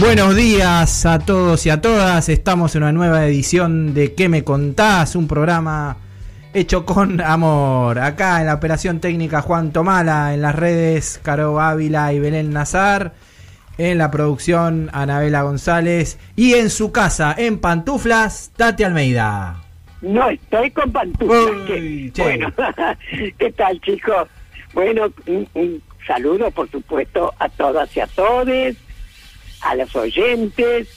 Buenos 0.00 0.34
días 0.34 1.04
a 1.04 1.18
todos 1.18 1.66
y 1.66 1.70
a 1.70 1.80
todas. 1.80 2.28
Estamos 2.28 2.74
en 2.74 2.82
una 2.82 2.92
nueva 2.92 3.26
edición 3.26 3.92
de 3.94 4.14
¿Qué 4.14 4.28
me 4.28 4.44
contás? 4.44 5.14
Un 5.14 5.28
programa 5.28 5.96
hecho 6.54 6.86
con 6.86 7.20
amor. 7.20 7.98
Acá 7.98 8.40
en 8.40 8.46
la 8.46 8.54
operación 8.54 9.00
técnica 9.00 9.42
Juan 9.42 9.72
Tomala, 9.72 10.32
en 10.34 10.42
las 10.42 10.54
redes 10.54 11.20
Caro 11.22 11.60
Ávila 11.60 12.12
y 12.12 12.18
Belén 12.18 12.50
Nazar, 12.52 13.12
en 13.78 13.98
la 13.98 14.10
producción 14.10 14.88
Anabela 14.92 15.42
González 15.42 16.18
y 16.34 16.54
en 16.54 16.70
su 16.70 16.92
casa, 16.92 17.34
en 17.36 17.58
pantuflas, 17.58 18.52
Tati 18.56 18.84
Almeida. 18.84 19.60
No 20.00 20.30
estoy 20.30 20.70
con 20.70 20.90
pantuflas. 20.92 21.44
Uy, 21.50 21.66
que- 21.66 22.10
che. 22.14 22.22
bueno, 22.22 22.48
¿qué 23.38 23.52
tal 23.52 23.78
chicos? 23.82 24.28
Bueno, 24.72 25.12
un, 25.26 25.46
un 25.54 25.82
saludo 26.06 26.50
por 26.52 26.70
supuesto 26.70 27.34
a 27.38 27.48
todas 27.50 27.94
y 27.96 28.00
a 28.00 28.06
todos, 28.06 28.46
a 29.62 29.74
los 29.74 29.94
oyentes. 29.96 30.88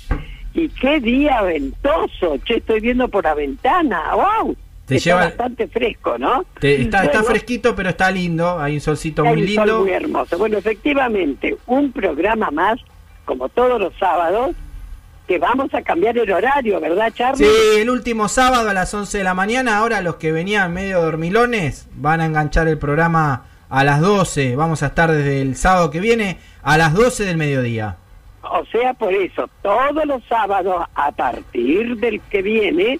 Y 0.55 0.69
qué 0.69 0.99
día 0.99 1.41
ventoso, 1.41 2.37
che, 2.45 2.57
estoy 2.57 2.79
viendo 2.79 3.07
por 3.07 3.23
la 3.23 3.33
ventana, 3.33 4.13
wow. 4.13 4.55
Te 4.85 4.97
Está 4.97 5.09
lleva- 5.11 5.25
bastante 5.25 5.67
fresco, 5.67 6.17
¿no? 6.19 6.45
Te- 6.59 6.81
está, 6.81 7.05
está 7.05 7.23
fresquito, 7.23 7.73
pero 7.75 7.89
está 7.89 8.11
lindo. 8.11 8.59
Hay 8.59 8.75
un 8.75 8.81
solcito 8.81 9.23
hay 9.23 9.29
muy 9.29 9.41
un 9.41 9.47
sol 9.55 9.65
lindo. 9.65 9.79
muy 9.81 9.91
hermoso. 9.91 10.37
Bueno, 10.37 10.57
efectivamente, 10.57 11.57
un 11.65 11.91
programa 11.91 12.51
más, 12.51 12.79
como 13.25 13.49
todos 13.49 13.79
los 13.79 13.93
sábados, 13.97 14.55
que 15.27 15.39
vamos 15.39 15.73
a 15.73 15.81
cambiar 15.81 16.17
el 16.17 16.29
horario, 16.29 16.79
¿verdad, 16.81 17.11
Charlie? 17.15 17.45
Sí, 17.45 17.79
el 17.79 17.89
último 17.89 18.27
sábado 18.27 18.69
a 18.69 18.73
las 18.73 18.93
11 18.93 19.17
de 19.19 19.23
la 19.23 19.33
mañana. 19.33 19.77
Ahora 19.77 20.01
los 20.01 20.15
que 20.17 20.33
venían 20.33 20.73
medio 20.73 21.01
dormilones 21.01 21.87
van 21.95 22.19
a 22.19 22.25
enganchar 22.25 22.67
el 22.67 22.77
programa 22.77 23.45
a 23.69 23.83
las 23.85 24.01
12. 24.01 24.57
Vamos 24.57 24.83
a 24.83 24.87
estar 24.87 25.09
desde 25.09 25.41
el 25.41 25.55
sábado 25.55 25.89
que 25.89 26.01
viene 26.01 26.37
a 26.61 26.77
las 26.77 26.93
12 26.93 27.23
del 27.23 27.37
mediodía. 27.37 27.95
O 28.43 28.65
sea, 28.71 28.93
por 28.93 29.13
eso, 29.13 29.49
todos 29.61 30.05
los 30.05 30.23
sábados, 30.25 30.85
a 30.95 31.11
partir 31.11 31.95
del 31.97 32.19
que 32.21 32.41
viene, 32.41 32.99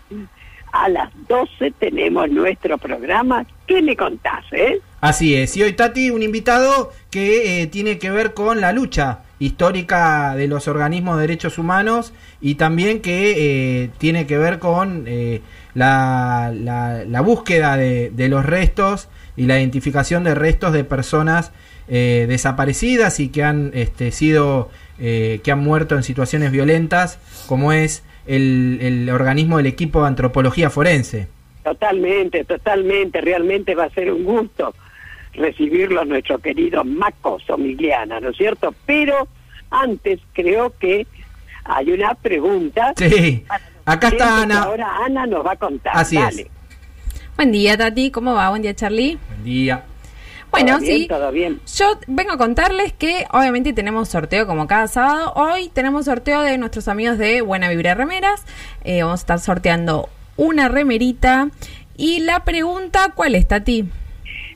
a 0.72 0.90
las 0.90 1.10
12 1.28 1.72
tenemos 1.80 2.30
nuestro 2.32 2.78
programa. 2.78 3.46
¿Qué 3.68 3.82
me 3.82 3.96
contás, 3.96 4.44
eh? 4.52 4.80
Así 5.02 5.36
es. 5.36 5.56
Y 5.58 5.64
hoy 5.64 5.74
Tati, 5.74 6.10
un 6.10 6.24
invitado 6.24 6.92
que 7.12 7.62
eh, 7.62 7.68
tiene 7.68 8.00
que 8.00 8.10
ver 8.10 8.34
con 8.34 8.62
la 8.62 8.72
lucha 8.72 9.20
histórica 9.40 10.36
de 10.36 10.48
los 10.48 10.68
organismos 10.68 11.18
de 11.18 11.22
derechos 11.22 11.58
humanos 11.58 12.14
y 12.42 12.56
también 12.56 13.02
que 13.02 13.84
eh, 13.84 13.90
tiene 13.98 14.26
que 14.26 14.38
ver 14.38 14.60
con 14.60 15.04
eh, 15.08 15.42
la, 15.74 16.52
la- 16.56 17.04
la 17.06 17.22
búsqueda 17.22 17.76
de, 17.78 18.10
de 18.12 18.30
los 18.30 18.46
restos 18.46 19.10
y 19.36 19.46
la 19.46 19.60
identificación 19.60 20.24
de 20.24 20.36
restos 20.36 20.72
de 20.74 20.84
personas 20.86 21.52
eh, 21.90 22.26
desaparecidas 22.30 23.20
y 23.20 23.28
que 23.30 23.44
han 23.44 23.72
este, 23.74 24.12
sido 24.12 24.70
eh, 25.00 25.42
que 25.44 25.52
han 25.52 25.60
muerto 25.60 25.96
en 25.96 26.04
situaciones 26.04 26.52
violentas 26.52 27.20
como 27.48 27.72
es 27.72 28.04
el, 28.26 28.80
el 28.82 29.10
organismo 29.10 29.58
del 29.58 29.66
equipo 29.66 30.02
de 30.02 30.08
antropología 30.08 30.70
forense. 30.70 31.28
Totalmente, 31.64 32.44
totalmente. 32.44 33.22
Realmente 33.22 33.76
va 33.76 33.86
a 33.86 33.90
ser 33.90 34.12
un 34.12 34.24
gusto 34.24 34.74
recibirlo 35.34 36.02
a 36.02 36.06
nuestro 36.06 36.38
querido 36.40 36.84
Maco 36.84 37.40
Somigliana, 37.46 38.20
¿no 38.20 38.30
es 38.30 38.38
cierto? 38.38 38.74
Pero 38.86 39.28
antes 39.72 40.20
creo 40.34 40.74
que 40.78 41.08
hay 41.64 41.92
una 41.92 42.14
pregunta. 42.16 42.94
Sí, 42.98 43.44
acá 43.86 44.10
está 44.10 44.44
Ana. 44.44 44.64
Ahora 44.64 44.98
Ana 45.06 45.26
nos 45.26 45.46
va 45.46 45.54
a 45.54 45.56
contar. 45.56 45.94
Así 45.96 46.18
Dale. 46.18 46.44
es. 46.44 46.48
Buen 47.36 47.52
día, 47.52 47.78
Tati. 47.78 48.12
¿Cómo 48.12 48.36
va? 48.36 48.50
Buen 48.50 48.62
día, 48.62 48.76
Charlie. 48.76 49.18
Buen 49.28 49.44
día. 49.44 49.84
Bueno, 50.54 50.80
sí. 50.82 51.08
¿Todo 51.08 51.32
bien? 51.32 51.60
Yo 51.76 51.98
vengo 52.06 52.34
a 52.34 52.38
contarles 52.38 52.94
que 52.94 53.26
obviamente 53.32 53.74
tenemos 53.74 54.08
sorteo 54.10 54.46
como 54.46 54.68
cada 54.68 54.88
sábado. 54.88 55.34
Hoy 55.36 55.70
tenemos 55.70 56.06
sorteo 56.06 56.42
de 56.42 56.60
nuestros 56.60 56.88
amigos 56.88 57.18
de 57.18 57.42
Buena 57.42 57.70
Vibra 57.70 57.96
Remeras. 57.96 58.46
Eh, 58.84 59.02
vamos 59.02 59.20
a 59.20 59.24
estar 59.24 59.40
sorteando 59.40 60.10
una 60.38 60.70
remerita. 60.70 61.50
Y 61.98 62.20
la 62.20 62.44
pregunta, 62.44 63.14
¿cuál 63.16 63.34
es, 63.34 63.48
Tati? 63.48 63.86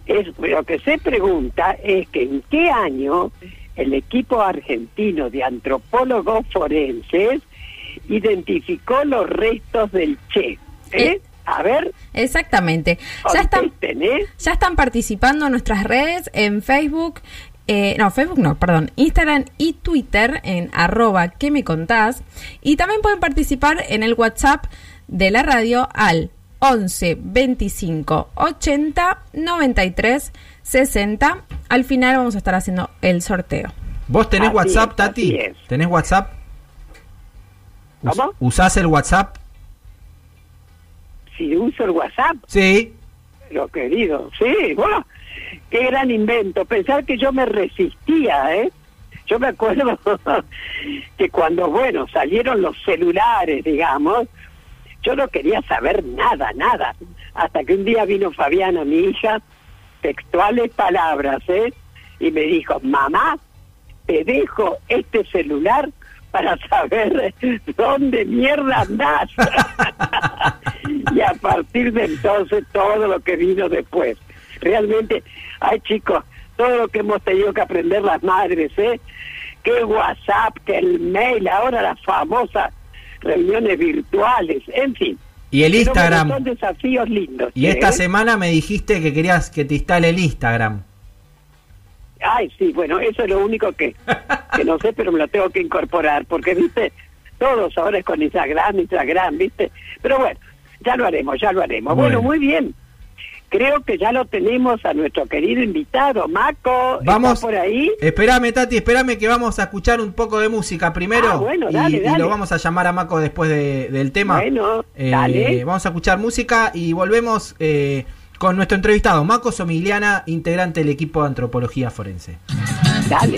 Es, 0.06 0.28
lo 0.38 0.63
que 0.63 0.78
se 0.78 1.00
pregunta 1.00 1.75
es 1.84 2.08
que 2.09 2.22
en 2.22 2.44
qué 2.52 2.69
año 2.69 3.31
el 3.75 3.96
equipo 3.96 4.40
argentino 4.40 5.31
de 5.31 5.44
antropólogos 5.44 6.46
forenses 6.53 7.41
identificó 8.08 9.03
los 9.03 9.28
restos 9.28 9.91
del 9.91 10.19
Che. 10.31 10.59
¿Eh? 10.91 11.22
A 11.50 11.63
ver, 11.63 11.94
Exactamente. 12.13 13.00
Ya 13.34 13.40
están, 13.40 13.69
contesten, 13.69 14.03
¿eh? 14.03 14.25
ya 14.38 14.52
están 14.52 14.75
participando 14.75 15.46
en 15.46 15.52
nuestras 15.52 15.85
redes, 15.85 16.30
en 16.34 16.62
Facebook. 16.62 17.22
eh, 17.68 17.96
no, 17.97 18.12
Facebook 18.12 18.40
no, 18.40 18.56
perdón, 18.59 18.91
Instagram 18.97 19.46
y 19.58 19.74
Twitter 19.74 20.41
en 20.44 20.69
arroba 20.74 21.30
que 21.30 21.50
me 21.50 21.63
contás. 21.63 22.22
Y 22.62 22.75
también 22.75 23.02
pueden 23.02 23.22
participar 23.22 23.81
en 23.88 24.03
el 24.03 24.13
WhatsApp 24.13 24.66
de 25.08 25.31
la 25.31 25.41
radio 25.41 25.88
al 25.94 26.31
11 26.59 27.18
25 27.18 28.29
80 28.35 29.19
93 29.31 30.34
60. 30.64 31.44
Al 31.69 31.84
final 31.85 32.18
vamos 32.18 32.35
a 32.35 32.40
estar 32.40 32.56
haciendo 32.56 32.90
el 33.02 33.22
sorteo. 33.22 33.72
¿Vos 34.09 34.29
tenés 34.29 34.50
Así 34.50 34.58
WhatsApp, 34.58 34.90
es, 34.90 34.96
Tati? 34.97 35.40
¿Tenés 35.68 35.88
WhatsApp? 35.88 36.34
¿Cómo? 38.06 38.34
¿Usás 38.40 38.75
el 38.75 38.88
WhatsApp? 38.88 39.38
Si 41.37 41.55
uso 41.55 41.83
el 41.85 41.91
WhatsApp, 41.91 42.37
Sí. 42.47 42.93
lo 43.51 43.67
querido, 43.67 44.29
sí, 44.37 44.73
bueno, 44.75 45.05
qué 45.69 45.85
gran 45.85 46.09
invento. 46.11 46.65
Pensar 46.65 47.05
que 47.05 47.17
yo 47.17 47.31
me 47.31 47.45
resistía, 47.45 48.55
¿eh? 48.55 48.71
Yo 49.27 49.39
me 49.39 49.47
acuerdo 49.47 49.99
que 51.17 51.29
cuando, 51.29 51.69
bueno, 51.69 52.07
salieron 52.07 52.61
los 52.61 52.75
celulares, 52.83 53.63
digamos, 53.63 54.27
yo 55.03 55.15
no 55.15 55.27
quería 55.27 55.61
saber 55.63 56.03
nada, 56.03 56.51
nada. 56.55 56.95
Hasta 57.33 57.63
que 57.63 57.75
un 57.75 57.85
día 57.85 58.05
vino 58.05 58.31
Fabiana, 58.31 58.83
mi 58.83 58.97
hija, 58.99 59.41
textuales 60.01 60.71
palabras, 60.71 61.41
¿eh? 61.47 61.71
Y 62.19 62.31
me 62.31 62.41
dijo, 62.41 62.79
mamá, 62.81 63.37
te 64.05 64.23
dejo 64.23 64.77
este 64.87 65.23
celular 65.25 65.89
para 66.31 66.57
saber 66.67 67.33
dónde 67.77 68.25
mierda 68.25 68.81
andás. 68.81 69.29
y 71.13 71.22
a 71.22 71.34
partir 71.34 71.94
de 71.94 72.06
entonces 72.06 72.63
todo 72.72 73.08
lo 73.08 73.19
que 73.19 73.35
vino 73.35 73.69
después. 73.69 74.18
Realmente, 74.62 75.24
ay 75.59 75.80
chicos, 75.81 76.24
todo 76.56 76.78
lo 76.78 76.88
que 76.88 77.00
hemos 77.00 77.22
tenido 77.22 77.53
que 77.53 77.62
aprender 77.62 78.02
las 78.02 78.22
madres, 78.24 78.72
¿eh? 78.78 79.00
Que 79.63 79.84
WhatsApp, 79.84 80.58
que 80.66 80.78
el 80.78 81.00
mail, 81.00 81.47
ahora 81.47 81.81
las 81.81 82.02
famosas 82.02 82.74
reuniones 83.22 83.78
virtuales, 83.78 84.63
en 84.68 84.96
fin. 84.96 85.19
Y 85.50 85.63
el 85.63 85.75
Instagram. 85.75 86.30
son 86.30 86.44
desafíos 86.44 87.09
lindos. 87.09 87.52
Y 87.53 87.68
¿eh? 87.68 87.72
esta 87.72 87.91
semana 87.91 88.38
me 88.38 88.50
dijiste 88.50 89.02
que 89.02 89.14
querías 89.14 89.50
que 89.50 89.66
te 89.66 89.75
instale 89.75 90.09
el 90.09 90.19
Instagram. 90.19 90.84
Ay, 92.19 92.52
sí, 92.58 92.72
bueno, 92.74 93.00
eso 93.00 93.24
es 93.24 93.29
lo 93.29 93.46
único 93.46 93.72
que, 93.74 93.96
que 94.56 94.66
no 94.66 94.78
sé, 94.79 94.91
pero 94.94 95.12
me 95.12 95.19
lo 95.19 95.28
tengo 95.28 95.50
que 95.50 95.62
incorporar, 95.62 96.25
porque, 96.25 96.56
viste, 96.56 96.91
todos 97.38 97.78
ahora 97.78 98.00
es 98.00 98.05
con 98.05 98.22
Instagram, 98.22 98.79
Instagram, 98.79 99.38
viste. 99.38 99.72
Pero 100.02 100.17
bueno, 100.17 100.40
ya 100.85 100.96
lo 100.96 101.06
haremos, 101.06 101.40
ya 101.40 101.52
lo 101.52 101.62
haremos. 101.64 101.96
Bueno, 101.96 102.22
Bueno. 102.22 102.22
muy 102.22 102.40
bien. 102.40 102.74
Creo 103.50 103.82
que 103.82 103.97
ya 103.97 104.12
lo 104.12 104.26
tenemos 104.26 104.84
a 104.84 104.94
nuestro 104.94 105.26
querido 105.26 105.64
invitado, 105.64 106.28
Maco. 106.28 107.00
¿Está 107.00 107.14
Vamos. 107.14 107.40
por 107.40 107.56
ahí? 107.56 107.90
Espérame, 108.02 108.52
Tati, 108.52 108.76
espérame 108.76 109.18
que 109.18 109.28
vamos 109.29 109.58
a 109.59 109.64
escuchar 109.64 110.02
un 110.02 110.12
poco 110.12 110.40
de 110.41 110.50
música 110.50 110.91
primero. 110.91 111.29
Ah, 111.32 111.35
bueno, 111.38 111.70
y, 111.70 111.74
dale, 111.74 111.97
y 111.97 112.00
dale. 112.02 112.18
lo 112.20 112.28
vamos 112.28 112.52
a 112.52 112.58
llamar 112.58 112.88
a 112.88 112.91
Maco 112.91 113.20
después 113.22 113.50
de- 113.50 113.88
del 113.90 114.12
tema. 114.12 114.41
Bueno, 114.41 114.84
Eh, 114.96 115.12
dale. 115.12 115.64
Vamos 115.64 115.85
a 115.85 115.90
escuchar 115.90 116.18
música 116.20 116.72
y 116.74 116.91
volvemos 116.91 117.56
eh, 117.59 118.03
con 118.38 118.58
nuestro 118.58 118.76
entrevistado, 118.76 119.24
Maco 119.24 119.53
Somigliana, 119.53 120.24
integrante 120.26 120.82
del 120.82 120.90
equipo 120.90 121.22
de 121.22 121.29
antropología 121.29 121.90
forense. 121.90 122.40
Dale. 123.09 123.38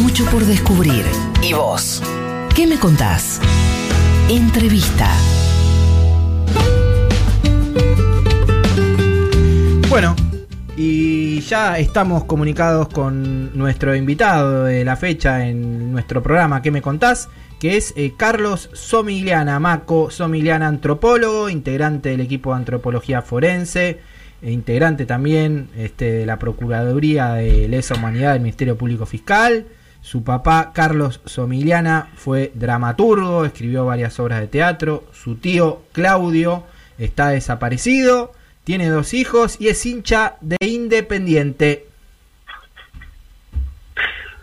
Mucho 0.00 0.24
por 0.26 0.44
descubrir. 0.46 1.04
¿Y 1.42 1.52
vos? 1.52 2.02
¿Qué 2.54 2.66
me 2.66 2.78
contás? 2.78 3.40
Entrevista. 4.28 5.10
Bueno, 9.90 10.16
y 10.76 11.40
ya 11.40 11.78
estamos 11.78 12.24
comunicados 12.24 12.88
con 12.88 13.56
nuestro 13.56 13.94
invitado 13.94 14.64
de 14.64 14.84
la 14.84 14.96
fecha 14.96 15.46
en 15.46 15.92
nuestro 15.92 16.22
programa 16.22 16.62
¿Qué 16.62 16.70
me 16.70 16.82
contás? 16.82 17.28
Que 17.60 17.76
es 17.76 17.94
eh, 17.96 18.14
Carlos 18.16 18.70
Somiliana, 18.72 19.60
Maco 19.60 20.10
Somiliana, 20.10 20.66
antropólogo, 20.66 21.48
integrante 21.48 22.10
del 22.10 22.20
equipo 22.20 22.50
de 22.50 22.56
antropología 22.56 23.22
forense, 23.22 24.00
e 24.42 24.50
integrante 24.50 25.06
también 25.06 25.70
este, 25.76 26.10
de 26.10 26.26
la 26.26 26.38
Procuraduría 26.38 27.34
de 27.34 27.68
Lesa 27.68 27.94
Humanidad 27.94 28.32
del 28.32 28.42
Ministerio 28.42 28.76
Público 28.76 29.06
Fiscal. 29.06 29.66
Su 30.02 30.24
papá, 30.24 30.72
Carlos 30.74 31.22
Somiliana, 31.24 32.10
fue 32.16 32.52
dramaturgo, 32.54 33.46
escribió 33.46 33.86
varias 33.86 34.18
obras 34.20 34.40
de 34.40 34.48
teatro. 34.48 35.04
Su 35.12 35.36
tío, 35.36 35.82
Claudio, 35.92 36.64
está 36.98 37.28
desaparecido. 37.28 38.32
Tiene 38.64 38.88
dos 38.88 39.12
hijos 39.14 39.60
y 39.60 39.68
es 39.68 39.84
hincha 39.84 40.36
de 40.40 40.56
Independiente. 40.60 41.86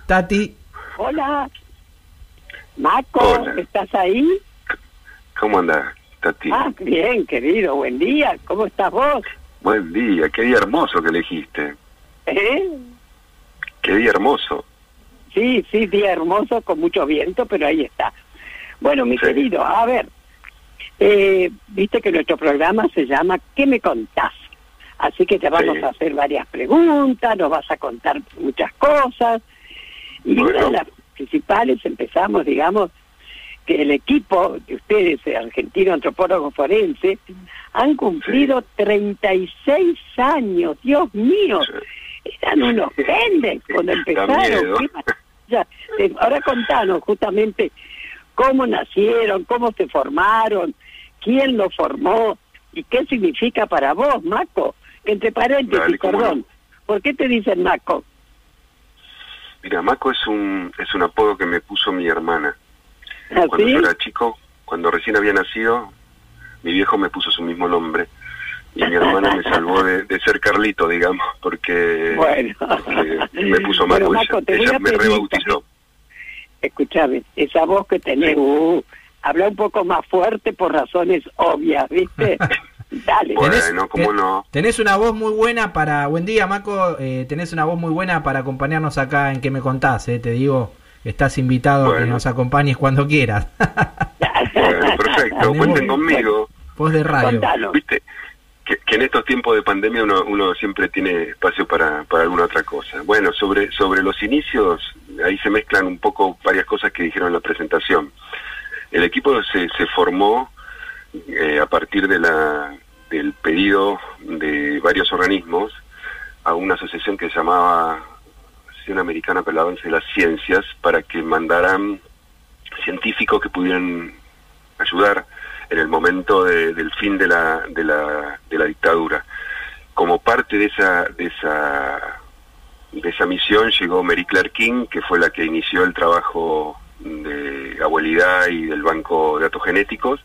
Tati, 0.05 0.55
Hola. 0.97 1.49
Maco, 2.77 3.19
Hola. 3.19 3.59
¿estás 3.59 3.93
ahí? 3.95 4.27
¿Cómo 5.39 5.59
anda, 5.59 5.95
Tati? 6.21 6.49
Ah, 6.51 6.71
bien, 6.79 7.25
querido, 7.25 7.75
buen 7.77 7.97
día. 7.97 8.37
¿Cómo 8.45 8.67
estás 8.67 8.91
vos? 8.91 9.23
Buen 9.61 9.91
día, 9.93 10.29
qué 10.29 10.43
día 10.43 10.57
hermoso 10.57 11.01
que 11.01 11.09
elegiste. 11.09 11.75
¿Eh? 12.27 12.69
Qué 13.81 13.95
día 13.95 14.11
hermoso. 14.11 14.65
Sí, 15.33 15.65
sí, 15.71 15.87
día 15.87 16.11
hermoso, 16.11 16.61
con 16.61 16.79
mucho 16.79 17.05
viento, 17.05 17.45
pero 17.45 17.65
ahí 17.67 17.81
está. 17.83 18.13
Bueno, 18.79 19.05
mi 19.05 19.17
Sí. 19.17 19.25
querido, 19.25 19.63
a 19.65 19.85
ver, 19.85 20.07
eh, 20.99 21.49
viste 21.69 22.01
que 22.01 22.11
nuestro 22.11 22.37
programa 22.37 22.87
se 22.93 23.05
llama 23.05 23.39
¿Qué 23.55 23.65
me 23.65 23.79
contás? 23.79 24.33
Así 24.97 25.25
que 25.25 25.39
te 25.39 25.49
vamos 25.49 25.77
Sí. 25.77 25.83
a 25.83 25.89
hacer 25.89 26.13
varias 26.13 26.45
preguntas, 26.47 27.35
nos 27.37 27.49
vas 27.49 27.69
a 27.71 27.77
contar 27.77 28.21
muchas 28.39 28.71
cosas. 28.73 29.41
Y 30.23 30.37
una 30.39 30.65
de 30.65 30.71
las 30.71 30.87
principales 31.15 31.79
empezamos, 31.83 32.45
digamos, 32.45 32.91
que 33.65 33.81
el 33.81 33.91
equipo 33.91 34.57
de 34.67 34.75
ustedes, 34.75 35.19
el 35.25 35.35
argentino 35.37 35.93
antropólogo 35.93 36.51
forense, 36.51 37.17
han 37.73 37.95
cumplido 37.95 38.63
36 38.75 39.97
años, 40.17 40.77
Dios 40.83 41.13
mío. 41.15 41.61
Eran 42.41 42.61
unos 42.61 42.93
pendes 42.93 43.61
cuando 43.73 43.93
empezaron. 43.93 44.87
Ahora 46.19 46.41
contanos 46.41 47.01
justamente 47.01 47.71
cómo 48.41 48.65
nacieron, 48.67 49.43
cómo 49.45 49.71
se 49.73 49.87
formaron, 49.87 50.73
quién 51.21 51.57
lo 51.57 51.69
formó 51.69 52.37
y 52.73 52.83
qué 52.83 53.05
significa 53.05 53.65
para 53.65 53.93
vos, 53.93 54.23
Maco. 54.23 54.75
Entre 55.05 55.31
paréntesis, 55.31 55.79
Dale, 55.79 55.97
perdón. 55.97 56.39
no. 56.39 56.45
¿Por 56.85 57.01
qué 57.01 57.13
te 57.13 57.27
dicen 57.27 57.63
Maco? 57.63 58.03
Mira, 59.63 59.81
Maco 59.81 60.11
es 60.11 60.27
un, 60.27 60.71
es 60.77 60.93
un 60.95 61.03
apodo 61.03 61.37
que 61.37 61.45
me 61.45 61.61
puso 61.61 61.91
mi 61.91 62.07
hermana. 62.07 62.55
Cuando 63.29 63.55
¿Así? 63.55 63.71
yo 63.71 63.79
era 63.79 63.95
chico, 63.97 64.37
cuando 64.65 64.89
recién 64.91 65.15
había 65.17 65.33
nacido, 65.33 65.91
mi 66.63 66.71
viejo 66.73 66.97
me 66.97 67.09
puso 67.09 67.29
su 67.31 67.41
mismo 67.43 67.67
nombre. 67.67 68.07
Y 68.73 68.83
mi 68.85 68.95
hermana 68.95 69.35
me 69.35 69.43
salvó 69.43 69.83
de, 69.83 70.03
de 70.03 70.19
ser 70.21 70.39
Carlito, 70.39 70.87
digamos, 70.87 71.25
porque, 71.41 72.13
Bueno. 72.15 72.55
porque 72.59 73.19
me 73.33 73.59
puso 73.61 73.85
Maco. 73.87 74.07
Bueno, 74.07 74.21
Maco, 74.21 74.41
ella 74.47 74.79
me 74.79 74.91
rebautizó. 74.91 75.63
Escúchame, 76.61 77.23
esa 77.35 77.65
voz 77.65 77.87
que 77.87 77.99
tenés, 77.99 78.35
uh, 78.37 78.83
habla 79.21 79.47
un 79.47 79.55
poco 79.55 79.83
más 79.83 80.05
fuerte 80.07 80.53
por 80.53 80.71
razones 80.73 81.23
obvias, 81.37 81.89
¿viste? 81.89 82.37
Dale. 83.05 83.35
Bueno, 83.35 83.87
¿cómo 83.87 84.11
no? 84.11 84.45
tenés 84.51 84.77
una 84.79 84.97
voz 84.97 85.13
muy 85.13 85.31
buena 85.33 85.71
para. 85.71 86.07
Buen 86.07 86.25
día, 86.25 86.45
Maco. 86.45 86.97
eh, 86.99 87.25
tenés 87.29 87.53
una 87.53 87.63
voz 87.63 87.79
muy 87.79 87.91
buena 87.91 88.21
para 88.21 88.39
acompañarnos 88.39 88.97
acá 88.97 89.31
en 89.31 89.39
que 89.39 89.49
me 89.49 89.61
contás. 89.61 90.09
eh, 90.09 90.19
te 90.19 90.31
digo, 90.31 90.73
estás 91.05 91.37
invitado 91.37 91.93
a 91.93 91.99
que 91.99 92.05
nos 92.05 92.25
acompañes 92.25 92.77
cuando 92.77 93.07
quieras. 93.07 93.47
Bueno, 94.53 94.97
perfecto, 94.97 95.53
cuenten 95.53 95.87
conmigo. 95.87 96.49
voz 96.75 96.91
de 96.91 97.03
radio. 97.03 97.39
Contanos. 97.39 97.71
Viste 97.73 98.01
que, 98.77 98.95
en 98.95 99.01
estos 99.01 99.25
tiempos 99.25 99.55
de 99.55 99.63
pandemia 99.63 100.03
uno, 100.03 100.23
uno 100.23 100.53
siempre 100.55 100.89
tiene 100.89 101.23
espacio 101.23 101.67
para, 101.67 102.03
para 102.05 102.23
alguna 102.23 102.45
otra 102.45 102.63
cosa. 102.63 103.01
Bueno, 103.03 103.31
sobre, 103.33 103.71
sobre 103.71 104.03
los 104.03 104.21
inicios, 104.23 104.81
ahí 105.23 105.37
se 105.39 105.49
mezclan 105.49 105.85
un 105.85 105.97
poco 105.97 106.37
varias 106.43 106.65
cosas 106.65 106.91
que 106.91 107.03
dijeron 107.03 107.27
en 107.27 107.33
la 107.33 107.39
presentación. 107.39 108.11
El 108.91 109.03
equipo 109.03 109.41
se, 109.43 109.67
se 109.69 109.85
formó 109.87 110.51
eh, 111.27 111.59
a 111.59 111.65
partir 111.65 112.07
de 112.07 112.19
la, 112.19 112.75
del 113.09 113.33
pedido 113.33 113.99
de 114.19 114.79
varios 114.79 115.11
organismos 115.11 115.73
a 116.43 116.55
una 116.55 116.75
asociación 116.75 117.17
que 117.17 117.29
se 117.29 117.35
llamaba 117.35 118.01
Asociación 118.67 118.99
Americana 118.99 119.43
para 119.43 119.53
el 119.53 119.59
Avance 119.59 119.83
de 119.83 119.91
las 119.91 120.03
Ciencias 120.13 120.65
para 120.81 121.03
que 121.03 121.21
mandaran 121.21 121.99
científicos 122.83 123.41
que 123.41 123.49
pudieran 123.49 124.13
ayudar 124.79 125.25
en 125.71 125.79
el 125.79 125.87
momento 125.87 126.43
de- 126.43 126.73
del 126.73 126.91
fin 126.95 127.17
de 127.17 127.27
la, 127.27 127.61
de 127.69 127.83
la, 127.83 128.39
de 128.49 128.57
la 128.57 128.65
dictadura. 128.65 129.25
Como 129.93 130.19
parte 130.21 130.57
de 130.57 130.65
esa, 130.65 131.05
de 131.05 131.25
esa 131.27 132.17
de 132.91 133.07
esa 133.09 133.25
misión 133.25 133.71
llegó 133.71 134.03
Mary 134.03 134.25
Claire 134.25 134.49
King, 134.51 134.85
que 134.87 135.01
fue 135.01 135.17
la 135.17 135.29
que 135.29 135.45
inició 135.45 135.83
el 135.85 135.93
trabajo 135.93 136.77
de 136.99 137.79
abuelidad 137.81 138.47
y 138.49 138.65
del 138.65 138.83
banco 138.83 139.37
de 139.37 139.45
datos 139.45 139.63
genéticos, 139.63 140.19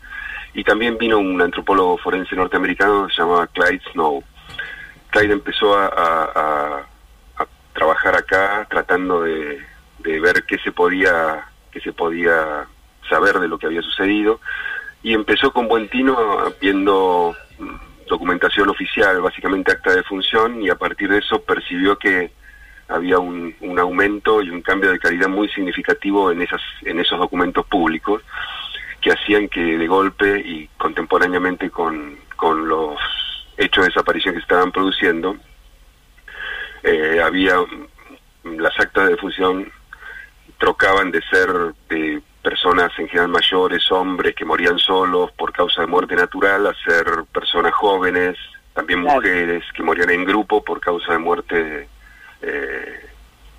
y 0.53 0.65
también 0.65 0.97
vino 0.97 1.17
un 1.17 1.41
antropólogo 1.41 1.97
forense 1.97 2.35
norteamericano 2.35 3.07
que 3.07 3.13
se 3.15 3.21
llamaba 3.21 3.47
Clyde 3.47 3.81
Snow. 3.93 4.21
Clyde 5.11 5.31
empezó 5.33 5.77
a- 5.79 5.85
a- 5.87 6.85
a 7.37 7.45
trabajar 7.73 8.15
acá 8.17 8.67
tratando 8.69 9.21
de, 9.21 9.63
de 9.99 10.19
ver 10.19 10.43
qué 10.45 10.57
se 10.59 10.71
podía 10.73 11.45
qué 11.71 11.79
se 11.79 11.93
podía 11.93 12.65
saber 13.07 13.39
de 13.39 13.47
lo 13.47 13.57
que 13.57 13.67
había 13.67 13.81
sucedido 13.81 14.41
y 15.03 15.13
empezó 15.13 15.51
con 15.51 15.67
buen 15.67 15.89
tino 15.89 16.17
viendo 16.59 17.35
mm, 17.59 18.07
documentación 18.07 18.69
oficial, 18.69 19.21
básicamente 19.21 19.71
acta 19.71 19.95
de 19.95 20.03
función, 20.03 20.61
y 20.61 20.69
a 20.69 20.75
partir 20.75 21.09
de 21.09 21.19
eso 21.19 21.41
percibió 21.41 21.97
que 21.97 22.31
había 22.87 23.19
un, 23.19 23.53
un 23.61 23.79
aumento 23.79 24.41
y 24.41 24.49
un 24.49 24.61
cambio 24.61 24.91
de 24.91 24.99
calidad 24.99 25.27
muy 25.27 25.49
significativo 25.49 26.31
en, 26.31 26.41
esas, 26.41 26.61
en 26.83 26.99
esos 26.99 27.19
documentos 27.19 27.65
públicos 27.65 28.23
que 29.01 29.11
hacían 29.11 29.49
que 29.49 29.77
de 29.77 29.87
golpe 29.87 30.39
y 30.39 30.69
contemporáneamente 30.77 31.69
con, 31.69 32.17
con 32.35 32.67
los 32.67 32.97
hechos 33.57 33.83
de 33.83 33.89
desaparición 33.89 34.35
que 34.35 34.41
estaban 34.41 34.71
produciendo, 34.71 35.37
eh, 36.83 37.21
había 37.23 37.59
mm, 37.59 38.57
las 38.59 38.79
actas 38.79 39.09
de 39.09 39.17
función 39.17 39.71
trocaban 40.57 41.11
de 41.11 41.21
ser 41.23 41.49
de 41.89 42.21
personas 42.47 42.97
en 42.97 43.09
general 43.09 43.27
mayores, 43.27 43.91
hombres 43.91 44.33
que 44.33 44.45
morían 44.45 44.79
solos 44.79 45.33
por 45.33 45.51
causa 45.51 45.81
de 45.81 45.87
muerte 45.87 46.15
natural, 46.15 46.65
a 46.65 46.73
ser 46.75 47.05
personas 47.33 47.73
jóvenes, 47.73 48.37
también 48.73 49.01
Claro. 49.01 49.17
mujeres 49.17 49.65
que 49.73 49.83
morían 49.83 50.09
en 50.11 50.23
grupo 50.23 50.63
por 50.63 50.79
causa 50.79 51.11
de 51.11 51.17
muerte 51.17 51.89
eh, 52.41 53.05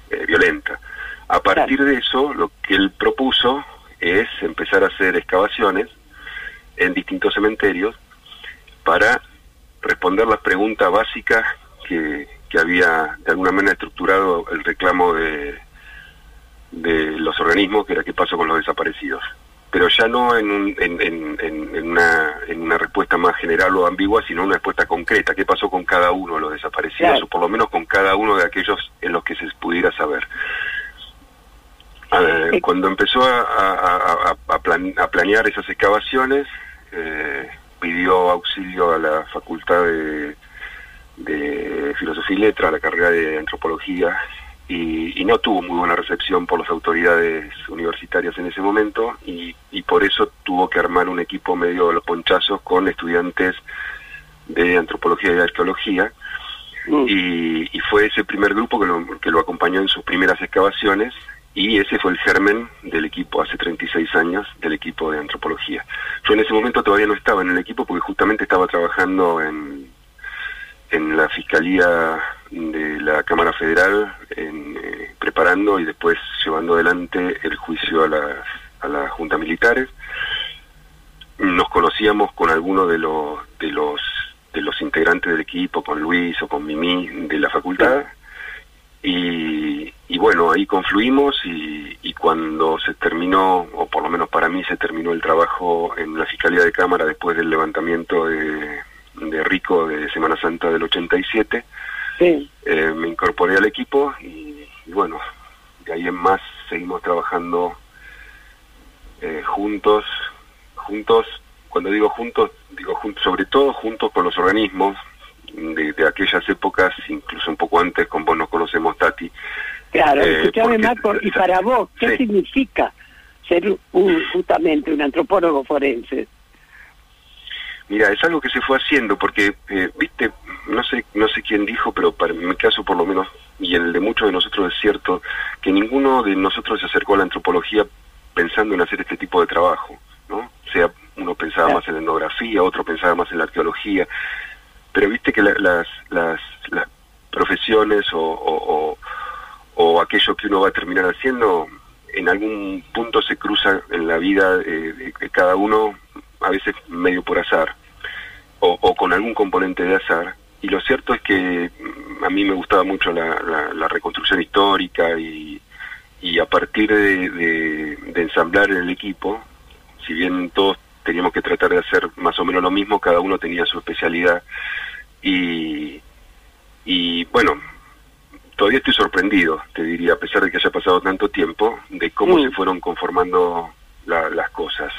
eh, 0.08 0.24
violenta. 0.26 0.80
A 1.28 1.38
partir 1.40 1.84
de 1.84 1.96
eso, 1.96 2.32
lo 2.32 2.50
que 2.62 2.76
él 2.76 2.90
propuso 2.98 3.62
es 4.00 4.26
empezar 4.40 4.82
a 4.82 4.86
hacer 4.86 5.16
excavaciones 5.16 5.88
en 6.78 6.94
distintos 6.94 7.34
cementerios 7.34 7.94
para 8.84 9.20
responder 9.82 10.26
las 10.26 10.40
preguntas 10.40 10.90
básicas 10.90 11.44
que, 11.86 12.26
que 12.48 12.58
había 12.58 13.18
de 13.18 13.32
alguna 13.32 13.52
manera 13.52 13.74
estructurado 13.74 14.46
el 14.50 14.64
reclamo 14.64 15.12
de, 15.12 15.58
de 16.70 17.12
los 17.18 17.38
organismos, 17.40 17.86
que 17.86 17.94
era 17.94 18.04
qué 18.04 18.12
pasó 18.14 18.36
con 18.36 18.48
los 18.48 18.58
desaparecidos. 18.58 19.22
Pero 19.70 19.88
ya 19.88 20.08
no 20.08 20.34
en, 20.36 20.50
un- 20.50 20.76
en, 20.78 21.00
en- 21.00 21.36
en- 21.40 21.76
en 21.76 21.90
una, 21.90 22.36
en 22.46 22.62
una 22.62 22.78
respuesta 22.78 23.16
más 23.18 23.36
general 23.36 23.76
o 23.76 23.86
ambigua, 23.86 24.22
sino 24.26 24.42
una 24.44 24.54
respuesta 24.54 24.86
concreta, 24.86 25.34
qué 25.34 25.44
pasó 25.44 25.68
con 25.68 25.84
cada 25.84 26.10
uno 26.10 26.36
de 26.36 26.40
los 26.40 26.52
desaparecidos, 26.52 27.10
Claro. 27.12 27.24
o 27.26 27.28
por 27.28 27.40
lo 27.42 27.48
menos 27.50 27.68
con 27.68 27.84
cada 27.84 28.16
uno 28.16 28.36
de 28.36 28.44
aquellos 28.46 28.78
en 29.02 29.12
los 29.12 29.22
que 29.24 29.34
se 29.34 29.46
pudiera 29.60 29.92
saber. 29.92 30.26
Eh, 32.10 32.60
cuando 32.62 32.88
empezó 32.88 33.22
a, 33.22 33.40
a- 33.42 34.30
a- 34.30 34.54
a 34.54 34.58
plan- 34.60 34.94
a 34.96 35.08
planear 35.08 35.46
esas 35.46 35.68
excavaciones, 35.68 36.46
eh, 36.92 37.50
pidió 37.80 38.30
auxilio 38.30 38.92
a 38.94 38.98
la 38.98 39.24
Facultad 39.30 39.82
de, 39.84 40.34
de 41.18 41.94
Filosofía 41.98 42.36
y 42.36 42.40
Letra, 42.40 42.68
a 42.68 42.72
la 42.72 42.80
carrera 42.80 43.10
de 43.10 43.38
Antropología, 43.38 44.18
y, 44.68 45.20
y 45.20 45.24
no 45.24 45.38
tuvo 45.38 45.62
muy 45.62 45.78
buena 45.78 45.96
recepción 45.96 46.46
por 46.46 46.60
las 46.60 46.68
autoridades 46.70 47.52
universitarias 47.68 48.36
en 48.38 48.46
ese 48.46 48.60
momento, 48.60 49.16
y, 49.26 49.54
y 49.72 49.82
por 49.82 50.04
eso 50.04 50.30
tuvo 50.44 50.68
que 50.68 50.78
armar 50.78 51.08
un 51.08 51.20
equipo 51.20 51.56
medio 51.56 51.88
de 51.88 51.94
los 51.94 52.04
ponchazos 52.04 52.60
con 52.62 52.86
estudiantes 52.88 53.56
de 54.46 54.76
Antropología 54.76 55.34
y 55.34 55.40
Arqueología, 55.40 56.12
Mm. 56.88 57.06
y, 57.06 57.76
y 57.76 57.80
fue 57.90 58.06
ese 58.06 58.24
primer 58.24 58.54
grupo 58.54 58.80
que 58.80 58.86
lo, 58.86 59.20
que 59.20 59.30
lo 59.30 59.40
acompañó 59.40 59.80
en 59.80 59.88
sus 59.88 60.02
primeras 60.04 60.40
excavaciones 60.40 61.12
y 61.54 61.78
ese 61.78 61.98
fue 61.98 62.12
el 62.12 62.18
germen 62.18 62.68
del 62.82 63.04
equipo 63.04 63.42
hace 63.42 63.56
36 63.56 64.14
años 64.14 64.46
del 64.60 64.74
equipo 64.74 65.10
de 65.10 65.18
antropología. 65.18 65.84
Yo 66.26 66.34
en 66.34 66.40
ese 66.40 66.52
momento 66.52 66.82
todavía 66.82 67.06
no 67.06 67.14
estaba 67.14 67.42
en 67.42 67.50
el 67.50 67.58
equipo 67.58 67.84
porque 67.84 68.00
justamente 68.00 68.44
estaba 68.44 68.66
trabajando 68.66 69.40
en, 69.40 69.90
en 70.90 71.16
la 71.16 71.28
Fiscalía 71.28 72.20
de 72.50 73.00
la 73.00 73.22
Cámara 73.22 73.52
Federal 73.52 74.16
en, 74.30 74.76
eh, 74.76 75.14
preparando 75.18 75.78
y 75.78 75.84
después 75.84 76.18
llevando 76.44 76.74
adelante 76.74 77.38
el 77.42 77.56
juicio 77.56 78.04
a 78.04 78.08
las, 78.08 78.46
a 78.80 78.88
las 78.88 79.10
juntas 79.12 79.38
militares. 79.38 79.88
Nos 81.38 81.68
conocíamos 81.68 82.32
con 82.32 82.50
algunos 82.50 82.88
de 82.88 82.98
los, 82.98 83.38
de 83.58 83.68
los 83.68 84.00
de 84.52 84.62
los 84.62 84.80
integrantes 84.80 85.30
del 85.30 85.40
equipo, 85.40 85.82
con 85.82 86.00
Luis 86.00 86.40
o 86.42 86.48
con 86.48 86.64
Mimi 86.64 87.06
de 87.06 87.38
la 87.38 87.50
facultad. 87.50 88.04
Y, 89.02 89.92
y 90.08 90.18
bueno, 90.18 90.50
ahí 90.50 90.66
confluimos 90.66 91.40
y, 91.44 91.96
y 92.02 92.12
cuando 92.14 92.78
se 92.80 92.94
terminó, 92.94 93.68
o 93.74 93.86
por 93.86 94.02
lo 94.02 94.10
menos 94.10 94.28
para 94.28 94.48
mí 94.48 94.64
se 94.64 94.76
terminó 94.76 95.12
el 95.12 95.20
trabajo 95.22 95.94
en 95.96 96.18
la 96.18 96.26
Fiscalía 96.26 96.64
de 96.64 96.72
Cámara 96.72 97.04
después 97.04 97.36
del 97.36 97.50
levantamiento 97.50 98.26
de, 98.26 98.80
de 99.14 99.44
Rico 99.44 99.86
de 99.86 100.10
Semana 100.10 100.36
Santa 100.40 100.70
del 100.70 100.82
87, 100.82 101.64
Sí. 102.18 102.50
eh, 102.66 102.92
me 102.94 103.08
incorporé 103.08 103.56
al 103.56 103.64
equipo 103.66 104.12
y, 104.20 104.66
y 104.86 104.92
bueno, 104.92 105.18
de 105.84 105.92
ahí 105.92 106.06
en 106.08 106.14
más 106.14 106.40
seguimos 106.68 107.00
trabajando 107.02 107.74
eh, 109.20 109.42
juntos, 109.46 110.04
juntos, 110.74 111.26
cuando 111.68 111.90
digo 111.90 112.08
juntos, 112.10 112.50
digo 112.70 112.94
juntos, 112.96 113.22
sobre 113.22 113.44
todo 113.46 113.72
juntos 113.72 114.10
con 114.12 114.24
los 114.24 114.36
organismos 114.38 114.96
de, 115.52 115.92
de 115.92 116.06
aquellas 116.08 116.46
épocas, 116.48 116.92
incluso 117.08 117.50
un 117.50 117.56
poco 117.56 117.80
antes, 117.80 118.06
con 118.08 118.24
vos 118.24 118.36
nos 118.36 118.48
conocemos, 118.48 118.96
Tati. 118.98 119.30
Claro, 119.90 120.22
Eh, 120.22 120.40
escuchame 120.42 120.78
porque- 120.78 120.86
Marco, 120.86 121.14
y 121.22 121.30
para 121.30 121.60
vos, 121.60 121.88
¿qué 121.98 122.10
Sí. 122.10 122.16
significa 122.18 122.92
ser 123.48 123.76
un, 123.92 124.24
justamente 124.32 124.92
un 124.92 125.00
antropólogo 125.02 125.64
forense? 125.64 126.28
Mira, 127.88 128.12
es 128.12 128.22
algo 128.22 128.40
que 128.40 128.50
se 128.50 128.60
fue 128.60 128.76
haciendo 128.76 129.16
porque, 129.18 129.54
eh, 129.68 129.90
viste, 129.98 130.30
no 130.68 130.82
sé, 130.84 131.04
no 131.14 131.26
sé 131.28 131.42
quién 131.42 131.64
dijo, 131.64 131.92
pero 131.92 132.12
para 132.12 132.34
en 132.34 132.46
mi 132.46 132.54
caso 132.56 132.84
por 132.84 132.96
lo 132.96 133.06
menos 133.06 133.26
y 133.58 133.74
en 133.74 133.82
el 133.84 133.92
de 133.92 134.00
muchos 134.00 134.28
de 134.28 134.32
nosotros 134.32 134.72
es 134.74 134.80
cierto 134.80 135.22
que 135.62 135.72
ninguno 135.72 136.22
de 136.22 136.36
nosotros 136.36 136.78
se 136.80 136.86
acercó 136.86 137.14
a 137.14 137.18
la 137.18 137.22
antropología 137.24 137.86
pensando 138.34 138.74
en 138.74 138.82
hacer 138.82 139.00
este 139.00 139.16
tipo 139.16 139.40
de 139.40 139.46
trabajo, 139.46 139.98
¿no? 140.28 140.36
O 140.38 140.70
sea, 140.72 140.90
uno 141.16 141.34
pensaba 141.34 141.72
más 141.74 141.88
en 141.88 141.94
la 141.94 142.00
etnografía, 142.00 142.62
otro 142.62 142.84
pensaba 142.84 143.14
más 143.14 143.32
en 143.32 143.38
la 143.38 143.44
arqueología, 143.44 144.06
pero 144.92 145.08
viste 145.08 145.32
que 145.32 145.42
la- 145.42 145.54
las, 145.58 145.86
las, 146.10 146.40
las 146.68 146.86
profesiones 147.30 148.12
o, 148.12 148.20
o, 148.20 148.92
o- 148.92 148.98
o 149.80 150.00
aquello 150.00 150.34
que 150.36 150.46
uno 150.48 150.60
va 150.60 150.68
a 150.68 150.72
terminar 150.72 151.04
haciendo 151.06 151.66
en 152.14 152.28
algún 152.28 152.84
punto 152.92 153.20
se 153.22 153.36
cruza 153.36 153.80
en 153.90 154.06
la 154.08 154.18
vida 154.18 154.60
eh, 154.64 155.12
de 155.20 155.30
cada 155.30 155.56
uno, 155.56 155.96
a 156.40 156.50
veces 156.50 156.74
medio 156.88 157.22
por 157.22 157.38
azar, 157.38 157.74
o, 158.60 158.76
o 158.80 158.94
con 158.94 159.12
algún 159.12 159.34
componente 159.34 159.82
de 159.84 159.96
azar. 159.96 160.34
Y 160.60 160.68
lo 160.68 160.80
cierto 160.80 161.14
es 161.14 161.20
que 161.22 161.70
mm, 161.80 162.24
a 162.24 162.30
mí 162.30 162.44
me 162.44 162.54
gustaba 162.54 162.84
mucho 162.84 163.12
la, 163.12 163.40
la- 163.42 163.72
la 163.74 163.88
reconstrucción 163.88 164.40
histórica 164.42 165.18
y, 165.18 165.60
y 166.20 166.38
a 166.38 166.46
partir 166.46 166.88
de, 166.90 167.30
de- 167.30 167.96
de 167.96 168.22
ensamblar 168.22 168.70
el 168.70 168.88
equipo, 168.90 169.40
si 170.06 170.12
bien 170.14 170.50
todos 170.50 170.78
teníamos 171.04 171.32
que 171.32 171.42
tratar 171.42 171.70
de 171.70 171.78
hacer 171.78 172.08
más 172.16 172.38
o 172.38 172.44
menos 172.44 172.62
lo 172.62 172.70
mismo, 172.70 172.98
cada 173.00 173.20
uno 173.20 173.38
tenía 173.38 173.64
su 173.66 173.78
especialidad 173.78 174.42
y, 175.22 176.00
y 176.84 177.24
bueno, 177.26 177.60
todavía 178.56 178.78
estoy 178.78 178.94
sorprendido, 178.94 179.62
te 179.74 179.82
diría, 179.84 180.14
a 180.14 180.18
pesar 180.18 180.42
de 180.42 180.50
que 180.50 180.56
haya 180.58 180.70
pasado 180.70 181.00
tanto 181.00 181.28
tiempo, 181.28 181.78
de 181.88 182.10
cómo 182.10 182.36
Mm. 182.38 182.42
se 182.42 182.50
fueron 182.50 182.80
conformando 182.80 183.70
la- 184.06 184.28
las 184.30 184.50
cosas. 184.50 184.92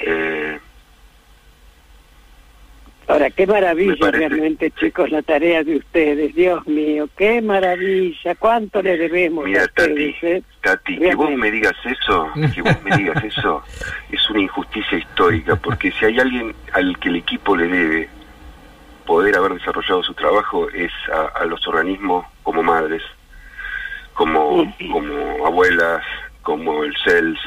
Eh, 0.00 0.58
Ahora, 3.08 3.30
qué 3.30 3.46
maravilla 3.46 4.10
realmente, 4.10 4.70
chicos, 4.72 5.10
la 5.10 5.22
tarea 5.22 5.64
de 5.64 5.76
ustedes. 5.76 6.34
Dios 6.34 6.66
mío, 6.66 7.08
qué 7.16 7.40
maravilla. 7.40 8.34
¿Cuánto 8.34 8.82
le 8.82 8.98
debemos 8.98 9.46
Mira, 9.46 9.62
a 9.62 9.68
Tati, 9.68 10.14
eh? 10.20 10.42
Tati, 10.60 10.98
que 10.98 11.14
vos 11.14 11.30
me 11.30 11.50
digas 11.50 11.74
eso, 11.86 12.28
que 12.54 12.60
vos 12.60 12.76
me 12.84 12.94
digas 12.98 13.24
eso, 13.24 13.62
es 14.12 14.28
una 14.28 14.42
injusticia 14.42 14.98
histórica, 14.98 15.56
porque 15.56 15.90
si 15.92 16.04
hay 16.04 16.20
alguien 16.20 16.54
al 16.74 16.98
que 16.98 17.08
el 17.08 17.16
equipo 17.16 17.56
le 17.56 17.68
debe 17.68 18.08
poder 19.06 19.36
haber 19.36 19.54
desarrollado 19.54 20.02
su 20.02 20.12
trabajo 20.12 20.68
es 20.68 20.92
a, 21.10 21.40
a 21.40 21.46
los 21.46 21.66
organismos 21.66 22.26
como 22.42 22.62
madres, 22.62 23.02
como, 24.12 24.70
como 24.92 25.46
abuelas, 25.46 26.04
como 26.42 26.84
el 26.84 26.94
CELS, 27.02 27.40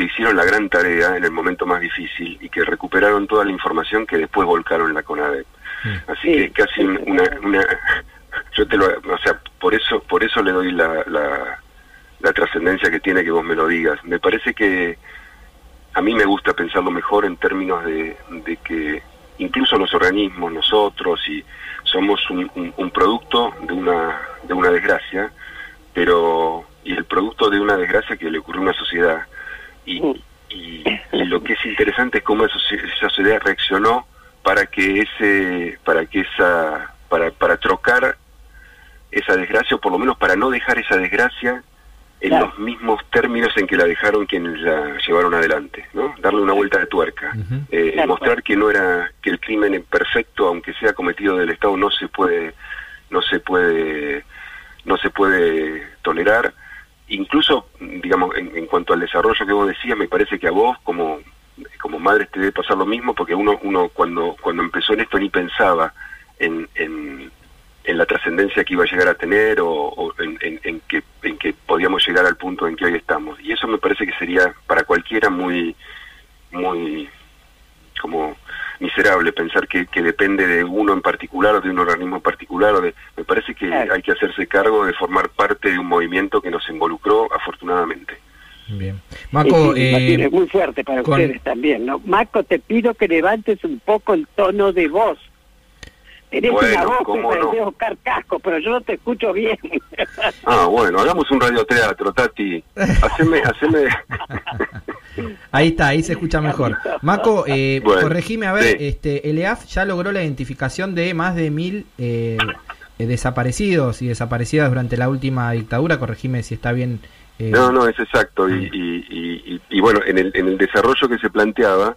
que 0.00 0.06
hicieron 0.06 0.34
la 0.34 0.44
gran 0.46 0.66
tarea 0.70 1.14
en 1.16 1.24
el 1.24 1.30
momento 1.30 1.66
más 1.66 1.78
difícil 1.80 2.38
y 2.40 2.48
que 2.48 2.64
recuperaron 2.64 3.26
toda 3.26 3.44
la 3.44 3.50
información 3.50 4.06
que 4.06 4.16
después 4.16 4.46
volcaron 4.46 4.88
en 4.88 4.94
la 4.94 5.02
CONADEP. 5.02 5.46
Así 6.06 6.20
Sí, 6.22 6.32
que 6.32 6.50
casi 6.52 6.74
sí, 6.80 6.86
una, 7.06 7.22
una, 7.42 7.66
yo 8.56 8.66
te 8.66 8.76
lo, 8.78 8.86
o 8.86 9.18
sea, 9.18 9.38
por 9.58 9.74
eso, 9.74 10.00
por 10.04 10.24
eso 10.24 10.42
le 10.42 10.52
doy 10.52 10.72
la, 10.72 11.04
la, 11.06 11.58
la 12.20 12.32
trascendencia 12.32 12.90
que 12.90 13.00
tiene 13.00 13.22
que 13.22 13.30
vos 13.30 13.44
me 13.44 13.54
lo 13.54 13.66
digas. 13.66 14.02
Me 14.04 14.18
parece 14.18 14.54
que 14.54 14.96
a 15.92 16.00
mí 16.00 16.14
me 16.14 16.24
gusta 16.24 16.54
pensarlo 16.54 16.90
mejor 16.90 17.26
en 17.26 17.36
términos 17.36 17.84
de, 17.84 18.16
de 18.30 18.56
que 18.58 19.02
incluso 19.36 19.76
los 19.76 19.92
organismos, 19.92 20.50
nosotros, 20.50 21.20
y 21.28 21.44
somos 21.84 22.20
un, 22.30 22.50
un- 22.54 22.72
un 22.74 22.90
producto 22.90 23.52
de 23.66 23.74
una, 23.74 24.18
de 24.44 24.54
una 24.54 24.70
desgracia, 24.70 25.30
pero 25.92 26.64
y 26.84 26.94
el 26.94 27.04
producto 27.04 27.50
de 27.50 27.60
una 27.60 27.76
desgracia 27.76 28.16
que 28.16 28.30
le 28.30 28.38
ocurrió 28.38 28.60
a 28.62 28.64
una 28.64 28.72
sociedad. 28.72 29.26
Y, 29.86 29.98
y, 30.50 30.84
y 31.12 31.24
lo 31.24 31.42
que 31.42 31.54
es 31.54 31.64
interesante 31.64 32.18
es 32.18 32.24
cómo 32.24 32.44
esa, 32.44 32.56
socie- 32.58 32.84
esa 32.84 33.08
sociedad 33.08 33.40
reaccionó 33.44 34.06
para 34.42 34.66
que 34.66 35.00
ese, 35.00 35.78
para 35.84 36.06
que 36.06 36.20
esa, 36.20 36.94
para, 37.08 37.30
para 37.30 37.56
trocar 37.56 38.16
esa 39.10 39.36
desgracia, 39.36 39.76
o 39.76 39.80
por 39.80 39.92
lo 39.92 39.98
menos 39.98 40.16
para 40.18 40.36
no 40.36 40.50
dejar 40.50 40.78
esa 40.78 40.96
desgracia 40.96 41.62
en 42.22 42.28
Claro. 42.30 42.46
los 42.46 42.58
mismos 42.58 43.00
términos 43.10 43.50
en 43.56 43.66
que 43.66 43.76
la 43.78 43.84
dejaron 43.84 44.26
quienes 44.26 44.58
la 44.60 44.98
llevaron 45.06 45.32
adelante, 45.34 45.86
¿no? 45.94 46.14
Darle 46.20 46.42
una 46.42 46.52
vuelta 46.52 46.78
de 46.78 46.86
tuerca. 46.86 47.32
Eh, 47.70 47.92
Claro. 47.94 48.08
mostrar 48.08 48.42
que 48.42 48.56
no 48.56 48.70
era 48.70 49.10
que 49.22 49.30
el 49.30 49.40
crimen 49.40 49.82
perfecto, 49.88 50.46
aunque 50.48 50.74
sea 50.74 50.92
cometido 50.92 51.36
del 51.36 51.48
Estado, 51.50 51.76
no 51.78 51.90
se 51.90 52.08
puede, 52.08 52.52
no 53.08 53.22
se 53.22 53.40
puede, 53.40 54.24
no 54.84 54.96
se 54.98 55.08
puede 55.10 55.86
tolerar. 56.02 56.52
Incluso, 57.10 57.66
digamos, 57.80 58.36
en, 58.36 58.56
en 58.56 58.66
cuanto 58.66 58.92
al 58.92 59.00
desarrollo 59.00 59.46
que 59.46 59.52
vos 59.52 59.68
decías, 59.68 59.98
me 59.98 60.08
parece 60.08 60.38
que 60.38 60.48
a 60.48 60.52
vos 60.52 60.78
como 60.82 61.18
como 61.80 61.98
madre 61.98 62.26
te 62.26 62.38
debe 62.40 62.52
pasar 62.52 62.76
lo 62.76 62.86
mismo, 62.86 63.14
porque 63.14 63.34
uno 63.34 63.58
uno 63.62 63.88
cuando 63.90 64.36
cuando 64.40 64.62
empezó 64.62 64.94
en 64.94 65.00
esto 65.00 65.18
ni 65.18 65.28
pensaba 65.28 65.92
en, 66.38 66.68
en, 66.74 67.30
la 67.84 68.06
trascendencia 68.06 68.64
que 68.64 68.74
iba 68.74 68.84
a 68.84 68.86
llegar 68.86 69.08
a 69.08 69.14
tener 69.14 69.60
o, 69.60 69.68
o 69.68 70.14
en 70.18 70.80
que 70.88 71.02
en 71.22 71.36
que 71.36 71.52
podíamos 71.52 72.06
llegar 72.06 72.24
al 72.24 72.36
punto 72.36 72.66
en 72.66 72.76
que 72.76 72.84
hoy 72.84 72.94
estamos. 72.94 73.38
Y 73.40 73.52
eso 73.52 73.66
me 73.66 73.78
parece 73.78 74.06
que 74.06 74.16
sería 74.16 74.54
para 74.66 74.84
cualquiera 74.84 75.28
muy 75.28 75.74
muy 76.52 77.10
como 78.00 78.36
miserable 78.80 79.32
pensar 79.32 79.68
que, 79.68 79.86
que 79.86 80.02
depende 80.02 80.46
de 80.46 80.64
uno 80.64 80.92
en 80.92 81.02
particular 81.02 81.54
o 81.54 81.60
de 81.60 81.70
un 81.70 81.78
organismo 81.78 82.16
en 82.16 82.22
particular. 82.22 82.74
O 82.74 82.80
de, 82.80 82.94
me 83.16 83.24
parece 83.24 83.54
que 83.54 83.66
Claro. 83.68 83.94
hay 83.94 84.02
que 84.02 84.12
hacerse 84.12 84.46
cargo 84.46 84.84
de 84.86 84.92
formar 84.94 85.28
parte 85.28 85.70
de 85.70 85.78
un 85.78 85.86
movimiento 85.86 86.40
que 86.40 86.50
nos 86.50 86.68
involucró 86.68 87.28
afortunadamente. 87.32 88.14
Bien. 88.68 89.00
Maco, 89.32 89.74
Sí, 89.74 89.84
sí, 89.86 89.92
Martín, 89.92 90.20
eh, 90.20 90.24
es 90.26 90.32
muy 90.32 90.46
fuerte 90.48 90.84
para 90.84 91.02
con- 91.02 91.14
ustedes 91.20 91.42
también, 91.42 91.84
¿no? 91.86 92.00
Maco, 92.04 92.42
te 92.44 92.58
pido 92.58 92.94
que 92.94 93.08
levantes 93.08 93.62
un 93.64 93.80
poco 93.80 94.14
el 94.14 94.26
tono 94.28 94.72
de 94.72 94.88
voz. 94.88 95.18
Tenés 96.30 96.52
Bueno, 96.52 96.68
una 96.74 96.84
voz 96.84 96.98
que 96.98 97.04
cómo 97.04 97.22
no. 97.22 97.28
parece 97.40 97.60
Oscar 97.62 97.96
Casco, 98.04 98.38
pero 98.38 98.58
yo 98.58 98.70
no 98.70 98.80
te 98.82 98.94
escucho 98.94 99.32
bien. 99.32 99.58
Ah, 100.44 100.66
bueno, 100.66 100.98
hagamos 101.00 101.30
un 101.30 101.40
radioteatro, 101.40 102.12
Tati. 102.12 102.62
Haceme, 102.76 103.42
haceme... 103.42 103.84
ahí 105.52 105.68
está, 105.68 105.88
ahí 105.88 106.02
se 106.02 106.12
escucha 106.12 106.40
mejor. 106.40 106.76
Maco, 107.02 107.44
eh, 107.46 107.80
Bueno, 107.84 108.02
corregime, 108.02 108.46
a 108.46 108.52
ver, 108.52 108.64
sí. 108.64 108.76
este, 108.80 109.28
el 109.30 109.38
EAF 109.38 109.66
ya 109.66 109.84
logró 109.84 110.12
la 110.12 110.22
identificación 110.22 110.94
de 110.94 111.12
más 111.14 111.34
de 111.36 111.50
mil 111.50 111.86
eh, 111.98 112.38
eh, 112.98 113.06
desaparecidos 113.06 114.02
y 114.02 114.08
desaparecidas 114.08 114.68
durante 114.68 114.96
la 114.96 115.08
última 115.08 115.50
dictadura, 115.52 115.98
corregime 115.98 116.42
si 116.42 116.54
está 116.54 116.72
bien. 116.72 117.00
eh, 117.38 117.50
No, 117.52 117.70
no, 117.72 117.86
es 117.86 117.98
exacto. 117.98 118.48
Y, 118.48 118.70
y, 118.72 119.06
y- 119.10 119.54
y- 119.54 119.60
y 119.70 119.80
bueno, 119.80 120.00
en 120.06 120.18
el, 120.18 120.30
en 120.34 120.48
el 120.48 120.58
desarrollo 120.58 121.08
que 121.08 121.18
se 121.18 121.30
planteaba, 121.30 121.96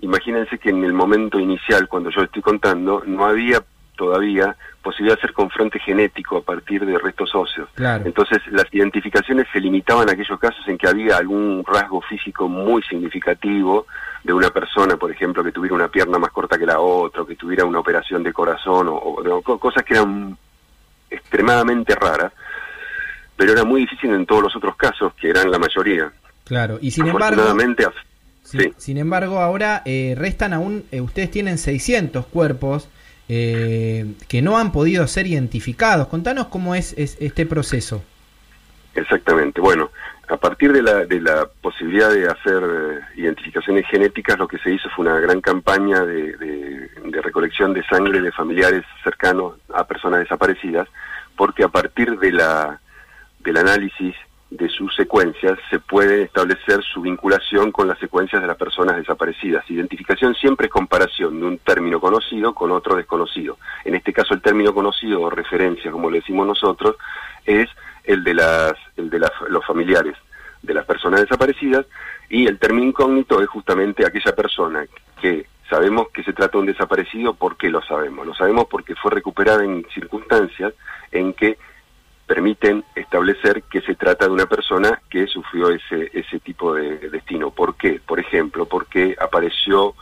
imagínense 0.00 0.58
que 0.58 0.70
en 0.70 0.84
el 0.84 0.92
momento 0.92 1.38
inicial, 1.38 1.88
cuando 1.88 2.10
yo 2.10 2.22
estoy 2.22 2.42
contando, 2.42 3.02
no 3.06 3.24
había 3.26 3.62
todavía 3.96 4.56
posibilidad 4.80 5.16
de 5.16 5.20
hacer 5.22 5.32
confronte 5.34 5.80
genético 5.80 6.36
a 6.36 6.42
partir 6.42 6.86
de 6.86 6.96
restos 6.98 7.34
óseos. 7.34 7.68
Claro. 7.74 8.04
Entonces, 8.06 8.38
las 8.52 8.66
identificaciones 8.72 9.48
se 9.52 9.60
limitaban 9.60 10.08
a 10.08 10.12
aquellos 10.12 10.38
casos 10.38 10.66
en 10.68 10.78
que 10.78 10.86
había 10.88 11.16
algún 11.16 11.64
rasgo 11.66 12.00
físico 12.02 12.48
muy 12.48 12.80
significativo 12.84 13.86
de 14.22 14.32
una 14.32 14.50
persona, 14.50 14.96
por 14.96 15.10
ejemplo, 15.10 15.42
que 15.42 15.50
tuviera 15.50 15.74
una 15.74 15.88
pierna 15.88 16.16
más 16.18 16.30
corta 16.30 16.56
que 16.58 16.64
la 16.66 16.78
otra, 16.78 17.22
o 17.22 17.26
que 17.26 17.34
tuviera 17.34 17.64
una 17.64 17.80
operación 17.80 18.22
de 18.22 18.32
corazón, 18.32 18.86
o, 18.88 18.94
o- 18.94 19.34
o 19.36 19.42
co- 19.42 19.58
cosas 19.58 19.82
que 19.84 19.94
eran 19.94 20.36
extremadamente 21.10 21.94
raras, 21.94 22.32
pero 23.36 23.52
era 23.52 23.64
muy 23.64 23.80
difícil 23.82 24.12
en 24.14 24.26
todos 24.26 24.42
los 24.44 24.56
otros 24.56 24.76
casos, 24.76 25.12
que 25.14 25.30
eran 25.30 25.50
la 25.50 25.58
mayoría. 25.58 26.10
Claro, 26.44 26.78
y 26.80 26.90
sin 26.92 27.06
embargo, 27.08 27.42
sin, 28.48 28.60
sí. 28.60 28.72
sin 28.76 28.98
embargo 28.98 29.40
ahora 29.40 29.82
eh, 29.84 30.14
restan 30.16 30.52
aún, 30.52 30.84
eh, 30.90 31.00
ustedes 31.00 31.30
tienen 31.30 31.58
600 31.58 32.26
cuerpos 32.26 32.88
eh, 33.28 34.06
que 34.28 34.40
no 34.42 34.56
han 34.58 34.72
podido 34.72 35.06
ser 35.06 35.26
identificados. 35.26 36.08
Contanos 36.08 36.46
cómo 36.48 36.74
es, 36.74 36.94
es 36.96 37.16
este 37.20 37.44
proceso. 37.46 38.02
Exactamente. 38.94 39.60
Bueno, 39.60 39.90
a 40.28 40.36
partir 40.36 40.72
de 40.72 40.82
la, 40.82 41.04
de 41.04 41.20
la 41.20 41.46
posibilidad 41.60 42.10
de 42.10 42.26
hacer 42.26 42.62
eh, 42.62 43.00
identificaciones 43.20 43.86
genéticas, 43.90 44.38
lo 44.38 44.48
que 44.48 44.58
se 44.58 44.72
hizo 44.72 44.88
fue 44.90 45.04
una 45.06 45.20
gran 45.20 45.40
campaña 45.40 46.04
de, 46.04 46.36
de- 46.36 46.88
de 47.04 47.22
recolección 47.22 47.72
de 47.72 47.82
sangre 47.84 48.20
de 48.20 48.32
familiares 48.32 48.84
cercanos 49.02 49.54
a 49.74 49.86
personas 49.86 50.20
desaparecidas, 50.20 50.88
porque 51.36 51.64
a 51.64 51.68
partir 51.68 52.18
de 52.18 52.32
la, 52.32 52.80
del 53.40 53.56
análisis 53.56 54.14
de 54.50 54.68
sus 54.68 54.94
secuencias 54.94 55.58
se 55.68 55.78
puede 55.78 56.22
establecer 56.22 56.82
su 56.82 57.02
vinculación 57.02 57.70
con 57.70 57.86
las 57.86 57.98
secuencias 57.98 58.40
de 58.40 58.48
las 58.48 58.56
personas 58.56 58.96
desaparecidas. 58.96 59.70
Identificación 59.70 60.34
siempre 60.34 60.66
es 60.66 60.72
comparación 60.72 61.38
de 61.38 61.46
un 61.46 61.58
término 61.58 62.00
conocido 62.00 62.54
con 62.54 62.72
otro 62.72 62.96
desconocido. 62.96 63.58
En 63.84 63.94
este 63.94 64.12
caso 64.12 64.32
el 64.32 64.40
término 64.40 64.72
conocido 64.72 65.20
o 65.20 65.30
referencia, 65.30 65.90
como 65.90 66.10
le 66.10 66.20
decimos 66.20 66.46
nosotros, 66.46 66.96
es 67.44 67.68
el 68.04 68.24
de 68.24 68.34
las 68.34 68.72
el 68.96 69.10
de 69.10 69.20
los 69.48 69.66
familiares 69.66 70.16
de 70.62 70.74
las 70.74 70.86
personas 70.86 71.20
desaparecidas 71.20 71.86
y 72.30 72.46
el 72.46 72.58
término 72.58 72.86
incógnito 72.86 73.40
es 73.42 73.48
justamente 73.48 74.06
aquella 74.06 74.34
persona 74.34 74.86
que 75.20 75.46
sabemos 75.68 76.08
que 76.08 76.24
se 76.24 76.32
trata 76.32 76.52
de 76.52 76.58
un 76.58 76.66
desaparecido, 76.66 77.34
¿por 77.34 77.56
qué 77.56 77.68
lo 77.68 77.82
sabemos? 77.82 78.26
Lo 78.26 78.34
sabemos 78.34 78.66
porque 78.70 78.94
fue 78.94 79.10
recuperada 79.10 79.62
en 79.64 79.86
circunstancias 79.92 80.72
en 81.12 81.34
que 81.34 81.58
permiten 82.28 82.84
establecer 82.94 83.62
que 83.64 83.80
se 83.80 83.94
trata 83.94 84.26
de 84.26 84.32
una 84.32 84.46
persona 84.46 85.00
que 85.08 85.26
sufrió 85.26 85.70
ese, 85.70 86.10
ese 86.12 86.38
tipo 86.40 86.74
de 86.74 87.10
destino. 87.10 87.50
¿Por 87.50 87.74
qué? 87.74 88.00
Por 88.06 88.20
ejemplo, 88.20 88.66
porque 88.66 89.16
apareció 89.18 89.94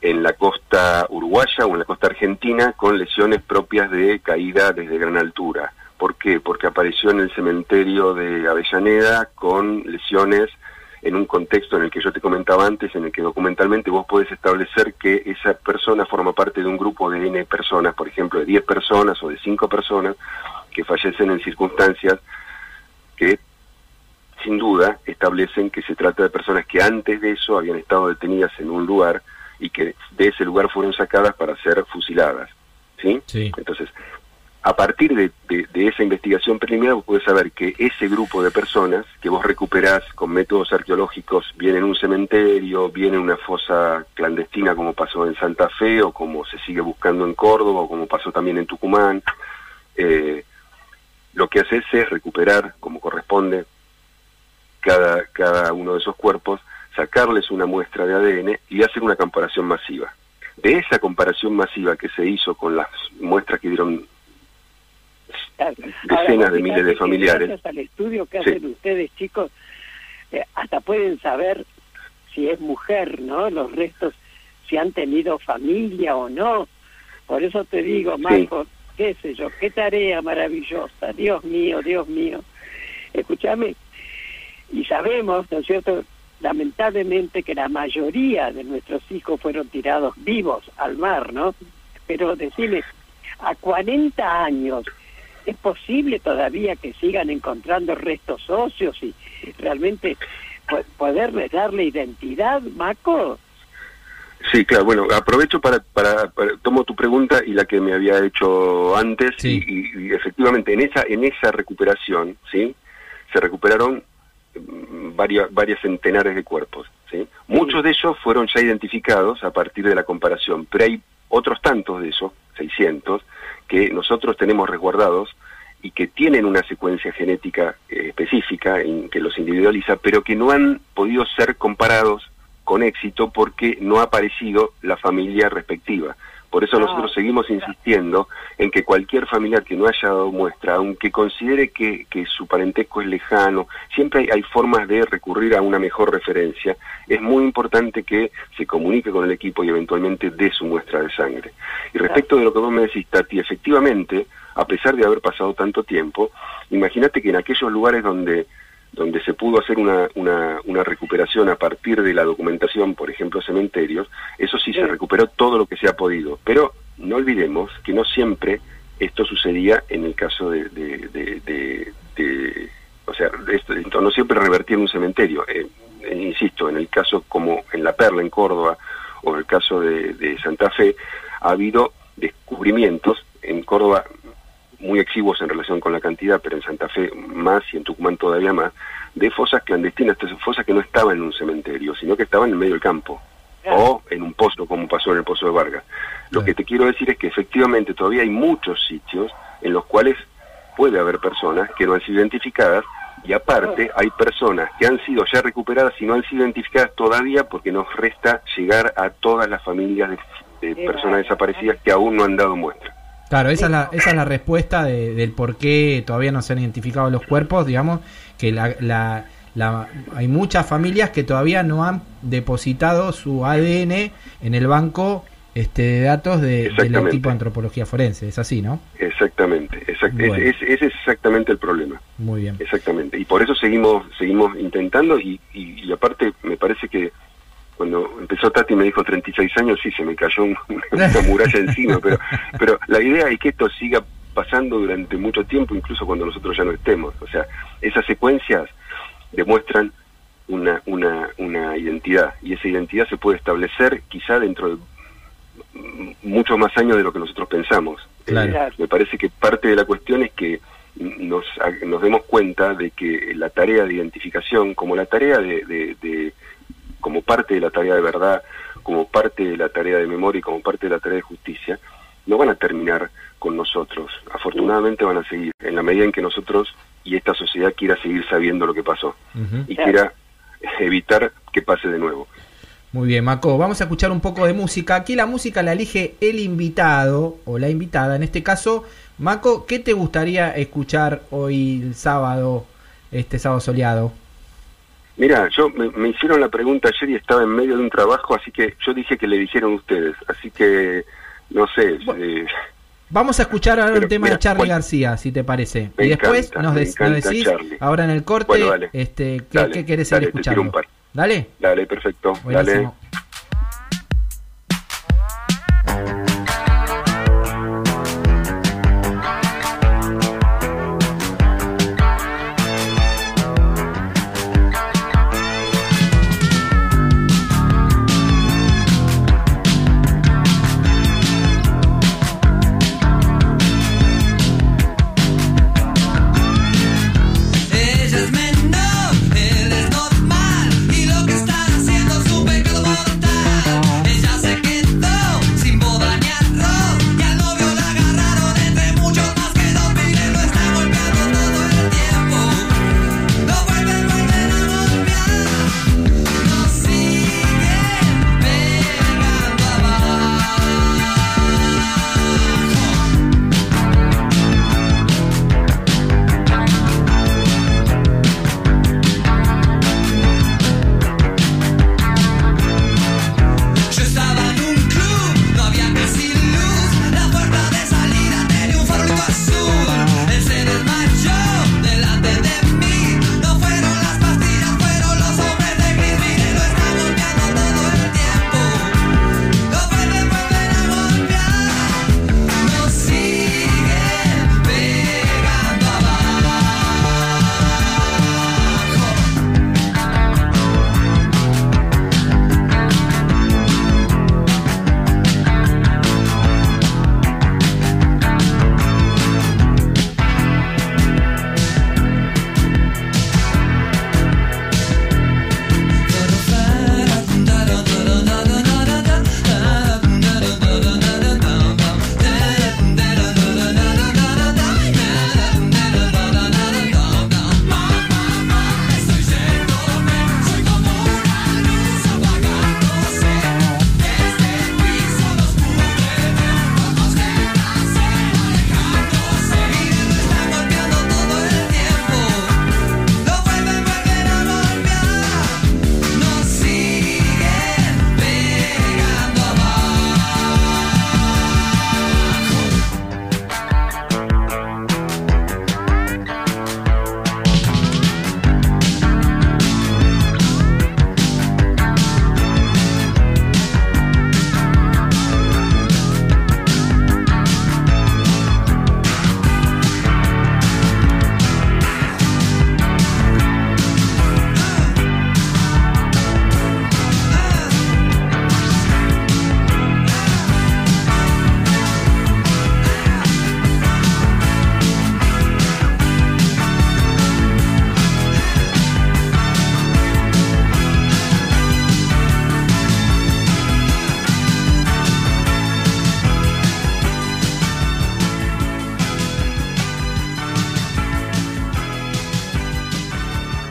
en 0.00 0.22
la 0.22 0.32
costa 0.34 1.06
uruguaya 1.08 1.66
o 1.66 1.72
en 1.72 1.78
la 1.78 1.84
costa 1.84 2.08
argentina 2.08 2.72
con 2.72 2.98
lesiones 2.98 3.40
propias 3.42 3.90
de 3.90 4.18
caída 4.20 4.72
desde 4.72 4.98
gran 4.98 5.16
altura. 5.16 5.72
¿Por 5.96 6.16
qué? 6.16 6.40
Porque 6.40 6.66
apareció 6.66 7.10
en 7.10 7.20
el 7.20 7.34
cementerio 7.34 8.12
de 8.12 8.48
Avellaneda 8.48 9.30
con 9.34 9.82
lesiones 9.86 10.50
en 11.02 11.14
un 11.14 11.26
contexto 11.26 11.76
en 11.76 11.84
el 11.84 11.90
que 11.90 12.00
yo 12.00 12.12
te 12.12 12.20
comentaba 12.20 12.66
antes, 12.66 12.94
en 12.94 13.04
el 13.04 13.12
que 13.12 13.22
documentalmente 13.22 13.90
vos 13.90 14.04
podés 14.06 14.30
establecer 14.32 14.94
que 14.94 15.22
esa 15.26 15.54
persona 15.54 16.04
forma 16.06 16.32
parte 16.32 16.60
de 16.60 16.66
un 16.66 16.76
grupo 16.76 17.08
de 17.08 17.24
N 17.26 17.44
personas, 17.44 17.94
por 17.94 18.08
ejemplo, 18.08 18.40
de 18.40 18.46
10 18.46 18.64
personas 18.64 19.22
o 19.22 19.28
de 19.28 19.38
5 19.38 19.68
personas, 19.68 20.16
que 20.78 20.84
fallecen 20.84 21.28
en 21.32 21.40
circunstancias 21.40 22.20
que 23.16 23.40
sin 24.44 24.58
duda 24.58 25.00
establecen 25.06 25.70
que 25.70 25.82
se 25.82 25.96
trata 25.96 26.22
de 26.22 26.30
personas 26.30 26.66
que 26.66 26.80
antes 26.80 27.20
de 27.20 27.32
eso 27.32 27.58
habían 27.58 27.78
estado 27.78 28.06
detenidas 28.06 28.52
en 28.60 28.70
un 28.70 28.86
lugar 28.86 29.20
y 29.58 29.70
que 29.70 29.96
de 30.12 30.28
ese 30.28 30.44
lugar 30.44 30.70
fueron 30.70 30.92
sacadas 30.92 31.34
para 31.34 31.56
ser 31.64 31.84
fusiladas. 31.86 32.48
¿Sí? 33.02 33.20
Sí. 33.26 33.50
Entonces, 33.56 33.88
a 34.62 34.76
partir 34.76 35.16
de, 35.16 35.32
de- 35.48 35.66
de 35.66 35.88
esa 35.88 36.04
investigación 36.04 36.60
preliminar, 36.60 36.94
vos 36.94 37.04
podés 37.04 37.24
saber 37.24 37.50
que 37.50 37.74
ese 37.76 38.06
grupo 38.06 38.40
de 38.44 38.52
personas 38.52 39.04
que 39.20 39.28
vos 39.28 39.44
recuperás 39.44 40.04
con 40.14 40.30
métodos 40.30 40.72
arqueológicos, 40.72 41.52
bien 41.56 41.74
en 41.74 41.82
un 41.82 41.96
cementerio, 41.96 42.88
bien 42.90 43.14
en 43.14 43.20
una 43.20 43.36
fosa 43.36 44.06
clandestina 44.14 44.76
como 44.76 44.92
pasó 44.92 45.26
en 45.26 45.34
Santa 45.34 45.68
Fe, 45.70 46.02
o 46.02 46.12
como 46.12 46.44
se 46.44 46.56
sigue 46.60 46.80
buscando 46.82 47.24
en 47.24 47.34
Córdoba, 47.34 47.80
o 47.80 47.88
como 47.88 48.06
pasó 48.06 48.30
también 48.30 48.58
en 48.58 48.66
Tucumán, 48.66 49.24
eh, 49.96 50.44
lo 51.34 51.48
que 51.48 51.60
haces 51.60 51.84
es 51.92 52.10
recuperar, 52.10 52.74
como 52.80 53.00
corresponde, 53.00 53.64
cada, 54.80 55.24
cada 55.26 55.72
uno 55.72 55.94
de 55.94 55.98
esos 56.00 56.16
cuerpos, 56.16 56.60
sacarles 56.96 57.50
una 57.50 57.66
muestra 57.66 58.06
de 58.06 58.14
ADN 58.14 58.58
y 58.68 58.82
hacer 58.82 59.02
una 59.02 59.16
comparación 59.16 59.66
masiva. 59.66 60.12
De 60.56 60.72
esa 60.78 60.98
comparación 60.98 61.54
masiva 61.54 61.96
que 61.96 62.08
se 62.08 62.26
hizo 62.26 62.54
con 62.54 62.74
las 62.76 62.88
muestras 63.20 63.60
que 63.60 63.68
dieron 63.68 64.06
Decenas 66.04 66.52
de 66.52 66.62
miles 66.62 66.84
de 66.86 66.96
familiares. 66.96 67.48
Gracias 67.48 67.66
al 67.66 67.78
estudio 67.78 68.26
que 68.26 68.42
Sí. 68.42 68.50
hacen 68.50 68.66
ustedes, 68.66 69.10
chicos, 69.16 69.50
eh, 70.32 70.44
hasta 70.54 70.80
pueden 70.80 71.20
saber 71.20 71.64
si 72.34 72.48
es 72.48 72.60
mujer, 72.60 73.20
¿no? 73.20 73.50
Los 73.50 73.72
restos, 73.72 74.14
si 74.68 74.76
han 74.76 74.92
tenido 74.92 75.38
familia 75.38 76.16
o 76.16 76.28
no. 76.28 76.68
Por 77.26 77.42
eso 77.42 77.64
te 77.64 77.82
digo, 77.82 78.16
Marco, 78.18 78.66
qué 78.98 79.14
sé 79.22 79.32
yo, 79.34 79.48
qué 79.60 79.70
tarea 79.70 80.20
maravillosa. 80.20 81.12
Dios 81.14 81.42
mío, 81.44 81.80
Dios 81.82 82.06
mío. 82.08 82.40
Escúchame, 83.14 83.74
y 84.72 84.84
sabemos, 84.84 85.46
¿no 85.50 85.58
es 85.58 85.66
cierto?, 85.66 86.04
lamentablemente 86.40 87.42
que 87.42 87.54
la 87.54 87.68
mayoría 87.68 88.52
de 88.52 88.62
nuestros 88.64 89.02
hijos 89.10 89.40
fueron 89.40 89.68
tirados 89.68 90.14
vivos 90.18 90.62
al 90.76 90.96
mar, 90.98 91.32
¿no? 91.32 91.54
Pero 92.06 92.36
decime, 92.36 92.82
a 93.40 93.54
40 93.54 94.44
años, 94.44 94.84
¿es 95.46 95.56
posible 95.56 96.18
todavía 96.20 96.76
que 96.76 96.92
sigan 96.94 97.30
encontrando 97.30 97.94
restos 97.94 98.48
óseos 98.50 98.96
y 99.02 99.14
realmente 99.58 100.16
po- 100.68 100.84
poderles 100.96 101.50
darle 101.50 101.84
identidad, 101.84 102.62
Maco? 102.62 103.38
Sí, 104.52 104.64
claro, 104.64 104.84
bueno, 104.84 105.06
aprovecho 105.14 105.60
para, 105.60 105.80
para, 105.80 106.30
para- 106.30 106.56
tomo 106.62 106.84
tu 106.84 106.94
pregunta 106.94 107.42
y 107.44 107.52
la 107.52 107.64
que 107.64 107.80
me 107.80 107.92
había 107.92 108.24
hecho 108.24 108.96
antes 108.96 109.34
Sí. 109.38 109.62
y, 109.66 110.06
y- 110.08 110.12
efectivamente 110.14 110.72
en 110.72 110.80
esa 110.80 111.02
en 111.02 111.24
esa 111.24 111.50
recuperación, 111.52 112.36
¿sí? 112.50 112.74
Se 113.32 113.40
recuperaron 113.40 114.02
mm, 114.54 115.16
varias 115.16 115.52
varias 115.52 115.80
centenares 115.80 116.34
de 116.34 116.44
cuerpos, 116.44 116.86
¿sí? 117.10 117.26
Muchos 117.48 117.82
de 117.82 117.90
ellos 117.90 118.16
fueron 118.22 118.46
ya 118.54 118.60
identificados 118.62 119.42
a 119.44 119.50
partir 119.50 119.84
de 119.86 119.94
la 119.94 120.04
comparación, 120.04 120.66
pero 120.70 120.84
hay 120.84 121.00
otros 121.28 121.60
tantos 121.60 122.00
de 122.00 122.08
esos, 122.10 122.32
600, 122.56 123.20
que 123.66 123.90
nosotros 123.90 124.36
tenemos 124.36 124.68
resguardados 124.70 125.36
y 125.82 125.90
que 125.90 126.06
tienen 126.06 126.44
una 126.46 126.62
secuencia 126.62 127.12
genética 127.12 127.76
eh, 127.88 128.06
específica 128.08 128.80
en 128.80 129.10
que 129.10 129.20
los 129.20 129.36
individualiza, 129.38 129.96
pero 129.96 130.22
que 130.22 130.34
no 130.36 130.50
han 130.52 130.80
podido 130.94 131.26
ser 131.36 131.56
comparados 131.56 132.30
con 132.68 132.82
éxito 132.82 133.30
porque 133.30 133.78
no 133.80 133.98
ha 133.98 134.02
aparecido 134.02 134.74
la 134.82 134.98
familia 134.98 135.48
respectiva. 135.48 136.14
Por 136.50 136.64
eso 136.64 136.76
Ah. 136.76 136.80
nosotros 136.80 137.14
seguimos 137.14 137.48
insistiendo 137.48 138.28
en 138.58 138.70
que 138.70 138.84
cualquier 138.84 139.26
familiar 139.26 139.64
que 139.64 139.74
no 139.74 139.86
haya 139.86 140.08
dado 140.08 140.30
muestra, 140.30 140.74
aunque 140.74 141.10
considere 141.10 141.70
que, 141.70 142.04
que 142.10 142.26
su 142.26 142.46
parentesco 142.46 143.00
es 143.00 143.06
lejano, 143.06 143.68
siempre 143.94 144.20
hay, 144.20 144.28
hay 144.34 144.42
formas 144.42 144.86
de 144.86 145.02
recurrir 145.06 145.56
a 145.56 145.62
una 145.62 145.78
mejor 145.78 146.12
referencia. 146.12 146.76
Es 147.06 147.22
muy 147.22 147.42
importante 147.42 148.02
que 148.02 148.32
se 148.58 148.66
comunique 148.66 149.10
con 149.10 149.24
el 149.24 149.32
equipo 149.32 149.64
y 149.64 149.70
eventualmente 149.70 150.28
dé 150.30 150.50
su 150.50 150.66
muestra 150.66 151.00
de 151.00 151.10
sangre. 151.10 151.52
Y 151.94 151.98
respecto 151.98 152.36
de 152.36 152.44
lo 152.44 152.52
que 152.52 152.58
vos 152.58 152.70
me 152.70 152.82
decís, 152.82 153.06
Tati, 153.08 153.38
efectivamente, 153.38 154.26
a 154.56 154.66
pesar 154.66 154.94
de 154.94 155.06
haber 155.06 155.22
pasado 155.22 155.54
tanto 155.54 155.84
tiempo, 155.84 156.32
imagínate 156.68 157.22
que 157.22 157.30
en 157.30 157.36
aquellos 157.36 157.72
lugares 157.72 158.02
donde 158.02 158.46
donde 158.98 159.22
se 159.22 159.32
pudo 159.32 159.60
hacer 159.60 159.78
una, 159.78 160.08
una, 160.16 160.58
una 160.66 160.84
recuperación 160.84 161.48
a 161.48 161.56
partir 161.56 162.02
de 162.02 162.12
la 162.12 162.24
documentación, 162.24 162.94
por 162.94 163.10
ejemplo, 163.10 163.40
cementerios, 163.40 164.08
eso 164.36 164.58
sí, 164.58 164.72
Sí. 164.72 164.80
se 164.80 164.86
recuperó 164.86 165.26
todo 165.28 165.56
lo 165.56 165.66
que 165.66 165.76
se 165.76 165.88
ha 165.88 165.96
podido. 165.96 166.38
Pero 166.44 166.72
no 166.98 167.16
olvidemos 167.16 167.70
que 167.84 167.92
no 167.92 168.04
siempre 168.04 168.60
esto 169.00 169.24
sucedía 169.24 169.84
en 169.88 170.04
el 170.04 170.14
caso 170.14 170.50
de... 170.50 170.64
de, 170.70 170.98
de- 171.08 171.40
de- 171.46 171.92
de- 172.16 172.68
o 173.06 173.14
sea, 173.14 173.30
esto, 173.52 173.72
esto 173.72 174.00
no 174.02 174.10
siempre 174.10 174.38
revertía 174.38 174.74
en 174.76 174.82
un 174.82 174.88
cementerio. 174.88 175.44
Eh, 175.48 175.66
eh, 176.02 176.14
insisto, 176.16 176.68
en 176.68 176.76
el 176.76 176.88
caso 176.88 177.24
como 177.28 177.62
en 177.72 177.82
La 177.84 177.94
Perla, 177.94 178.20
en 178.20 178.28
Córdoba, 178.28 178.76
o 179.22 179.32
en 179.32 179.38
el 179.38 179.46
caso 179.46 179.80
de, 179.80 180.12
de 180.14 180.38
Santa 180.40 180.68
Fe, 180.70 180.94
ha 181.40 181.50
habido 181.50 181.92
descubrimientos 182.16 183.24
en 183.42 183.62
Córdoba 183.62 184.04
muy 184.80 185.00
exiguos 185.00 185.40
en 185.40 185.48
relación 185.48 185.80
con 185.80 185.92
la 185.92 186.00
cantidad, 186.00 186.40
pero 186.40 186.56
en 186.56 186.62
Santa 186.62 186.88
Fe 186.88 187.10
más 187.14 187.62
y 187.72 187.78
en 187.78 187.84
Tucumán 187.84 188.16
todavía 188.16 188.52
más, 188.52 188.72
de 189.14 189.30
fosas 189.30 189.62
clandestinas, 189.62 190.16
fosas 190.44 190.64
que 190.64 190.72
no 190.72 190.80
estaban 190.80 191.16
en 191.16 191.22
un 191.22 191.32
cementerio, 191.32 191.94
sino 191.96 192.16
que 192.16 192.22
estaban 192.22 192.50
en 192.50 192.58
medio 192.58 192.74
del 192.74 192.80
campo 192.80 193.20
o 193.70 194.02
en 194.10 194.22
un 194.22 194.32
pozo, 194.32 194.66
como 194.66 194.88
pasó 194.88 195.12
en 195.12 195.18
el 195.18 195.24
pozo 195.24 195.46
de 195.46 195.52
Vargas. 195.52 195.84
Lo 196.30 196.44
que 196.44 196.54
te 196.54 196.64
quiero 196.64 196.86
decir 196.86 197.10
es 197.10 197.18
que 197.18 197.26
efectivamente 197.26 197.92
todavía 197.92 198.22
hay 198.22 198.30
muchos 198.30 198.84
sitios 198.86 199.32
en 199.60 199.72
los 199.72 199.84
cuales 199.86 200.16
puede 200.76 200.98
haber 200.98 201.18
personas 201.18 201.70
que 201.76 201.86
no 201.86 201.94
han 201.94 202.00
sido 202.00 202.20
identificadas 202.20 202.84
y 203.24 203.32
aparte 203.32 203.90
hay 203.96 204.10
personas 204.10 204.70
que 204.78 204.86
han 204.86 205.04
sido 205.04 205.24
ya 205.30 205.42
recuperadas 205.42 205.92
y 206.00 206.06
no 206.06 206.14
han 206.14 206.22
sido 206.22 206.44
identificadas 206.44 206.94
todavía 206.94 207.48
porque 207.48 207.72
nos 207.72 207.92
resta 207.96 208.42
llegar 208.56 208.94
a 208.96 209.10
todas 209.10 209.48
las 209.48 209.62
familias 209.62 210.10
de, 210.60 210.74
de 210.74 210.86
personas 210.86 211.18
desaparecidas 211.18 211.78
que 211.82 211.90
aún 211.90 212.16
no 212.16 212.24
han 212.24 212.36
dado 212.36 212.54
muestra. 212.56 212.97
Claro, 213.28 213.50
esa 213.50 213.66
es 213.66 213.70
la, 213.72 213.88
esa 213.92 214.10
es 214.10 214.16
la 214.16 214.24
respuesta 214.24 214.84
de- 214.84 215.14
del 215.14 215.32
por 215.32 215.56
qué 215.56 216.02
todavía 216.06 216.32
no 216.32 216.40
se 216.42 216.52
han 216.54 216.60
identificado 216.60 217.10
los 217.10 217.22
cuerpos, 217.26 217.66
digamos, 217.66 218.00
que 218.38 218.52
la, 218.52 218.74
la, 218.80 219.26
la- 219.54 219.88
hay 220.14 220.28
muchas 220.28 220.66
familias 220.66 221.10
que 221.10 221.24
todavía 221.24 221.62
no 221.62 221.84
han 221.84 222.02
depositado 222.22 223.12
su 223.12 223.44
ADN 223.44 224.12
en 224.40 224.54
el 224.54 224.66
banco 224.66 225.24
este, 225.54 225.82
de 225.82 226.00
datos 226.02 226.40
de, 226.40 226.70
del 226.70 226.94
equipo 227.08 227.28
de 227.30 227.32
antropología 227.32 227.84
forense, 227.84 228.28
es 228.28 228.38
así, 228.38 228.62
¿no? 228.62 228.80
Exactamente, 228.98 229.76
exact- 229.92 230.16
Bueno. 230.16 230.34
ese- 230.36 230.72
ese 230.72 230.86
es 230.86 230.92
exactamente 230.94 231.50
el 231.52 231.58
problema, 231.58 232.00
Muy 232.18 232.42
bien. 232.42 232.56
exactamente. 232.60 233.18
Y 233.18 233.24
por 233.24 233.42
eso 233.42 233.54
seguimos 233.56 234.04
seguimos 234.18 234.56
intentando 234.58 235.18
y, 235.18 235.40
y, 235.52 235.84
y 235.84 235.92
aparte 235.92 236.32
me 236.44 236.56
parece 236.56 236.88
que 236.88 237.12
cuando 237.78 238.16
empezó 238.20 238.50
Tati 238.50 238.74
me 238.74 238.84
dijo 238.84 239.02
36 239.02 239.56
años, 239.56 239.78
sí, 239.82 239.90
se 239.92 240.04
me 240.04 240.14
cayó 240.14 240.44
un- 240.44 240.58
una 240.92 241.08
muralla 241.26 241.58
encima, 241.60 241.98
pero, 242.00 242.18
pero 242.58 242.78
la 242.88 243.00
idea 243.00 243.28
es 243.28 243.38
que 243.38 243.48
esto 243.50 243.68
siga 243.70 244.04
pasando 244.34 244.78
durante 244.78 245.16
mucho 245.16 245.44
tiempo, 245.44 245.74
incluso 245.74 246.04
cuando 246.04 246.26
nosotros 246.26 246.56
ya 246.56 246.64
no 246.64 246.72
estemos. 246.72 247.14
O 247.20 247.26
sea, 247.28 247.46
esas 247.80 248.04
secuencias 248.04 248.68
demuestran 249.32 249.92
una, 250.48 250.82
una, 250.86 251.28
una 251.38 251.76
identidad 251.76 252.34
y 252.42 252.52
esa 252.54 252.68
identidad 252.68 253.08
se 253.08 253.16
puede 253.16 253.38
establecer 253.38 254.02
quizá 254.08 254.38
dentro 254.38 254.68
de 254.70 254.76
muchos 256.22 256.58
más 256.58 256.76
años 256.76 256.96
de 256.96 257.02
lo 257.02 257.12
que 257.12 257.18
nosotros 257.18 257.48
pensamos. 257.48 258.00
Claro. 258.24 258.52
Eh, 258.52 258.72
me 258.78 258.88
parece 258.88 259.16
que 259.18 259.28
parte 259.30 259.68
de 259.68 259.76
la 259.76 259.84
cuestión 259.84 260.22
es 260.22 260.32
que 260.32 260.60
nos, 260.96 261.44
nos 261.86 262.02
demos 262.02 262.24
cuenta 262.24 262.74
de 262.74 262.90
que 262.90 263.32
la 263.34 263.50
tarea 263.50 263.84
de 263.84 263.94
identificación, 263.94 264.74
como 264.74 264.96
la 264.96 265.06
tarea 265.06 265.38
de, 265.38 265.64
de- 265.64 265.96
de- 266.02 266.32
como 267.00 267.22
parte 267.22 267.54
de 267.54 267.60
la 267.60 267.70
tarea 267.70 267.94
de 267.94 268.00
verdad, 268.00 268.42
como 268.82 269.06
parte 269.06 269.44
de 269.44 269.56
la 269.56 269.68
tarea 269.68 269.98
de 269.98 270.06
memoria 270.06 270.38
y 270.38 270.42
como 270.42 270.60
parte 270.60 270.86
de 270.86 270.94
la 270.94 271.00
tarea 271.00 271.16
de 271.16 271.22
justicia, 271.22 271.78
no 272.26 272.38
van 272.38 272.50
a 272.50 272.54
terminar 272.54 273.10
con 273.38 273.56
nosotros. 273.56 274.10
Afortunadamente 274.32 275.04
van 275.04 275.18
a 275.18 275.28
seguir, 275.28 275.52
en 275.60 275.76
la 275.76 275.82
medida 275.82 276.04
en 276.04 276.12
que 276.12 276.22
nosotros 276.22 276.74
y 277.04 277.16
esta 277.16 277.34
sociedad 277.34 277.72
quiera 277.76 278.00
seguir 278.02 278.24
sabiendo 278.28 278.66
lo 278.66 278.74
que 278.74 278.82
pasó 278.82 279.14
y 279.66 279.76
quiera 279.76 280.12
evitar 280.78 281.32
que 281.52 281.62
pase 281.62 281.88
de 281.88 281.98
nuevo. 281.98 282.26
Muy 282.92 283.06
bien, 283.06 283.24
Maco. 283.24 283.58
Vamos 283.58 283.80
a 283.80 283.84
escuchar 283.84 284.10
un 284.10 284.20
poco 284.20 284.46
de 284.46 284.54
música. 284.54 284.96
Aquí 284.96 285.14
la 285.14 285.26
música 285.26 285.62
la 285.62 285.72
elige 285.72 286.16
el 286.20 286.38
invitado 286.38 287.36
o 287.44 287.58
la 287.58 287.68
invitada. 287.68 288.16
En 288.16 288.22
este 288.22 288.42
caso, 288.42 288.84
Maco, 289.18 289.66
¿qué 289.66 289.78
te 289.78 289.92
gustaría 289.92 290.50
escuchar 290.52 291.22
hoy 291.30 291.82
el 291.82 291.94
sábado, 291.94 292.64
este 293.12 293.38
sábado 293.38 293.60
soleado? 293.60 294.12
Mira, 295.18 295.48
yo 295.56 295.68
me, 295.70 295.90
me 295.90 296.08
hicieron 296.10 296.40
la 296.40 296.48
pregunta 296.48 296.88
ayer 296.88 297.10
y 297.10 297.14
estaba 297.16 297.42
en 297.42 297.48
medio 297.50 297.76
de 297.76 297.82
un 297.82 297.90
trabajo, 297.90 298.34
así 298.36 298.50
que 298.50 298.74
yo 298.86 298.94
dije 298.94 299.18
que 299.18 299.26
le 299.26 299.36
dijeron 299.36 299.74
ustedes, 299.74 300.14
así 300.28 300.50
que 300.50 301.04
no 301.50 301.66
sé. 301.74 301.98
Bueno, 302.06 302.24
eh, 302.24 302.46
Vamos 303.10 303.38
a 303.40 303.42
escuchar 303.42 303.80
ahora 303.80 303.98
un 304.00 304.06
tema 304.08 304.24
mira, 304.24 304.36
de 304.36 304.38
Charlie 304.40 304.68
García, 304.68 305.16
si 305.16 305.32
te 305.32 305.42
parece. 305.42 305.90
Y 305.98 306.08
después 306.10 306.46
encanta, 306.50 306.62
nos, 306.62 306.74
des- 306.74 306.94
decís, 306.94 307.44
Charlie. 307.44 307.76
ahora 307.80 308.04
en 308.04 308.10
el 308.10 308.22
corte, 308.22 308.46
Bueno, 308.48 308.66
dale. 308.70 308.90
este, 308.92 309.38
¿qué, 309.50 309.58
Dale, 309.58 309.72
qué 309.72 309.84
querés 309.86 310.10
dale, 310.10 310.22
ir 310.24 310.28
escuchando? 310.28 310.72
Dale. 311.14 311.48
dale, 311.58 311.86
perfecto, 311.86 312.34
dale. 312.44 312.52
Buenísimo. 312.54 312.96
Ella 313.10 313.20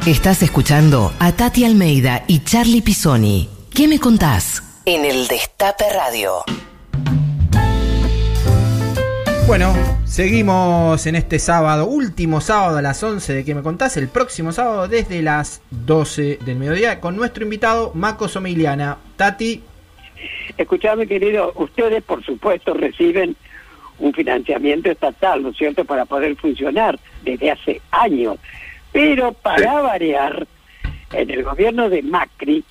Estás 0.08 0.42
escuchando 0.42 1.12
a 1.20 1.34
Tati 1.34 1.66
Almeida 1.66 2.24
y 2.30 2.40
Charlie 2.40 2.82
Pisoni. 2.82 3.50
¿Qué 3.76 3.90
me 3.90 4.00
contás? 4.00 4.64
En 4.86 5.04
el 5.04 5.28
Destape 5.28 5.84
Radio. 5.94 6.46
Bueno, 9.46 9.74
seguimos 10.06 11.06
en 11.08 11.18
este 11.18 11.40
sábado, 11.40 11.88
último 11.88 12.40
sábado 12.40 12.78
a 12.78 12.82
las 12.82 13.04
11 13.04 13.34
de 13.34 13.44
que 13.44 13.54
me 13.54 13.62
contás, 13.62 13.98
el 13.98 14.08
próximo 14.08 14.54
sábado 14.54 14.88
desde 14.88 15.22
las 15.22 15.62
12 15.72 16.40
del 16.46 16.56
mediodía 16.56 17.02
con 17.02 17.18
nuestro 17.18 17.44
invitado 17.44 17.92
Maco 17.94 18.30
Somiliana. 18.30 19.00
Tati. 19.18 19.62
Escuchame, 20.58 21.06
querido, 21.06 21.52
ustedes 21.56 22.02
por 22.02 22.24
supuesto 22.24 22.74
reciben 22.74 23.36
un 24.00 24.14
financiamiento 24.14 24.90
estatal, 24.90 25.44
¿no 25.44 25.50
es 25.50 25.58
cierto?, 25.58 25.84
para 25.84 26.06
poder 26.06 26.38
funcionar 26.38 26.98
desde 27.26 27.52
hace 27.52 27.82
años. 27.92 28.38
Pero 28.98 29.32
para 29.32 29.80
variar, 29.82 30.48
en 31.14 31.30
el 31.30 31.44
gobierno 31.44 31.88
de 31.88 32.02
Macri 32.02 32.64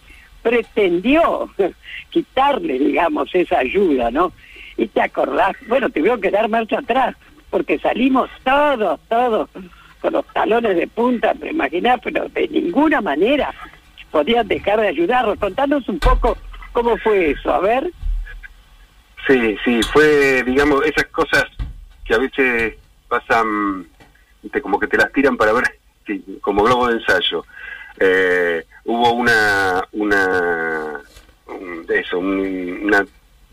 pretendió 0.42 1.48
quitarle, 2.10 2.80
digamos, 2.80 3.32
esa 3.32 3.60
ayuda, 3.60 4.10
¿no? 4.10 4.32
Y 4.76 4.88
te 4.88 5.02
acordás, 5.02 5.52
bueno, 5.68 5.88
tuvieron 5.88 6.20
que 6.20 6.32
dar 6.32 6.48
marcha 6.48 6.80
atrás, 6.80 7.14
porque 7.48 7.78
salimos 7.78 8.28
todos, 8.42 8.98
todos 9.08 9.48
con 10.00 10.14
los 10.14 10.26
talones 10.32 10.74
de 10.74 10.88
punta, 10.88 11.32
me 11.34 11.50
imaginás, 11.50 12.00
pero 12.02 12.28
de 12.28 12.48
ninguna 12.48 13.00
manera 13.00 13.54
podían 14.10 14.48
dejar 14.48 14.80
de 14.80 14.88
ayudarlos. 14.88 15.38
Contanos 15.38 15.88
un 15.88 16.00
poco 16.00 16.36
cómo 16.72 16.96
fue 16.96 17.30
eso, 17.30 17.54
a 17.54 17.60
ver. 17.60 17.92
Sí, 19.28 19.56
sí, 19.64 19.80
fue, 19.92 20.42
digamos, 20.42 20.84
esas 20.86 21.06
cosas 21.06 21.44
que 22.04 22.14
a 22.14 22.18
veces 22.18 22.74
pasan, 23.06 23.86
como 24.60 24.80
que 24.80 24.88
te 24.88 24.96
las 24.96 25.12
tiran 25.12 25.36
para 25.36 25.52
ver, 25.52 25.62
como 26.40 26.64
globo 26.64 26.88
de 26.88 26.94
ensayo. 26.94 27.44
Eh, 27.98 28.64
hubo 28.84 29.12
una, 29.12 29.82
una, 29.92 31.00
eso, 31.88 32.18
una 32.18 33.04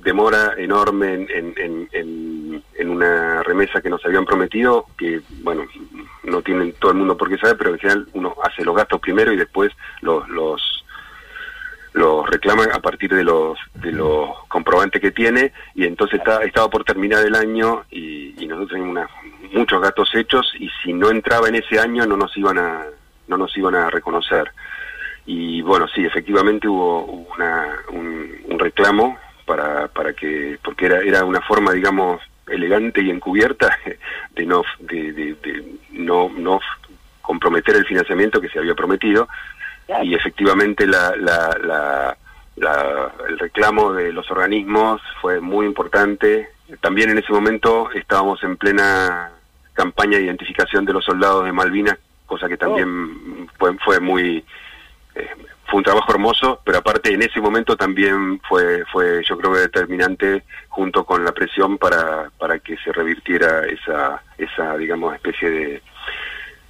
demora 0.03 0.53
enorme 0.57 1.13
en, 1.13 1.27
en, 1.29 1.87
en, 1.91 2.63
en, 2.73 2.89
una 2.89 3.41
remesa 3.43 3.81
que 3.81 3.89
nos 3.89 4.05
habían 4.05 4.25
prometido, 4.25 4.85
que, 4.97 5.21
bueno, 5.41 5.65
no 6.23 6.41
tienen 6.41 6.73
todo 6.73 6.91
el 6.91 6.97
mundo 6.97 7.17
por 7.17 7.29
qué 7.29 7.37
saber, 7.37 7.57
pero 7.57 7.71
en 7.71 7.79
general 7.79 8.07
uno 8.13 8.35
hace 8.43 8.65
los 8.65 8.75
gastos 8.75 8.99
primero 8.99 9.31
y 9.31 9.37
después 9.37 9.71
los, 10.01 10.27
los 10.29 10.61
los 11.93 12.27
reclama 12.27 12.63
a 12.73 12.79
partir 12.79 13.13
de 13.13 13.23
los 13.23 13.57
de 13.75 13.91
los 13.91 14.29
comprobantes 14.47 14.99
que 14.99 15.11
tiene 15.11 15.53
y 15.75 15.85
entonces 15.85 16.19
está, 16.19 16.43
estaba 16.43 16.67
por 16.67 16.83
terminar 16.83 17.23
el 17.23 17.35
año 17.35 17.85
y, 17.91 18.33
y 18.43 18.47
nosotros 18.47 18.71
teníamos 18.71 18.91
una, 18.91 19.09
muchos 19.51 19.81
gastos 19.81 20.13
hechos 20.15 20.53
y 20.59 20.69
si 20.83 20.93
no 20.93 21.09
entraba 21.09 21.49
en 21.49 21.55
ese 21.55 21.79
año 21.79 22.05
no 22.05 22.17
nos 22.17 22.35
iban 22.37 22.57
a 22.57 22.85
no 23.27 23.37
nos 23.37 23.55
iban 23.57 23.75
a 23.75 23.89
reconocer 23.89 24.51
y 25.25 25.61
bueno 25.61 25.87
sí 25.87 26.05
efectivamente 26.05 26.67
hubo 26.67 27.05
una, 27.35 27.77
un, 27.89 28.59
reclamo 28.59 29.17
para 29.45 29.87
para 29.89 30.13
que 30.13 30.57
porque 30.63 30.85
era 30.85 30.99
era 30.99 31.25
una 31.25 31.41
forma 31.41 31.73
digamos 31.73 32.21
elegante 32.47 33.01
y 33.01 33.09
encubierta 33.09 33.77
de 34.35 34.45
no 34.45 34.63
de, 34.79 35.11
de 35.11 35.77
no 35.91 36.29
no 36.29 36.59
comprometer 37.21 37.75
el 37.75 37.85
financiamiento 37.85 38.39
que 38.39 38.49
se 38.49 38.59
había 38.59 38.75
prometido 38.75 39.27
y 40.03 40.15
efectivamente 40.15 40.87
la, 40.87 41.15
la, 41.15 41.57
la, 41.61 42.17
la, 42.55 43.11
el 43.27 43.39
reclamo 43.39 43.93
de 43.93 44.11
los 44.11 44.29
organismos 44.31 45.01
fue 45.21 45.39
muy 45.39 45.65
importante. 45.65 46.49
También 46.81 47.09
en 47.09 47.17
ese 47.17 47.31
momento 47.31 47.89
estábamos 47.91 48.43
en 48.43 48.57
plena 48.57 49.31
campaña 49.73 50.17
de 50.17 50.25
identificación 50.25 50.85
de 50.85 50.93
los 50.93 51.05
soldados 51.05 51.45
de 51.45 51.51
Malvinas, 51.51 51.97
cosa 52.25 52.47
que 52.47 52.57
también 52.57 53.49
fue, 53.57 53.77
fue 53.79 53.99
muy... 53.99 54.43
Eh, 55.15 55.29
fue 55.65 55.79
un 55.79 55.83
trabajo 55.85 56.11
hermoso, 56.11 56.61
pero 56.63 56.79
aparte 56.79 57.13
en 57.13 57.23
ese 57.23 57.41
momento 57.41 57.75
también 57.75 58.39
fue, 58.47 58.83
fue 58.91 59.23
yo 59.27 59.37
creo 59.37 59.53
que 59.53 59.59
determinante 59.59 60.43
junto 60.67 61.03
con 61.03 61.23
la 61.25 61.31
presión 61.31 61.77
para, 61.79 62.29
para 62.37 62.59
que 62.59 62.77
se 62.77 62.91
revirtiera 62.91 63.65
esa, 63.65 64.21
esa 64.37 64.77
digamos, 64.77 65.15
especie 65.15 65.49
de, 65.49 65.81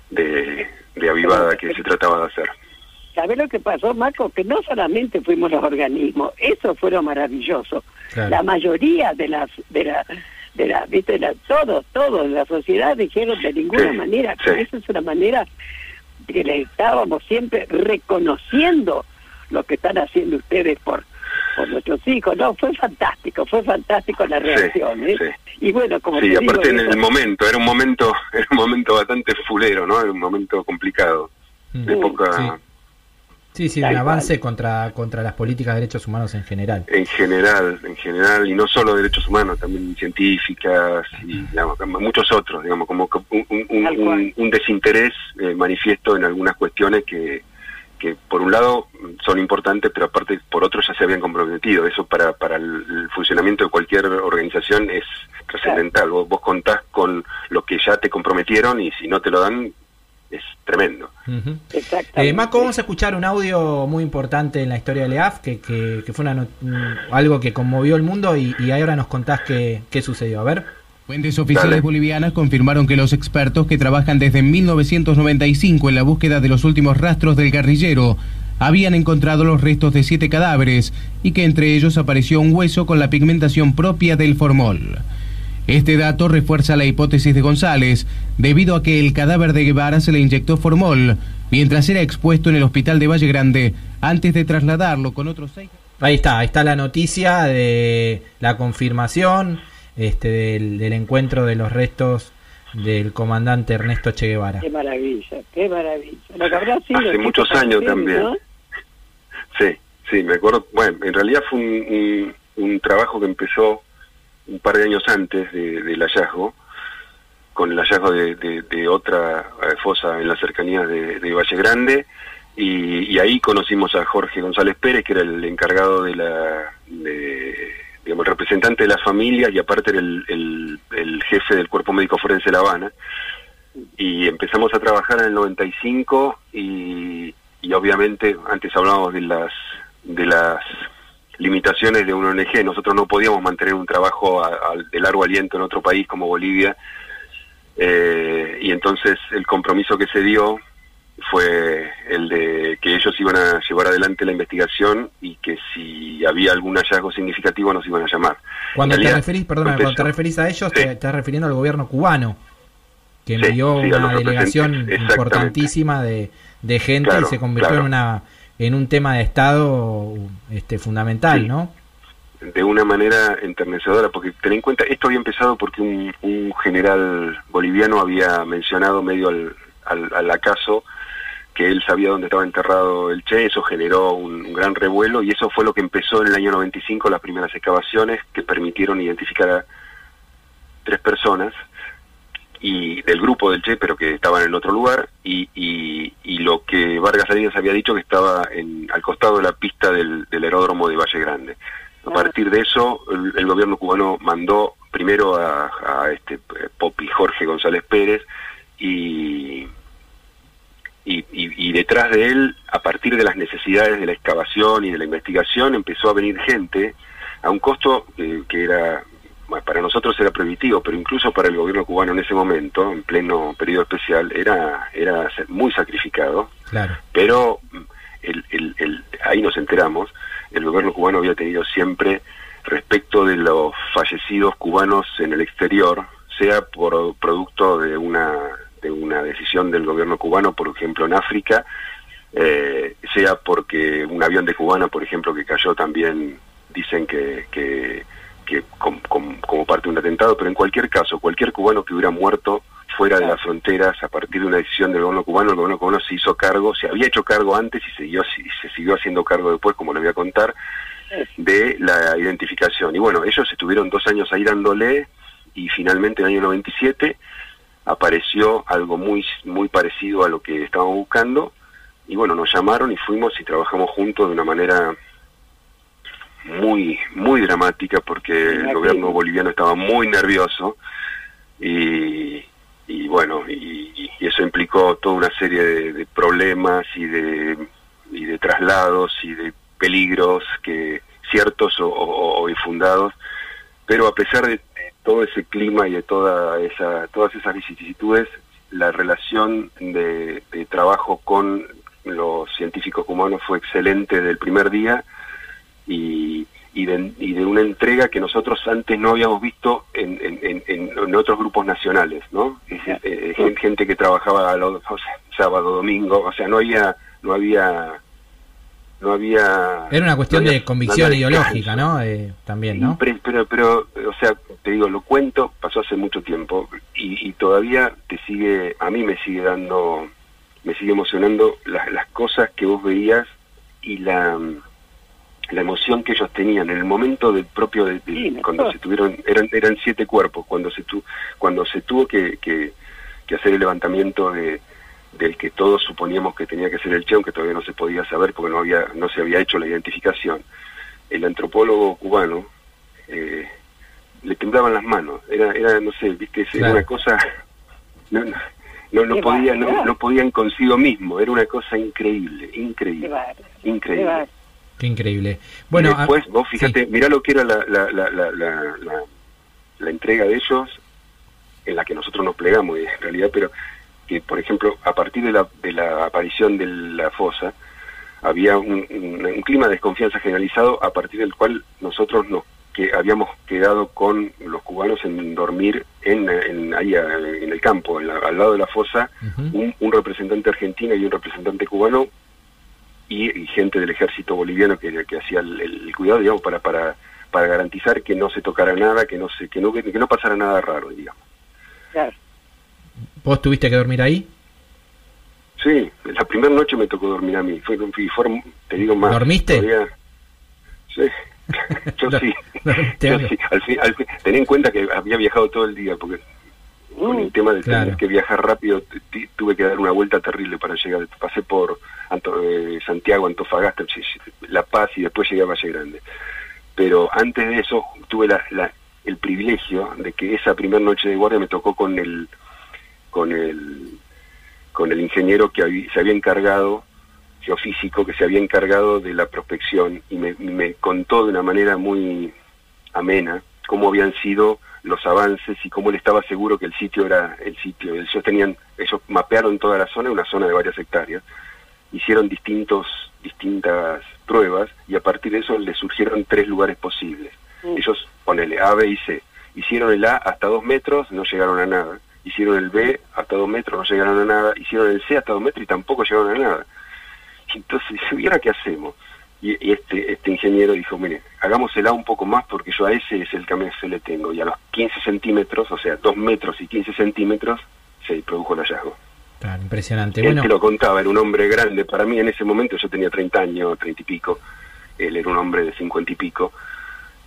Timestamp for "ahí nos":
229.25-229.55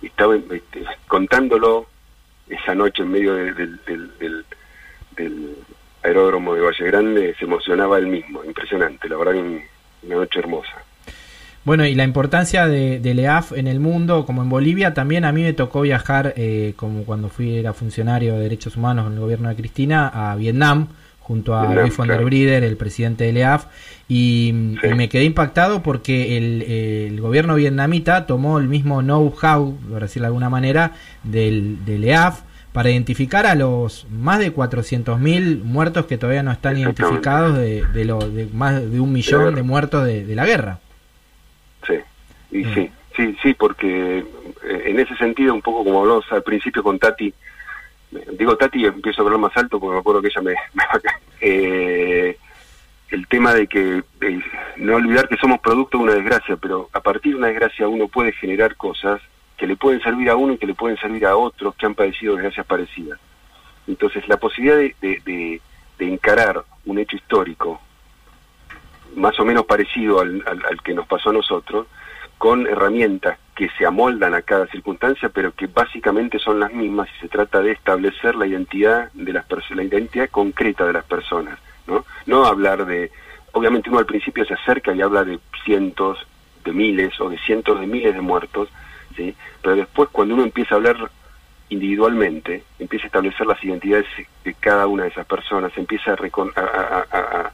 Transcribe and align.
Y 0.01 0.07
estaba 0.07 0.35
este, 0.35 0.83
contándolo 1.07 1.85
esa 2.49 2.73
noche 2.73 3.03
en 3.03 3.11
medio 3.11 3.35
de- 3.35 3.53
del, 3.53 3.79
del, 3.85 4.17
del- 4.17 4.45
del 5.15 5.55
aeródromo 6.03 6.55
de 6.55 6.61
Valle 6.61 6.85
Grande, 6.85 7.35
se 7.37 7.45
emocionaba 7.45 7.99
él 7.99 8.07
mismo. 8.07 8.43
Impresionante, 8.43 9.07
la 9.07 9.17
verdad 9.17 9.35
una 9.35 10.15
noche 10.15 10.39
hermosa. 10.39 10.83
Bueno, 11.67 11.85
y 11.85 11.95
la 11.95 12.05
importancia 12.05 12.65
de, 12.65 13.01
del 13.01 13.19
EAF 13.19 13.51
en 13.51 13.67
el 13.67 13.81
mundo, 13.81 14.25
como 14.25 14.41
en 14.41 14.47
Bolivia, 14.47 14.93
también 14.93 15.25
a 15.25 15.33
mí 15.33 15.43
me 15.43 15.51
tocó 15.51 15.81
viajar, 15.81 16.33
eh, 16.37 16.71
como 16.77 17.03
cuando 17.03 17.27
fui 17.27 17.57
era 17.57 17.73
funcionario 17.73 18.35
de 18.35 18.39
derechos 18.39 18.77
humanos 18.77 19.07
en 19.07 19.15
el 19.15 19.19
gobierno 19.19 19.49
de 19.49 19.55
Cristina, 19.57 20.07
a 20.07 20.33
Vietnam, 20.37 20.87
junto 21.19 21.57
a 21.57 21.63
Vietnam, 21.63 21.81
Luis 21.83 21.97
von 21.97 22.07
der. 22.07 22.23
Brieder, 22.23 22.63
el 22.63 22.77
presidente 22.77 23.25
del 23.25 23.35
EAF, 23.35 23.65
y, 24.07 24.53
Sí. 24.81 24.87
y 24.89 24.93
me 24.95 25.09
quedé 25.09 25.25
impactado 25.25 25.83
porque 25.83 26.37
el, 26.37 26.61
el 26.61 27.19
gobierno 27.19 27.55
vietnamita 27.55 28.25
tomó 28.27 28.59
el 28.59 28.69
mismo 28.69 29.01
know-how, 29.01 29.75
por 29.91 30.01
decirlo 30.01 30.23
de 30.23 30.27
alguna 30.27 30.49
manera, 30.49 30.93
del, 31.25 31.83
del 31.83 32.05
EAF 32.05 32.43
para 32.71 32.91
identificar 32.91 33.45
a 33.45 33.55
los 33.55 34.07
más 34.09 34.39
de 34.39 34.55
400.000 34.55 35.63
muertos 35.63 36.05
que 36.05 36.17
todavía 36.17 36.43
no 36.43 36.51
están 36.53 36.77
identificados 36.77 37.57
de, 37.57 37.83
de, 37.93 38.05
lo, 38.05 38.19
de 38.19 38.47
más 38.53 38.89
de 38.89 39.01
un 39.01 39.11
millón 39.11 39.53
de 39.53 39.63
muertos 39.63 40.05
de, 40.05 40.25
de 40.25 40.33
la 40.33 40.45
guerra. 40.45 40.79
Sí, 41.85 41.93
y 42.51 42.63
Mm. 42.65 42.73
sí, 42.73 42.91
sí, 43.15 43.37
sí, 43.43 43.53
porque 43.53 44.19
eh, 44.19 44.83
en 44.85 44.99
ese 44.99 45.15
sentido, 45.17 45.53
un 45.53 45.61
poco 45.61 45.83
como 45.83 46.01
hablamos 46.01 46.25
al 46.31 46.43
principio 46.43 46.81
con 46.83 46.97
Tati, 46.99 47.33
digo 48.33 48.55
Tati 48.57 48.79
y 48.81 48.85
empiezo 48.85 49.21
a 49.21 49.25
hablar 49.25 49.39
más 49.39 49.55
alto 49.57 49.79
porque 49.79 49.93
me 49.95 49.99
acuerdo 49.99 50.21
que 50.21 50.27
ella 50.29 50.41
me... 50.41 50.51
me 50.73 50.83
eh, 51.41 52.37
el 53.09 53.25
tema 53.27 53.53
de 53.53 53.67
que 53.67 54.03
eh, 54.21 54.39
no 54.77 54.95
olvidar 54.95 55.29
que 55.29 55.37
somos 55.37 55.59
producto 55.61 55.97
de 55.97 56.03
una 56.03 56.13
desgracia, 56.15 56.57
pero 56.57 56.89
a 56.91 56.99
partir 56.99 57.33
de 57.33 57.37
una 57.37 57.47
desgracia 57.47 57.87
uno 57.87 58.07
puede 58.09 58.33
generar 58.33 58.75
cosas 58.75 59.21
que 59.55 59.65
le 59.65 59.77
pueden 59.77 60.01
servir 60.01 60.29
a 60.29 60.35
uno 60.35 60.53
y 60.53 60.57
que 60.57 60.67
le 60.67 60.73
pueden 60.73 60.97
servir 60.97 61.25
a 61.25 61.37
otros 61.37 61.73
que 61.75 61.85
han 61.85 61.95
padecido 61.95 62.33
desgracias 62.35 62.65
parecidas. 62.65 63.17
Entonces, 63.87 64.27
la 64.27 64.35
posibilidad 64.37 64.75
de, 64.77 64.93
de- 65.01 65.21
de- 65.25 65.61
de 65.99 66.13
encarar 66.13 66.63
un 66.85 66.99
hecho 66.99 67.15
histórico 67.15 67.81
más 69.17 69.39
o 69.39 69.45
menos 69.45 69.65
parecido 69.65 70.21
al, 70.21 70.43
al- 70.47 70.81
que 70.81 70.93
nos 70.93 71.05
pasó 71.07 71.31
a 71.31 71.33
nosotros, 71.33 71.87
con 72.37 72.67
herramientas 72.67 73.37
que 73.55 73.67
se 73.77 73.85
amoldan 73.85 74.35
a 74.35 74.43
cada 74.43 74.67
circunstancia, 74.67 75.29
pero 75.29 75.51
que 75.53 75.65
básicamente 75.67 76.37
son 76.39 76.59
las 76.59 76.71
mismas 76.71 77.09
y 77.17 77.21
se 77.21 77.27
trata 77.27 77.61
de 77.61 77.71
establecer 77.71 78.35
la 78.35 78.45
identidad 78.45 79.11
de 79.13 79.33
las 79.33 79.45
la 79.71 79.83
identidad 79.83 80.29
concreta 80.29 80.85
de 80.85 80.93
las 80.93 81.03
personas, 81.05 81.57
¿no? 81.87 82.05
No 82.27 82.45
hablar 82.45 82.85
de, 82.85 83.11
obviamente 83.53 83.89
uno 83.89 83.97
al 83.99 84.05
principio 84.05 84.45
se 84.45 84.53
acerca 84.53 84.93
y 84.93 85.01
habla 85.01 85.23
de 85.23 85.39
cientos, 85.65 86.19
de 86.63 86.71
miles 86.73 87.19
o 87.19 87.29
de 87.29 87.39
cientos 87.39 87.79
de 87.79 87.87
miles 87.87 88.13
de 88.13 88.21
muertos, 88.21 88.69
¿sí? 89.15 89.35
Pero 89.63 89.75
después 89.75 90.09
cuando 90.11 90.35
uno 90.35 90.43
empieza 90.43 90.75
a 90.75 90.77
hablar 90.77 91.09
individualmente, 91.69 92.63
empieza 92.79 93.05
a 93.05 93.07
establecer 93.07 93.47
las 93.47 93.63
identidades 93.63 94.05
de 94.43 94.53
cada 94.53 94.87
una 94.87 95.03
de 95.03 95.09
esas 95.09 95.25
personas, 95.25 95.71
empieza 95.75 96.11
a- 96.11 96.15
a- 96.15 97.17
a- 97.17 97.51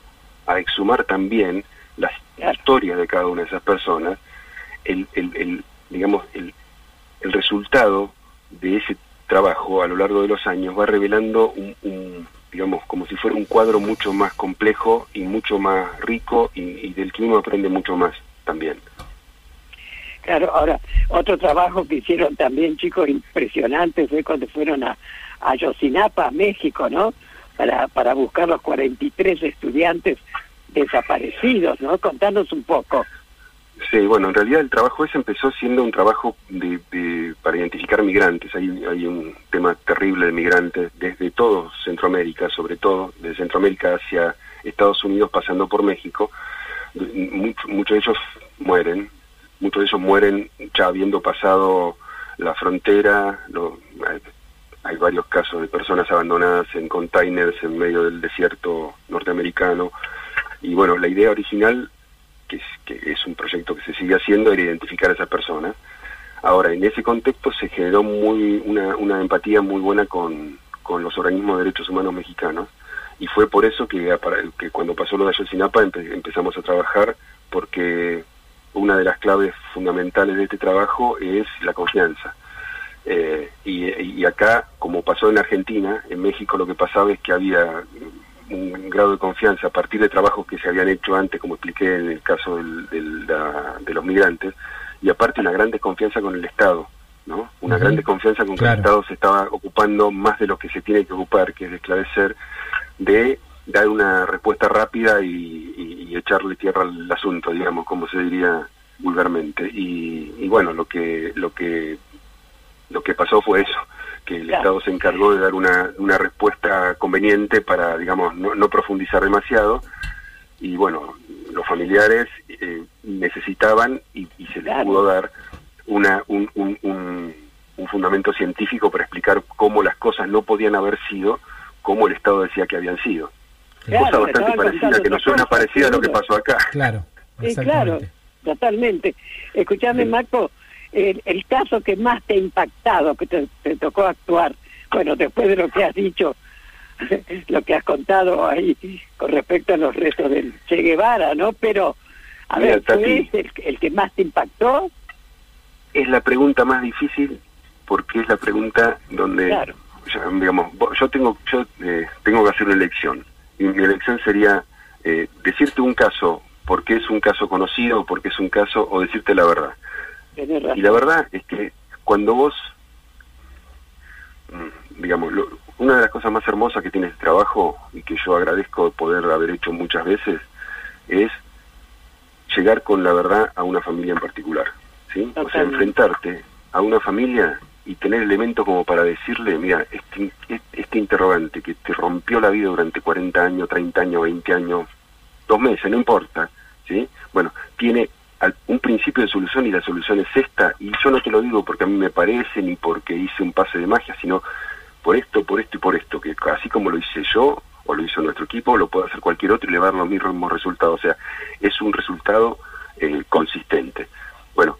a- 0.47 0.59
exhumar 0.59 1.03
también 1.05 1.63
las 1.97 2.11
historias 2.53 2.97
de 2.97 3.07
cada 3.07 3.27
una 3.27 3.41
de 3.43 3.47
esas 3.47 3.61
personas, 3.61 4.17
el, 4.85 5.07
el, 5.13 5.35
el, 5.35 5.63
digamos, 5.89 6.25
el, 6.33 6.53
el 7.21 7.31
resultado 7.33 8.11
de 8.49 8.77
ese 8.77 8.97
trabajo 9.27 9.81
a 9.83 9.87
lo 9.87 9.95
largo 9.95 10.21
de 10.21 10.27
los 10.27 10.45
años 10.47 10.77
va 10.77 10.85
revelando 10.85 11.51
un, 11.51 11.75
un, 11.83 12.27
digamos, 12.51 12.83
como 12.85 13.05
si 13.07 13.15
fuera 13.15 13.35
un 13.37 13.45
cuadro 13.45 13.79
mucho 13.79 14.13
más 14.13 14.33
complejo 14.33 15.07
y 15.13 15.21
mucho 15.21 15.57
más 15.59 15.99
rico 16.01 16.51
y, 16.53 16.61
y 16.61 16.93
del 16.93 17.11
que 17.13 17.23
uno 17.23 17.37
aprende 17.37 17.69
mucho 17.69 17.95
más 17.95 18.13
también. 18.45 18.77
Claro, 20.21 20.55
ahora, 20.55 20.79
otro 21.09 21.37
trabajo 21.37 21.85
que 21.85 21.95
hicieron 21.95 22.35
también 22.35 22.77
chicos 22.77 23.09
impresionantes 23.09 24.09
fue 24.09 24.23
cuando 24.23 24.47
fueron 24.47 24.83
a, 24.83 24.97
a 25.41 25.51
Ayotzinapa, 25.51 26.31
México, 26.31 26.89
¿no? 26.89 27.13
Para, 27.57 27.87
para 27.87 28.13
buscar 28.13 28.47
los 28.47 28.61
43 28.61 29.43
estudiantes 29.43 30.17
desaparecidos, 30.69 31.79
¿no? 31.81 31.97
Contanos 31.97 32.51
un 32.51 32.63
poco. 32.63 33.05
Sí, 33.89 33.99
bueno, 34.05 34.27
en 34.29 34.33
realidad 34.35 34.61
el 34.61 34.69
trabajo 34.69 35.03
ese 35.05 35.17
empezó 35.17 35.51
siendo 35.51 35.83
un 35.83 35.91
trabajo 35.91 36.35
de, 36.49 36.79
de- 36.91 37.35
para 37.41 37.57
identificar 37.57 38.01
migrantes. 38.03 38.53
Hay, 38.55 38.83
hay 38.89 39.05
un 39.05 39.35
tema 39.51 39.75
terrible 39.75 40.27
de 40.27 40.31
migrantes 40.31 40.91
desde 40.99 41.31
todo 41.31 41.71
Centroamérica, 41.83 42.49
sobre 42.49 42.77
todo 42.77 43.13
de 43.19 43.35
Centroamérica 43.35 43.95
hacia 43.95 44.35
Estados 44.63 45.03
Unidos, 45.03 45.29
pasando 45.31 45.67
por 45.67 45.83
México. 45.83 46.31
Much- 46.95 47.67
muchos 47.67 47.95
de 47.95 47.99
ellos 47.99 48.17
mueren, 48.59 49.09
muchos 49.59 49.81
de 49.81 49.87
ellos 49.87 50.01
mueren 50.01 50.49
ya 50.77 50.85
habiendo 50.85 51.21
pasado 51.21 51.97
la 52.37 52.53
frontera. 52.55 53.39
lo- 53.49 53.79
hay, 54.83 54.97
varios 54.97 55.25
casos 55.27 55.61
de 55.61 55.67
personas 55.67 56.09
abandonadas 56.11 56.67
en 56.73 56.87
containers 56.87 57.55
en 57.63 57.77
medio 57.77 58.03
del 58.03 58.21
desierto 58.21 58.93
norteamericano. 59.09 59.91
Y 60.61 60.73
bueno, 60.73 60.97
la 60.97 61.07
idea 61.07 61.31
original 61.31 61.89
que 62.47 62.57
es, 62.57 62.63
que 62.85 63.11
es 63.11 63.25
un 63.25 63.35
proyecto 63.35 63.75
que 63.75 63.83
se 63.83 63.93
sigue 63.93 64.15
haciendo, 64.15 64.51
era 64.51 64.61
identificar 64.61 65.09
a 65.09 65.13
esas 65.13 65.27
personas. 65.27 65.75
Ahora, 66.41 66.73
en 66.73 66.83
ese 66.83 67.01
contexto 67.01 67.51
se 67.53 67.69
generó 67.69 68.03
muy 68.03 68.61
una, 68.65 68.95
una 68.97 69.21
empatía 69.21 69.61
muy 69.61 69.79
buena 69.81 70.05
con, 70.05 70.59
los 70.99 71.17
organismos 71.17 71.57
de 71.57 71.63
derechos 71.63 71.89
humanos 71.89 72.13
mexicanos 72.13 72.67
y 73.17 73.27
fue 73.27 73.47
por 73.47 73.65
eso 73.65 73.87
que 73.87 74.15
cuando 74.71 74.93
pasó 74.93 75.17
lo 75.17 75.23
de 75.23 75.29
Ayotzinapa 75.31 75.81
empe- 75.81 76.13
empezamos 76.13 76.55
a 76.57 76.61
trabajar 76.61 77.15
porque 77.49 78.23
una 78.73 78.97
de 78.97 79.03
las 79.05 79.17
claves 79.19 79.53
fundamentales 79.73 80.35
de 80.35 80.43
este 80.43 80.57
trabajo 80.57 81.17
es 81.19 81.47
la 81.61 81.73
confianza. 81.73 82.35
Eh, 83.05 83.49
y, 83.65 83.85
y 84.21 84.25
acá, 84.25 84.67
como 84.79 85.01
pasó 85.01 85.29
en 85.29 85.37
Argentina, 85.37 86.03
en 86.09 86.21
México 86.21 86.57
lo 86.57 86.65
que 86.65 86.75
pasaba 86.75 87.11
es 87.11 87.19
que 87.19 87.33
había 87.33 87.83
un 88.49 88.89
grado 88.89 89.11
de 89.13 89.17
confianza 89.17 89.67
a 89.67 89.71
partir 89.71 89.99
de 90.01 90.09
trabajos 90.09 90.45
que 90.47 90.57
se 90.57 90.69
habían 90.69 90.89
hecho 90.89 91.15
antes, 91.15 91.39
como 91.41 91.55
expliqué 91.55 91.95
en 91.95 92.11
el 92.11 92.21
caso 92.21 92.57
del- 92.57 92.87
del- 92.89 93.27
la- 93.27 93.77
de 93.81 93.93
los 93.93 94.05
migrantes, 94.05 94.53
y 95.01 95.09
aparte 95.09 95.41
una 95.41 95.51
gran 95.51 95.71
desconfianza 95.71 96.21
con 96.21 96.35
el 96.35 96.45
Estado, 96.45 96.87
¿no? 97.25 97.49
Una 97.61 97.77
gran 97.77 97.95
desconfianza 97.97 98.45
con 98.45 98.55
que 98.55 98.63
el 98.65 98.79
Estado 98.79 99.03
se 99.03 99.13
estaba 99.15 99.47
ocupando 99.51 100.11
más 100.11 100.39
de 100.39 100.47
lo 100.47 100.57
que 100.57 100.69
se 100.69 100.81
tiene 100.81 101.05
que 101.05 101.13
ocupar, 101.13 101.53
que 101.53 101.65
es 101.65 101.71
de 101.71 101.77
esclarecer, 101.77 102.35
de 102.99 103.39
dar 103.65 103.87
una 103.87 104.25
respuesta 104.25 104.67
rápida 104.67 105.21
y, 105.21 105.73
y- 105.77 106.07
y 106.09 106.15
echarle 106.17 106.55
tierra 106.55 106.81
al 106.83 107.11
asunto, 107.11 107.51
digamos, 107.51 107.85
como 107.85 108.07
se 108.07 108.19
diría 108.19 108.67
vulgarmente. 108.99 109.65
Y, 109.73 110.35
y 110.37 110.47
bueno, 110.49 110.73
lo 110.73 110.85
que 110.85 111.31
lo 111.35 111.53
que 111.53 111.97
lo 112.93 113.01
que 113.01 113.13
pasó 113.15 113.41
fue 113.41 113.61
eso, 113.61 113.79
que 114.25 114.37
el 114.37 114.47
Claro. 114.47 114.57
Estado 114.61 114.81
se 114.81 114.91
encargó 114.91 115.33
de 115.33 115.41
dar 115.41 115.53
una, 115.53 115.89
una 115.97 116.17
respuesta 116.17 116.95
conveniente 116.95 117.61
para, 117.61 117.97
digamos, 117.97 118.35
no, 118.35 118.55
no 118.55 118.69
profundizar 118.69 119.21
demasiado. 119.23 119.81
Y 120.61 120.77
bueno, 120.77 121.15
los 121.51 121.65
familiares 121.67 122.27
eh, 122.47 122.83
necesitaban 123.03 124.01
y, 124.13 124.27
y 124.37 124.45
se 124.47 124.61
les 124.61 124.65
Claro. 124.73 124.85
pudo 124.85 125.05
dar 125.05 125.31
una, 125.87 126.23
un, 126.27 126.49
un, 126.55 126.77
un- 126.83 127.43
un 127.75 127.87
fundamento 127.87 128.31
científico 128.33 128.91
para 128.91 129.03
explicar 129.05 129.41
cómo 129.57 129.81
las 129.81 129.95
cosas 129.97 130.27
no 130.29 130.43
podían 130.43 130.75
haber 130.75 130.99
sido 131.09 131.39
como 131.81 132.07
el 132.07 132.13
Estado 132.13 132.43
decía 132.43 132.67
que 132.67 132.75
habían 132.77 132.97
sido. 132.99 133.31
Claro, 133.85 134.05
Cosa 134.05 134.19
bastante 134.19 134.53
parecida, 134.55 135.01
que 135.01 135.09
nos 135.09 135.21
suena 135.23 135.45
parecida 135.47 135.87
a 135.87 135.89
lo 135.89 135.99
que 135.99 136.09
pasó 136.09 136.35
acá. 136.35 136.57
Claro, 136.71 137.03
Sí, 137.41 137.55
claro, 137.55 137.95
exactamente. 137.95 138.11
totalmente. 138.43 139.15
Escuchame, 139.55 140.03
Sí. 140.03 140.09
Marco, 140.09 140.51
el, 140.93 141.21
el 141.25 141.45
caso 141.45 141.81
que 141.81 141.95
más 141.95 142.23
te 142.23 142.35
ha 142.35 142.37
impactado, 142.37 143.15
que 143.15 143.27
te, 143.27 143.47
te 143.63 143.75
tocó 143.75 144.03
actuar, 144.05 144.53
bueno, 144.91 145.15
después 145.15 145.47
de 145.47 145.55
lo 145.55 145.69
que 145.69 145.83
has 145.83 145.93
dicho, 145.95 146.35
lo 147.47 147.61
que 147.63 147.75
has 147.75 147.83
contado 147.83 148.47
ahí 148.47 148.77
con 149.17 149.31
respecto 149.31 149.73
a 149.73 149.77
los 149.77 149.95
restos 149.95 150.29
del 150.29 150.53
Che 150.67 150.77
Guevara, 150.77 151.33
¿no? 151.35 151.51
Pero, 151.53 151.95
a 152.49 152.59
Mira, 152.59 152.75
ver, 152.75 152.83
¿fue 152.83 152.95
Tati. 152.97 153.11
ese 153.11 153.39
el, 153.39 153.51
el 153.65 153.79
que 153.79 153.89
más 153.89 154.11
te 154.13 154.21
impactó? 154.21 154.89
Es 155.93 156.07
la 156.07 156.21
pregunta 156.21 156.65
más 156.65 156.81
difícil 156.81 157.39
porque 157.85 158.19
es 158.21 158.27
la 158.29 158.37
pregunta 158.37 158.99
donde 159.09 159.47
Claro. 159.47 159.75
yo, 160.13 160.31
digamos, 160.31 160.71
yo 160.99 161.09
tengo 161.09 161.37
yo 161.51 161.65
eh, 161.81 162.07
tengo 162.23 162.43
que 162.43 162.49
hacer 162.51 162.65
una 162.67 162.75
elección 162.75 163.25
y 163.59 163.63
mi 163.65 163.83
elección 163.83 164.19
sería 164.23 164.63
eh, 165.03 165.27
decirte 165.43 165.81
un 165.81 165.93
caso 165.93 166.41
porque 166.65 166.95
es 166.95 167.09
un 167.09 167.19
caso 167.19 167.49
conocido, 167.49 168.05
porque 168.05 168.29
es 168.29 168.39
un 168.39 168.49
caso 168.49 168.87
o 168.89 169.01
decirte 169.01 169.35
la 169.35 169.45
verdad. 169.45 169.73
Y 170.75 170.81
la 170.81 170.91
verdad 170.91 171.27
es 171.31 171.45
que 171.45 171.71
cuando 172.03 172.33
vos, 172.33 172.53
mm, 174.51 175.01
digamos, 175.01 175.31
lo- 175.33 175.47
una 175.77 175.95
de 175.95 176.01
las 176.01 176.11
cosas 176.11 176.31
más 176.31 176.47
hermosas 176.47 176.83
que 176.83 176.91
tiene 176.91 177.07
este 177.07 177.19
trabajo 177.19 177.77
y 177.93 178.03
que 178.03 178.15
yo 178.25 178.35
agradezco 178.35 178.91
poder 178.91 179.25
haber 179.31 179.51
hecho 179.51 179.71
muchas 179.73 180.05
veces 180.05 180.39
es 181.07 181.31
llegar 182.55 182.83
con 182.83 183.03
la 183.03 183.13
verdad 183.13 183.51
a 183.55 183.63
una 183.63 183.81
familia 183.81 184.13
en 184.13 184.19
particular, 184.19 184.67
¿sí? 185.13 185.31
O 185.35 185.49
sea, 185.49 185.61
enfrentarte 185.61 186.43
a 186.71 186.81
una 186.81 186.99
familia 186.99 187.59
y 187.85 187.95
tener 187.95 188.21
elementos 188.21 188.63
como 188.63 188.83
para 188.83 189.03
decirle, 189.03 189.57
mira, 189.57 189.85
este, 189.91 190.31
este 190.71 190.97
interrogante 190.99 191.61
que 191.61 191.73
te 191.73 191.93
rompió 191.93 192.39
la 192.39 192.49
vida 192.49 192.67
durante 192.69 193.01
40 193.01 193.43
años, 193.43 193.67
30 193.67 194.01
años, 194.01 194.21
20 194.23 194.53
años, 194.53 194.87
dos 195.47 195.59
meses, 195.59 195.89
no 195.91 195.97
importa, 195.97 196.49
¿sí? 196.87 197.07
Bueno, 197.33 197.51
tiene 197.77 198.09
un 198.67 198.79
principio 198.79 199.23
de 199.23 199.29
solución 199.29 199.65
y 199.67 199.71
la 199.71 199.81
solución 199.81 200.19
es 200.19 200.27
esta, 200.35 200.73
y 200.79 200.91
yo 201.03 201.11
no 201.11 201.21
te 201.21 201.31
lo 201.31 201.41
digo 201.41 201.63
porque 201.63 201.83
a 201.83 201.87
mí 201.87 201.97
me 201.97 202.09
parece 202.09 202.61
ni 202.61 202.75
porque 202.75 203.15
hice 203.15 203.43
un 203.43 203.53
pase 203.53 203.77
de 203.77 203.87
magia, 203.87 204.15
sino 204.21 204.41
por 205.01 205.15
esto, 205.15 205.43
por 205.43 205.59
esto 205.59 205.77
y 205.77 205.79
por 205.79 205.95
esto, 205.95 206.19
que 206.21 206.35
así 206.51 206.69
como 206.69 206.89
lo 206.89 206.97
hice 206.97 207.23
yo, 207.33 207.61
o 207.85 207.95
lo 207.95 208.03
hizo 208.03 208.21
nuestro 208.21 208.45
equipo, 208.45 208.77
lo 208.77 208.87
puede 208.87 209.07
hacer 209.07 209.19
cualquier 209.19 209.51
otro 209.51 209.69
y 209.69 209.73
le 209.73 209.79
va 209.79 209.89
a 209.89 209.91
dar 209.91 209.99
los 209.99 210.09
mismos 210.09 210.51
resultados. 210.51 210.99
O 210.99 211.01
sea, 211.01 211.17
es 211.59 211.81
un 211.81 211.91
resultado 211.93 212.57
eh, 212.97 213.23
consistente. 213.29 214.07
Bueno, 214.55 214.77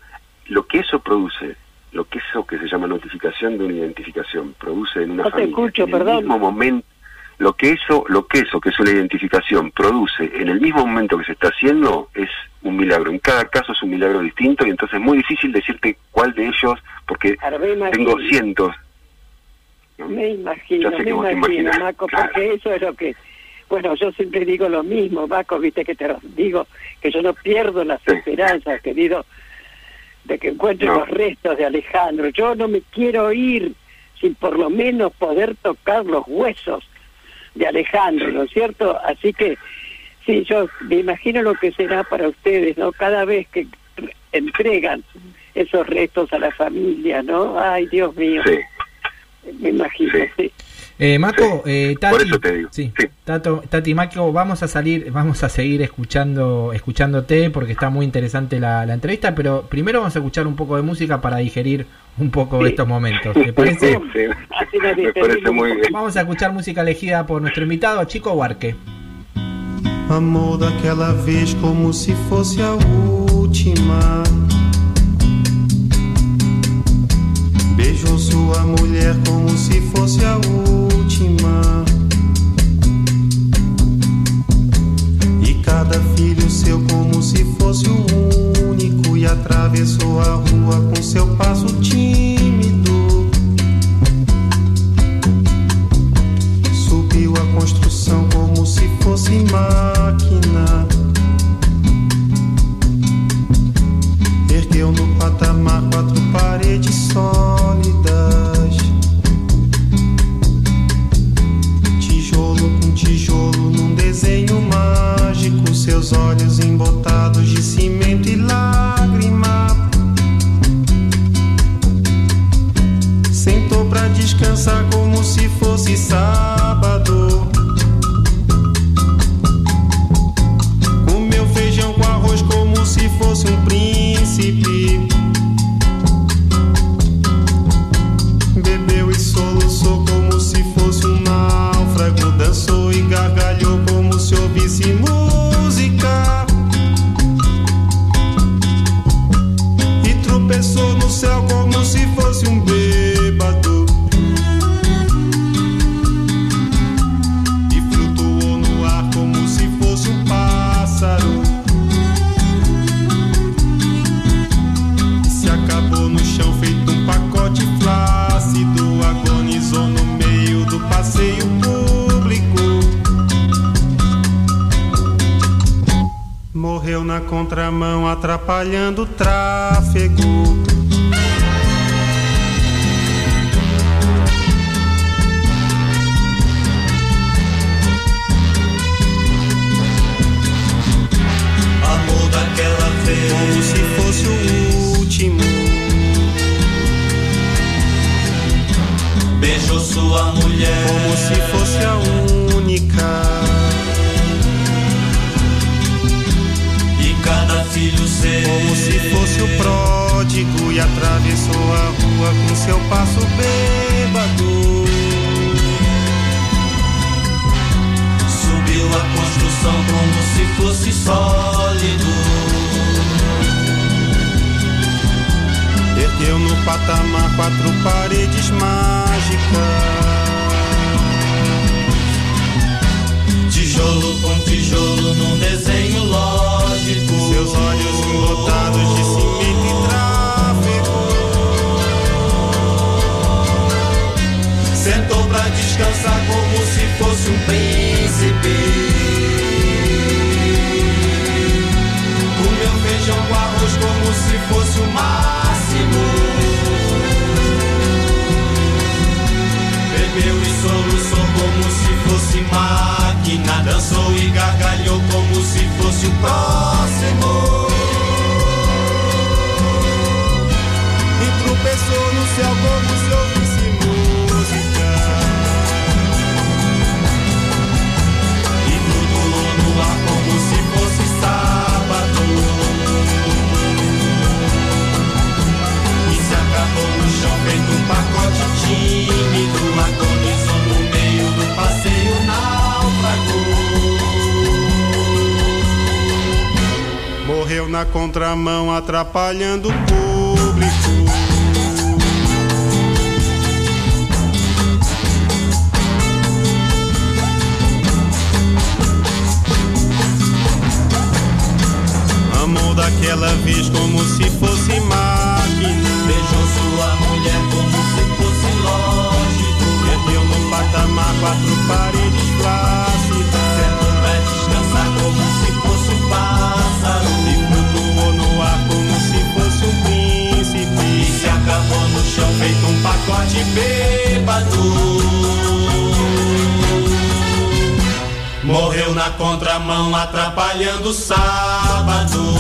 lo 0.47 0.66
que 0.66 0.80
eso 0.80 0.99
produce, 0.99 1.57
lo 1.91 2.05
que 2.05 2.20
eso 2.20 2.45
que 2.45 2.57
se 2.59 2.68
llama 2.68 2.88
notificación 2.88 3.57
de 3.57 3.66
una 3.66 3.74
identificación, 3.74 4.55
produce 4.57 5.03
en 5.03 5.11
una 5.11 5.24
No 5.24 5.30
familia, 5.32 5.49
escucho, 5.49 5.84
en 5.84 5.91
perdón. 5.91 6.16
el 6.16 6.24
mismo 6.24 6.39
momento, 6.39 6.88
lo 7.39 7.53
que 7.53 7.71
eso, 7.71 8.05
lo 8.07 8.27
que 8.27 8.39
eso, 8.39 8.59
que 8.59 8.69
es 8.69 8.79
una 8.79 8.91
identificación, 8.91 9.71
produce 9.71 10.31
en 10.36 10.49
el 10.49 10.61
mismo 10.61 10.86
momento 10.86 11.17
que 11.17 11.25
se 11.25 11.31
está 11.34 11.49
haciendo, 11.49 12.09
es 12.13 12.29
un 12.61 12.77
milagro. 12.77 13.11
En 13.11 13.19
cada 13.19 13.45
caso 13.45 13.73
es 13.73 13.81
un 13.84 13.89
milagro 13.91 14.19
distinto 14.21 14.65
y 14.65 14.69
entonces 14.69 14.99
es 14.99 15.05
muy 15.05 15.17
difícil 15.17 15.51
decirte 15.51 15.97
cuál 16.11 16.34
de 16.34 16.47
ellos, 16.47 16.79
porque 17.05 17.38
tengo 17.91 18.17
cientos. 18.29 18.75
¿no? 19.97 20.07
Me 20.07 20.29
imagino, 20.31 20.91
me 20.91 21.09
imagino, 21.31 21.71
Maco, 21.79 22.07
claro. 22.07 22.29
porque 22.34 22.53
eso 22.53 22.71
es 22.73 22.81
lo 22.81 22.93
que... 22.93 23.15
Bueno, 23.69 23.95
yo 23.95 24.11
siempre 24.11 24.45
digo 24.45 24.69
lo 24.69 24.84
mismo, 24.84 25.27
Maco, 25.27 25.57
viste 25.59 25.84
que 25.84 25.95
te 25.95 26.07
lo 26.07 26.19
digo, 26.21 26.67
que 27.01 27.11
yo 27.11 27.21
no 27.21 27.34
pierdo 27.34 27.84
las 27.84 28.05
esperanzas, 28.07 28.81
querido, 28.81 29.25
de 30.25 30.38
que 30.38 30.49
encuentre 30.49 30.88
No. 30.88 30.99
los 30.99 31.09
restos 31.09 31.57
de 31.57 31.65
Alejandro. 31.65 32.29
Yo 32.29 32.55
no 32.55 32.67
me 32.67 32.81
quiero 32.81 33.34
ir 33.34 33.73
sin 34.19 34.36
por 34.36 34.57
lo 34.57 34.69
menos 34.69 35.11
poder 35.13 35.55
tocar 35.55 36.05
los 36.05 36.23
huesos 36.27 36.88
de 37.55 37.67
Alejandro, 37.67 38.31
¿no 38.31 38.43
es 38.43 38.51
cierto? 38.51 38.99
Así 39.05 39.33
que, 39.33 39.57
sí, 40.25 40.43
yo 40.43 40.67
me 40.81 40.97
imagino 40.97 41.41
lo 41.41 41.53
que 41.55 41.71
será 41.71 42.03
para 42.03 42.27
ustedes, 42.27 42.77
¿no? 42.77 42.91
Cada 42.91 43.25
vez 43.25 43.47
que 43.49 43.67
entregan 44.31 45.03
esos 45.55 45.85
restos 45.87 46.31
a 46.33 46.39
la 46.39 46.51
familia, 46.51 47.21
¿no? 47.21 47.59
Ay, 47.59 47.85
Dios 47.87 48.15
mío, 48.15 48.41
Sí. 48.45 49.51
me 49.59 49.69
imagino, 49.69 50.11
Sí. 50.13 50.29
sí. 50.37 50.51
Eh, 50.99 51.17
Maco, 51.19 51.63
eh, 51.65 51.95
Tati, 51.99 52.13
Por 52.17 52.27
eso 52.27 52.39
te 52.39 52.53
digo. 52.57 52.69
Sí, 52.71 52.91
Sí. 52.97 53.07
Tato, 53.23 53.63
Tati 53.67 53.93
Maco, 53.93 54.31
vamos 54.31 54.61
a 54.63 54.67
salir, 54.67 55.11
vamos 55.11 55.43
a 55.43 55.49
seguir 55.49 55.81
escuchando, 55.81 56.71
escuchándote 56.73 57.49
porque 57.49 57.71
está 57.73 57.89
muy 57.89 58.05
interesante 58.05 58.59
la, 58.59 58.85
la 58.85 58.93
entrevista, 58.93 59.33
pero 59.35 59.67
primero 59.69 59.99
vamos 59.99 60.15
a 60.15 60.19
escuchar 60.19 60.45
un 60.47 60.55
poco 60.55 60.75
de 60.75 60.83
música 60.83 61.19
para 61.19 61.37
digerir 61.37 61.87
un 62.18 62.30
poco 62.30 62.59
Sí. 62.61 62.68
estos 62.70 62.88
momentos. 62.88 63.34
¿Te 63.34 63.53
parece? 63.53 63.99
Sí, 64.14 64.20
Así 64.49 64.78
nos 64.78 64.97
me 64.97 65.14
parece 65.14 65.51
muy 65.51 65.72
bien. 65.76 65.91
Vamos 65.91 66.16
a 66.16 66.22
escuchar 66.22 66.53
música 66.53 66.82
elegida 66.82 67.26
por 67.26 67.41
nuestro 67.41 67.64
invitado, 67.64 68.03
Chico 68.05 68.32
Huarque. 68.34 68.76
Amor 70.09 70.59
daquela 70.59 71.14
vez 71.14 71.55
como 71.55 71.91
se 71.93 72.14
fosse 72.30 72.61
a 72.61 72.74
última. 72.74 74.24
Beijou 77.76 78.20
sua 78.20 78.64
mulher 78.64 79.16
como 79.26 79.49
se 79.49 79.82
fosse 79.82 80.24
a 80.26 80.36
última. 80.38 81.84
E 85.47 85.53
cada 85.64 85.99
filho 86.16 86.49
seu 86.49 86.80
como 86.88 87.22
se 87.22 87.43
fosse 87.57 87.88
o 87.89 88.52
E 88.84 89.25
atravessou 89.25 90.19
a 90.19 90.34
rua 90.34 90.91
com 90.93 91.01
seu 91.01 91.25
passo 91.38 91.67
tímido. 91.79 92.91
Subiu 96.73 97.34
a 97.38 97.57
construção 97.57 98.27
como 98.34 98.65
se 98.65 98.86
fosse 98.99 99.39
máquina. 99.49 100.86
Ergueu 104.53 104.91
no 104.91 105.15
patamar 105.15 105.81
quatro 105.89 106.21
paredes 106.34 106.93
sólidas. 107.13 108.42
Seus 115.84 116.13
olhos 116.13 116.59
embotados 116.59 117.45
de 117.45 117.61
cimento 117.61 118.29
e 118.29 118.38
lágrima. 118.38 119.67
Sentou 123.29 123.84
pra 123.88 124.07
descansar 124.07 124.86
como 124.93 125.21
se 125.21 125.49
fosse 125.59 125.97
sábado. 125.97 127.45
Comeu 131.05 131.45
feijão 131.47 131.91
com 131.95 132.03
arroz 132.03 132.41
como 132.43 132.86
se 132.86 133.09
fosse 133.19 133.45
um 133.47 133.65
príncipe. 133.65 134.82
Na 297.84 297.86
contramão, 297.86 298.73
atrapalhando 298.73 299.69
o 299.69 299.73
público. 299.73 300.12
Na 339.03 339.09
contramão 339.11 339.93
atrapalhando 339.93 340.89
o 340.89 340.93
sábado. 340.93 342.32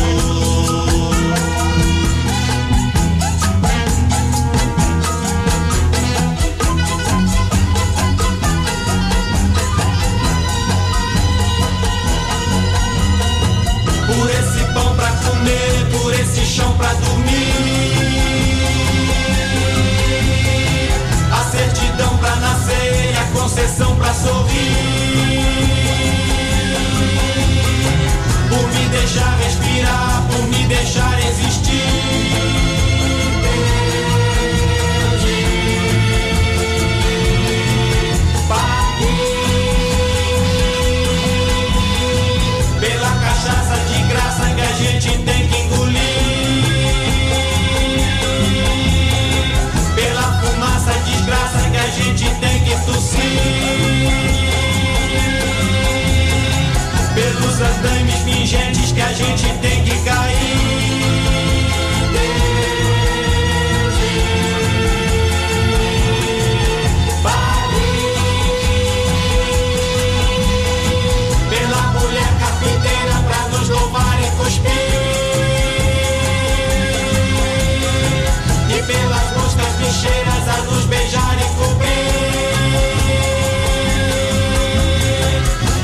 Bicheiras 79.93 80.47
a 80.47 80.57
nos 80.63 80.85
beijar 80.87 81.37
e 81.37 81.47
cobrir. 81.57 81.91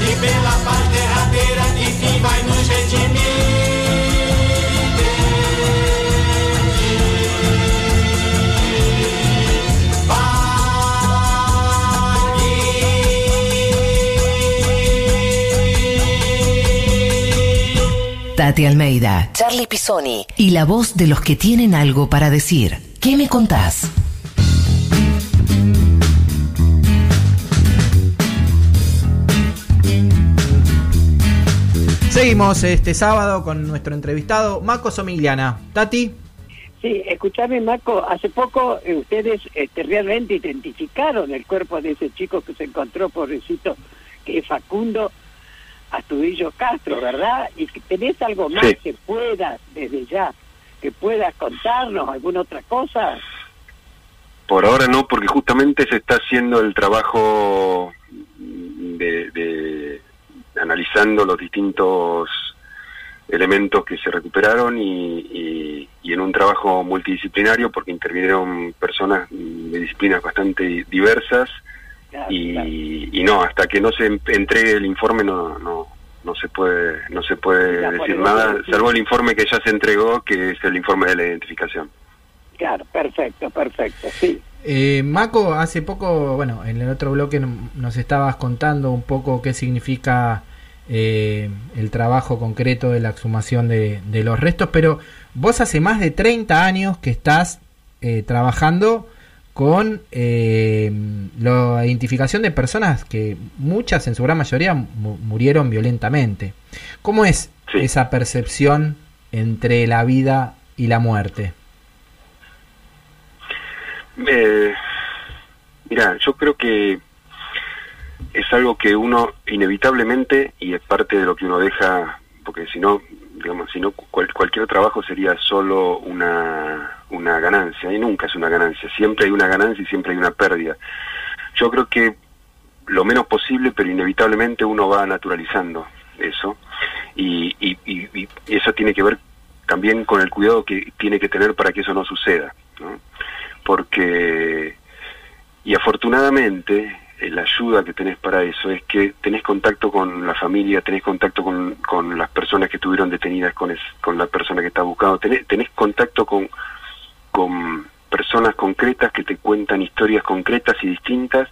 E 0.09 0.15
pela 0.15 0.55
paz 0.65 0.83
derradeira 0.95 1.65
que 1.77 1.85
fim 1.99 2.19
vai 2.19 2.43
nos 2.43 2.67
redimir. 2.67 3.19
Tati 18.35 18.65
Almeida, 18.65 19.29
Charlie 19.33 19.67
Pisoni 19.67 20.25
y 20.37 20.51
la 20.51 20.65
voz 20.65 20.95
de 20.95 21.07
los 21.07 21.21
que 21.21 21.35
tienen 21.35 21.75
algo 21.75 22.09
para 22.09 22.29
decir. 22.29 22.88
¿Qué 22.99 23.15
me 23.17 23.27
contás? 23.27 23.89
Seguimos 32.09 32.63
este 32.63 32.93
sábado 32.93 33.43
con 33.43 33.67
nuestro 33.67 33.93
entrevistado 33.93 34.61
Maco 34.61 34.91
Somigliana. 34.91 35.59
Tati. 35.73 36.11
Sí, 36.81 37.03
escúchame, 37.05 37.59
Marco, 37.61 38.03
hace 38.07 38.29
poco 38.29 38.79
eh, 38.83 38.95
ustedes 38.95 39.41
este, 39.53 39.83
realmente 39.83 40.35
identificaron 40.35 41.31
el 41.31 41.45
cuerpo 41.45 41.81
de 41.81 41.91
ese 41.91 42.09
chico 42.11 42.41
que 42.41 42.53
se 42.55 42.63
encontró, 42.65 43.09
pobrecito, 43.09 43.75
que 44.25 44.39
es 44.39 44.47
Facundo 44.47 45.11
Astudillo 45.91 46.51
Castro, 46.55 46.99
¿verdad? 47.01 47.49
Y 47.57 47.67
que 47.67 47.79
tenés 47.81 48.21
algo 48.21 48.49
más 48.49 48.65
Sí. 48.67 48.75
que 48.83 48.93
puedas, 49.05 49.59
desde 49.75 50.05
ya, 50.05 50.33
que 50.81 50.91
puedas 50.91 51.33
contarnos, 51.35 52.09
alguna 52.09 52.41
otra 52.41 52.61
cosa. 52.63 53.17
Por 54.47 54.65
ahora 54.65 54.87
no, 54.87 55.07
porque 55.07 55.27
justamente 55.27 55.85
se 55.87 55.97
está 55.97 56.15
haciendo 56.15 56.59
el 56.59 56.73
trabajo 56.73 57.91
de, 58.37 59.29
de- 59.31 60.01
analizando 60.61 61.23
los 61.25 61.37
distintos 61.37 62.29
elementos 63.27 63.85
que 63.85 63.97
se 63.97 64.09
recuperaron 64.09 64.77
y, 64.77 65.19
y- 65.19 65.89
y 66.01 66.13
en 66.13 66.21
un 66.21 66.31
trabajo 66.31 66.83
multidisciplinario 66.83 67.71
porque 67.71 67.91
intervinieron 67.91 68.73
personas 68.79 69.27
de 69.29 69.79
disciplinas 69.79 70.21
bastante 70.21 70.85
diversas 70.89 71.49
Claro, 72.09 72.25
claro. 72.29 72.67
y, 72.67 73.09
y 73.13 73.23
no, 73.23 73.43
hasta 73.43 73.67
que 73.67 73.79
no 73.79 73.91
se 73.91 74.07
en- 74.07 74.19
entregue 74.25 74.71
el 74.71 74.85
informe 74.87 75.23
no, 75.23 75.59
no, 75.59 75.87
no 76.29 76.35
se 76.35 76.47
puede 76.49 76.97
no 77.09 77.23
se 77.23 77.35
puede 77.35 77.81
Ya, 77.81 77.91
decir 77.91 78.17
nada, 78.17 78.55
salvo 78.69 78.91
el 78.91 78.97
informe 78.97 79.35
que 79.35 79.45
ya 79.45 79.59
se 79.63 79.69
entregó, 79.71 80.21
que 80.21 80.51
es 80.51 80.63
el 80.63 80.75
informe 80.75 81.07
de 81.07 81.15
la 81.15 81.23
identificación. 81.23 81.89
Claro, 82.57 82.85
perfecto, 82.85 83.49
perfecto, 83.49 84.07
sí. 84.11 84.41
Eh, 84.63 85.01
Maco, 85.03 85.53
hace 85.53 85.81
poco, 85.81 86.35
bueno, 86.35 86.63
en 86.65 86.81
el 86.81 86.89
otro 86.89 87.11
bloque 87.11 87.39
nos 87.39 87.97
estabas 87.97 88.35
contando 88.35 88.91
un 88.91 89.01
poco 89.01 89.41
qué 89.41 89.53
significa 89.53 90.43
eh, 90.89 91.49
el 91.77 91.89
trabajo 91.91 92.37
concreto 92.37 92.89
de 92.91 92.99
la 92.99 93.09
exhumación 93.09 93.67
de, 93.69 94.01
de 94.05 94.23
los 94.23 94.39
restos, 94.39 94.69
pero 94.71 94.99
vos 95.33 95.61
hace 95.61 95.79
más 95.79 95.99
de 95.99 96.11
30 96.11 96.65
años 96.65 96.97
que 96.97 97.09
estás 97.09 97.59
eh, 98.01 98.23
trabajando 98.23 99.07
con 99.53 100.01
eh, 100.11 100.91
la 101.39 101.85
identificación 101.85 102.41
de 102.41 102.51
personas 102.51 103.03
que 103.03 103.35
muchas, 103.57 104.07
en 104.07 104.15
su 104.15 104.23
gran 104.23 104.37
mayoría, 104.37 104.73
mu- 104.73 105.17
murieron 105.17 105.69
violentamente. 105.69 106.53
¿Cómo 107.01 107.25
es 107.25 107.51
Sí. 107.71 107.79
esa 107.81 108.09
percepción 108.09 108.95
entre 109.31 109.85
la 109.85 110.03
vida 110.05 110.55
y 110.77 110.87
la 110.87 110.99
muerte? 110.99 111.53
Eh, 114.27 114.73
mira, 115.89 116.17
yo 116.25 116.33
creo 116.33 116.55
que 116.55 116.99
es 118.33 118.45
algo 118.53 118.77
que 118.77 118.95
uno 118.95 119.33
inevitablemente, 119.47 120.53
y 120.59 120.73
es 120.73 120.81
parte 120.81 121.17
de 121.17 121.25
lo 121.25 121.35
que 121.35 121.45
uno 121.45 121.59
deja, 121.59 122.19
porque 122.43 122.65
si 122.73 122.79
no, 122.79 123.01
digamos, 123.41 123.71
si 123.71 123.79
no 123.79 123.91
cual- 123.91 124.31
cualquier 124.33 124.67
trabajo 124.67 125.01
sería 125.03 125.35
solo 125.39 125.97
una, 125.99 126.97
una 127.09 127.39
ganancia, 127.39 127.91
y 127.91 127.99
nunca 127.99 128.27
es 128.27 128.35
una 128.35 128.49
ganancia, 128.49 128.89
siempre 128.95 129.25
hay 129.25 129.31
una 129.31 129.47
ganancia 129.47 129.81
y 129.81 129.87
siempre 129.87 130.11
hay 130.11 130.17
una 130.17 130.31
pérdida. 130.31 130.75
Yo 131.55 131.69
creo 131.71 131.87
que 131.87 132.15
lo 132.87 133.03
menos 133.05 133.27
posible, 133.27 133.71
pero 133.71 133.89
inevitablemente 133.89 134.65
uno 134.65 134.87
va 134.87 135.05
naturalizando 135.05 135.87
eso. 136.17 136.57
Y, 137.15 137.55
y 137.59 138.27
eso 138.47 138.73
tiene 138.73 138.93
que 138.93 139.03
ver 139.03 139.17
también 139.67 140.05
con 140.05 140.21
el 140.21 140.29
cuidado 140.29 140.63
que 140.63 140.91
tiene 140.97 141.19
que 141.19 141.29
tener 141.29 141.53
para 141.53 141.71
que 141.71 141.81
eso 141.81 141.93
no 141.93 142.03
suceda. 142.05 142.53
Porque, 143.63 144.75
y 145.63 145.75
afortunadamente, 145.75 146.97
la 147.21 147.41
ayuda 147.41 147.83
que 147.83 147.93
tenés 147.93 148.17
para 148.17 148.43
eso 148.43 148.69
es 148.71 148.83
que 148.83 149.13
tenés 149.21 149.43
contacto 149.43 149.91
con 149.91 150.25
la 150.25 150.33
familia, 150.35 150.81
tenés 150.81 151.03
contacto 151.03 151.43
con, 151.43 151.75
con 151.75 152.17
las 152.17 152.29
personas 152.29 152.69
que 152.69 152.77
estuvieron 152.77 153.09
detenidas, 153.09 153.53
con, 153.53 153.71
es- 153.71 153.79
con 154.01 154.17
la 154.17 154.27
persona 154.27 154.61
que 154.61 154.67
está 154.67 154.81
buscando, 154.83 155.17
tenés, 155.19 155.45
tenés 155.47 155.69
contacto 155.71 156.25
con, 156.25 156.49
con 157.31 157.87
personas 158.09 158.55
concretas 158.55 159.11
que 159.11 159.23
te 159.23 159.37
cuentan 159.37 159.81
historias 159.81 160.23
concretas 160.23 160.75
y 160.81 160.87
distintas 160.87 161.47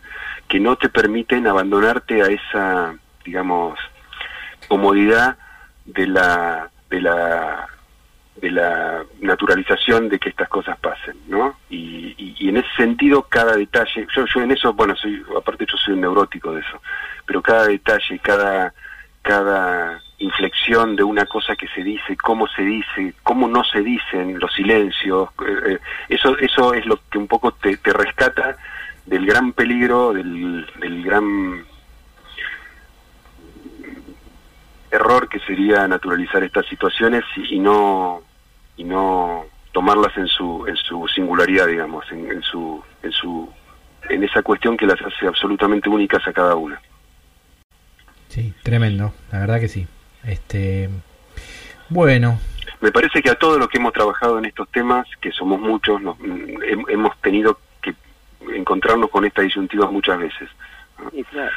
que 0.47 0.59
no 0.59 0.75
te 0.77 0.89
permiten 0.89 1.45
abandonarte 1.47 2.21
a 2.21 2.27
esa, 2.27 2.95
digamos, 3.25 3.77
comodidad 4.67 5.37
de 5.85 6.07
la, 6.07 6.69
de 6.89 7.01
la 7.01 7.67
de 8.41 8.51
la 8.51 9.03
naturalización 9.19 10.09
de 10.09 10.19
que 10.19 10.29
estas 10.29 10.47
cosas 10.49 10.77
pasen, 10.79 11.15
¿no? 11.27 11.57
Y, 11.69 12.15
en 12.47 12.55
ese 12.55 12.69
sentido 12.77 13.23
cada 13.23 13.57
detalle, 13.57 14.07
yo, 14.15 14.25
yo 14.25 14.41
en 14.41 14.51
eso, 14.51 14.71
bueno, 14.71 14.95
soy, 14.95 15.21
aparte 15.35 15.65
yo 15.69 15.75
soy 15.77 15.95
un 15.95 16.01
neurótico 16.01 16.53
de 16.53 16.61
eso, 16.61 16.81
pero 17.25 17.41
cada 17.41 17.67
detalle, 17.67 18.19
cada, 18.19 18.73
cada 19.21 20.01
inflexión 20.19 20.95
de 20.95 21.03
una 21.03 21.25
cosa 21.25 21.57
que 21.57 21.67
se 21.67 21.83
dice, 21.83 22.15
cómo 22.15 22.47
se 22.47 22.61
dice, 22.61 23.13
cómo 23.21 23.49
no 23.49 23.65
se 23.65 23.81
dicen, 23.81 24.39
los 24.39 24.53
silencios, 24.53 25.29
eh, 25.45 25.73
eh, 25.73 25.79
eso, 26.07 26.37
eso 26.37 26.73
es 26.73 26.85
lo 26.85 26.99
que 27.11 27.17
un 27.17 27.27
poco 27.27 27.51
te, 27.51 27.75
te 27.77 27.91
rescata 27.91 28.55
del 29.05 29.25
gran 29.25 29.51
peligro, 29.51 30.13
del, 30.13 30.65
del 30.79 31.03
gran 31.03 31.65
error 34.89 35.27
que 35.27 35.39
sería 35.39 35.87
naturalizar 35.87 36.43
estas 36.43 36.65
situaciones 36.67 37.23
y 37.35 37.59
no 37.59 38.21
y 38.77 38.83
no 38.83 39.45
tomarlas 39.73 40.15
en 40.17 40.27
su 40.27 40.65
en 40.67 40.75
su 40.77 41.07
singularidad 41.09 41.67
digamos 41.67 42.09
en, 42.11 42.31
en 42.31 42.41
su 42.43 42.81
en 43.03 43.11
su 43.11 43.49
en 44.09 44.23
esa 44.23 44.41
cuestión 44.41 44.77
que 44.77 44.85
las 44.85 45.01
hace 45.01 45.27
absolutamente 45.27 45.89
únicas 45.89 46.25
a 46.27 46.33
cada 46.33 46.55
una 46.55 46.79
Sí, 48.29 48.53
tremendo, 48.61 49.13
la 49.31 49.39
verdad 49.39 49.59
que 49.59 49.67
sí. 49.69 49.87
Este, 50.25 50.89
bueno, 51.89 52.39
me 52.81 52.91
parece 52.91 53.21
que 53.21 53.29
a 53.29 53.35
todos 53.35 53.57
los 53.57 53.69
que 53.69 53.77
hemos 53.77 53.93
trabajado 53.93 54.37
en 54.37 54.45
estos 54.45 54.67
temas 54.69 55.07
que 55.21 55.31
somos 55.31 55.59
muchos 55.59 56.01
nos- 56.01 56.19
hem- 56.19 56.85
hemos 56.89 57.17
tenido 57.21 57.57
que 57.81 57.95
encontrarnos 58.53 59.09
con 59.09 59.23
esta 59.25 59.41
disyuntiva 59.41 59.89
muchas 59.89 60.19
veces 60.19 60.49
Sí, 61.13 61.23
claro. 61.31 61.51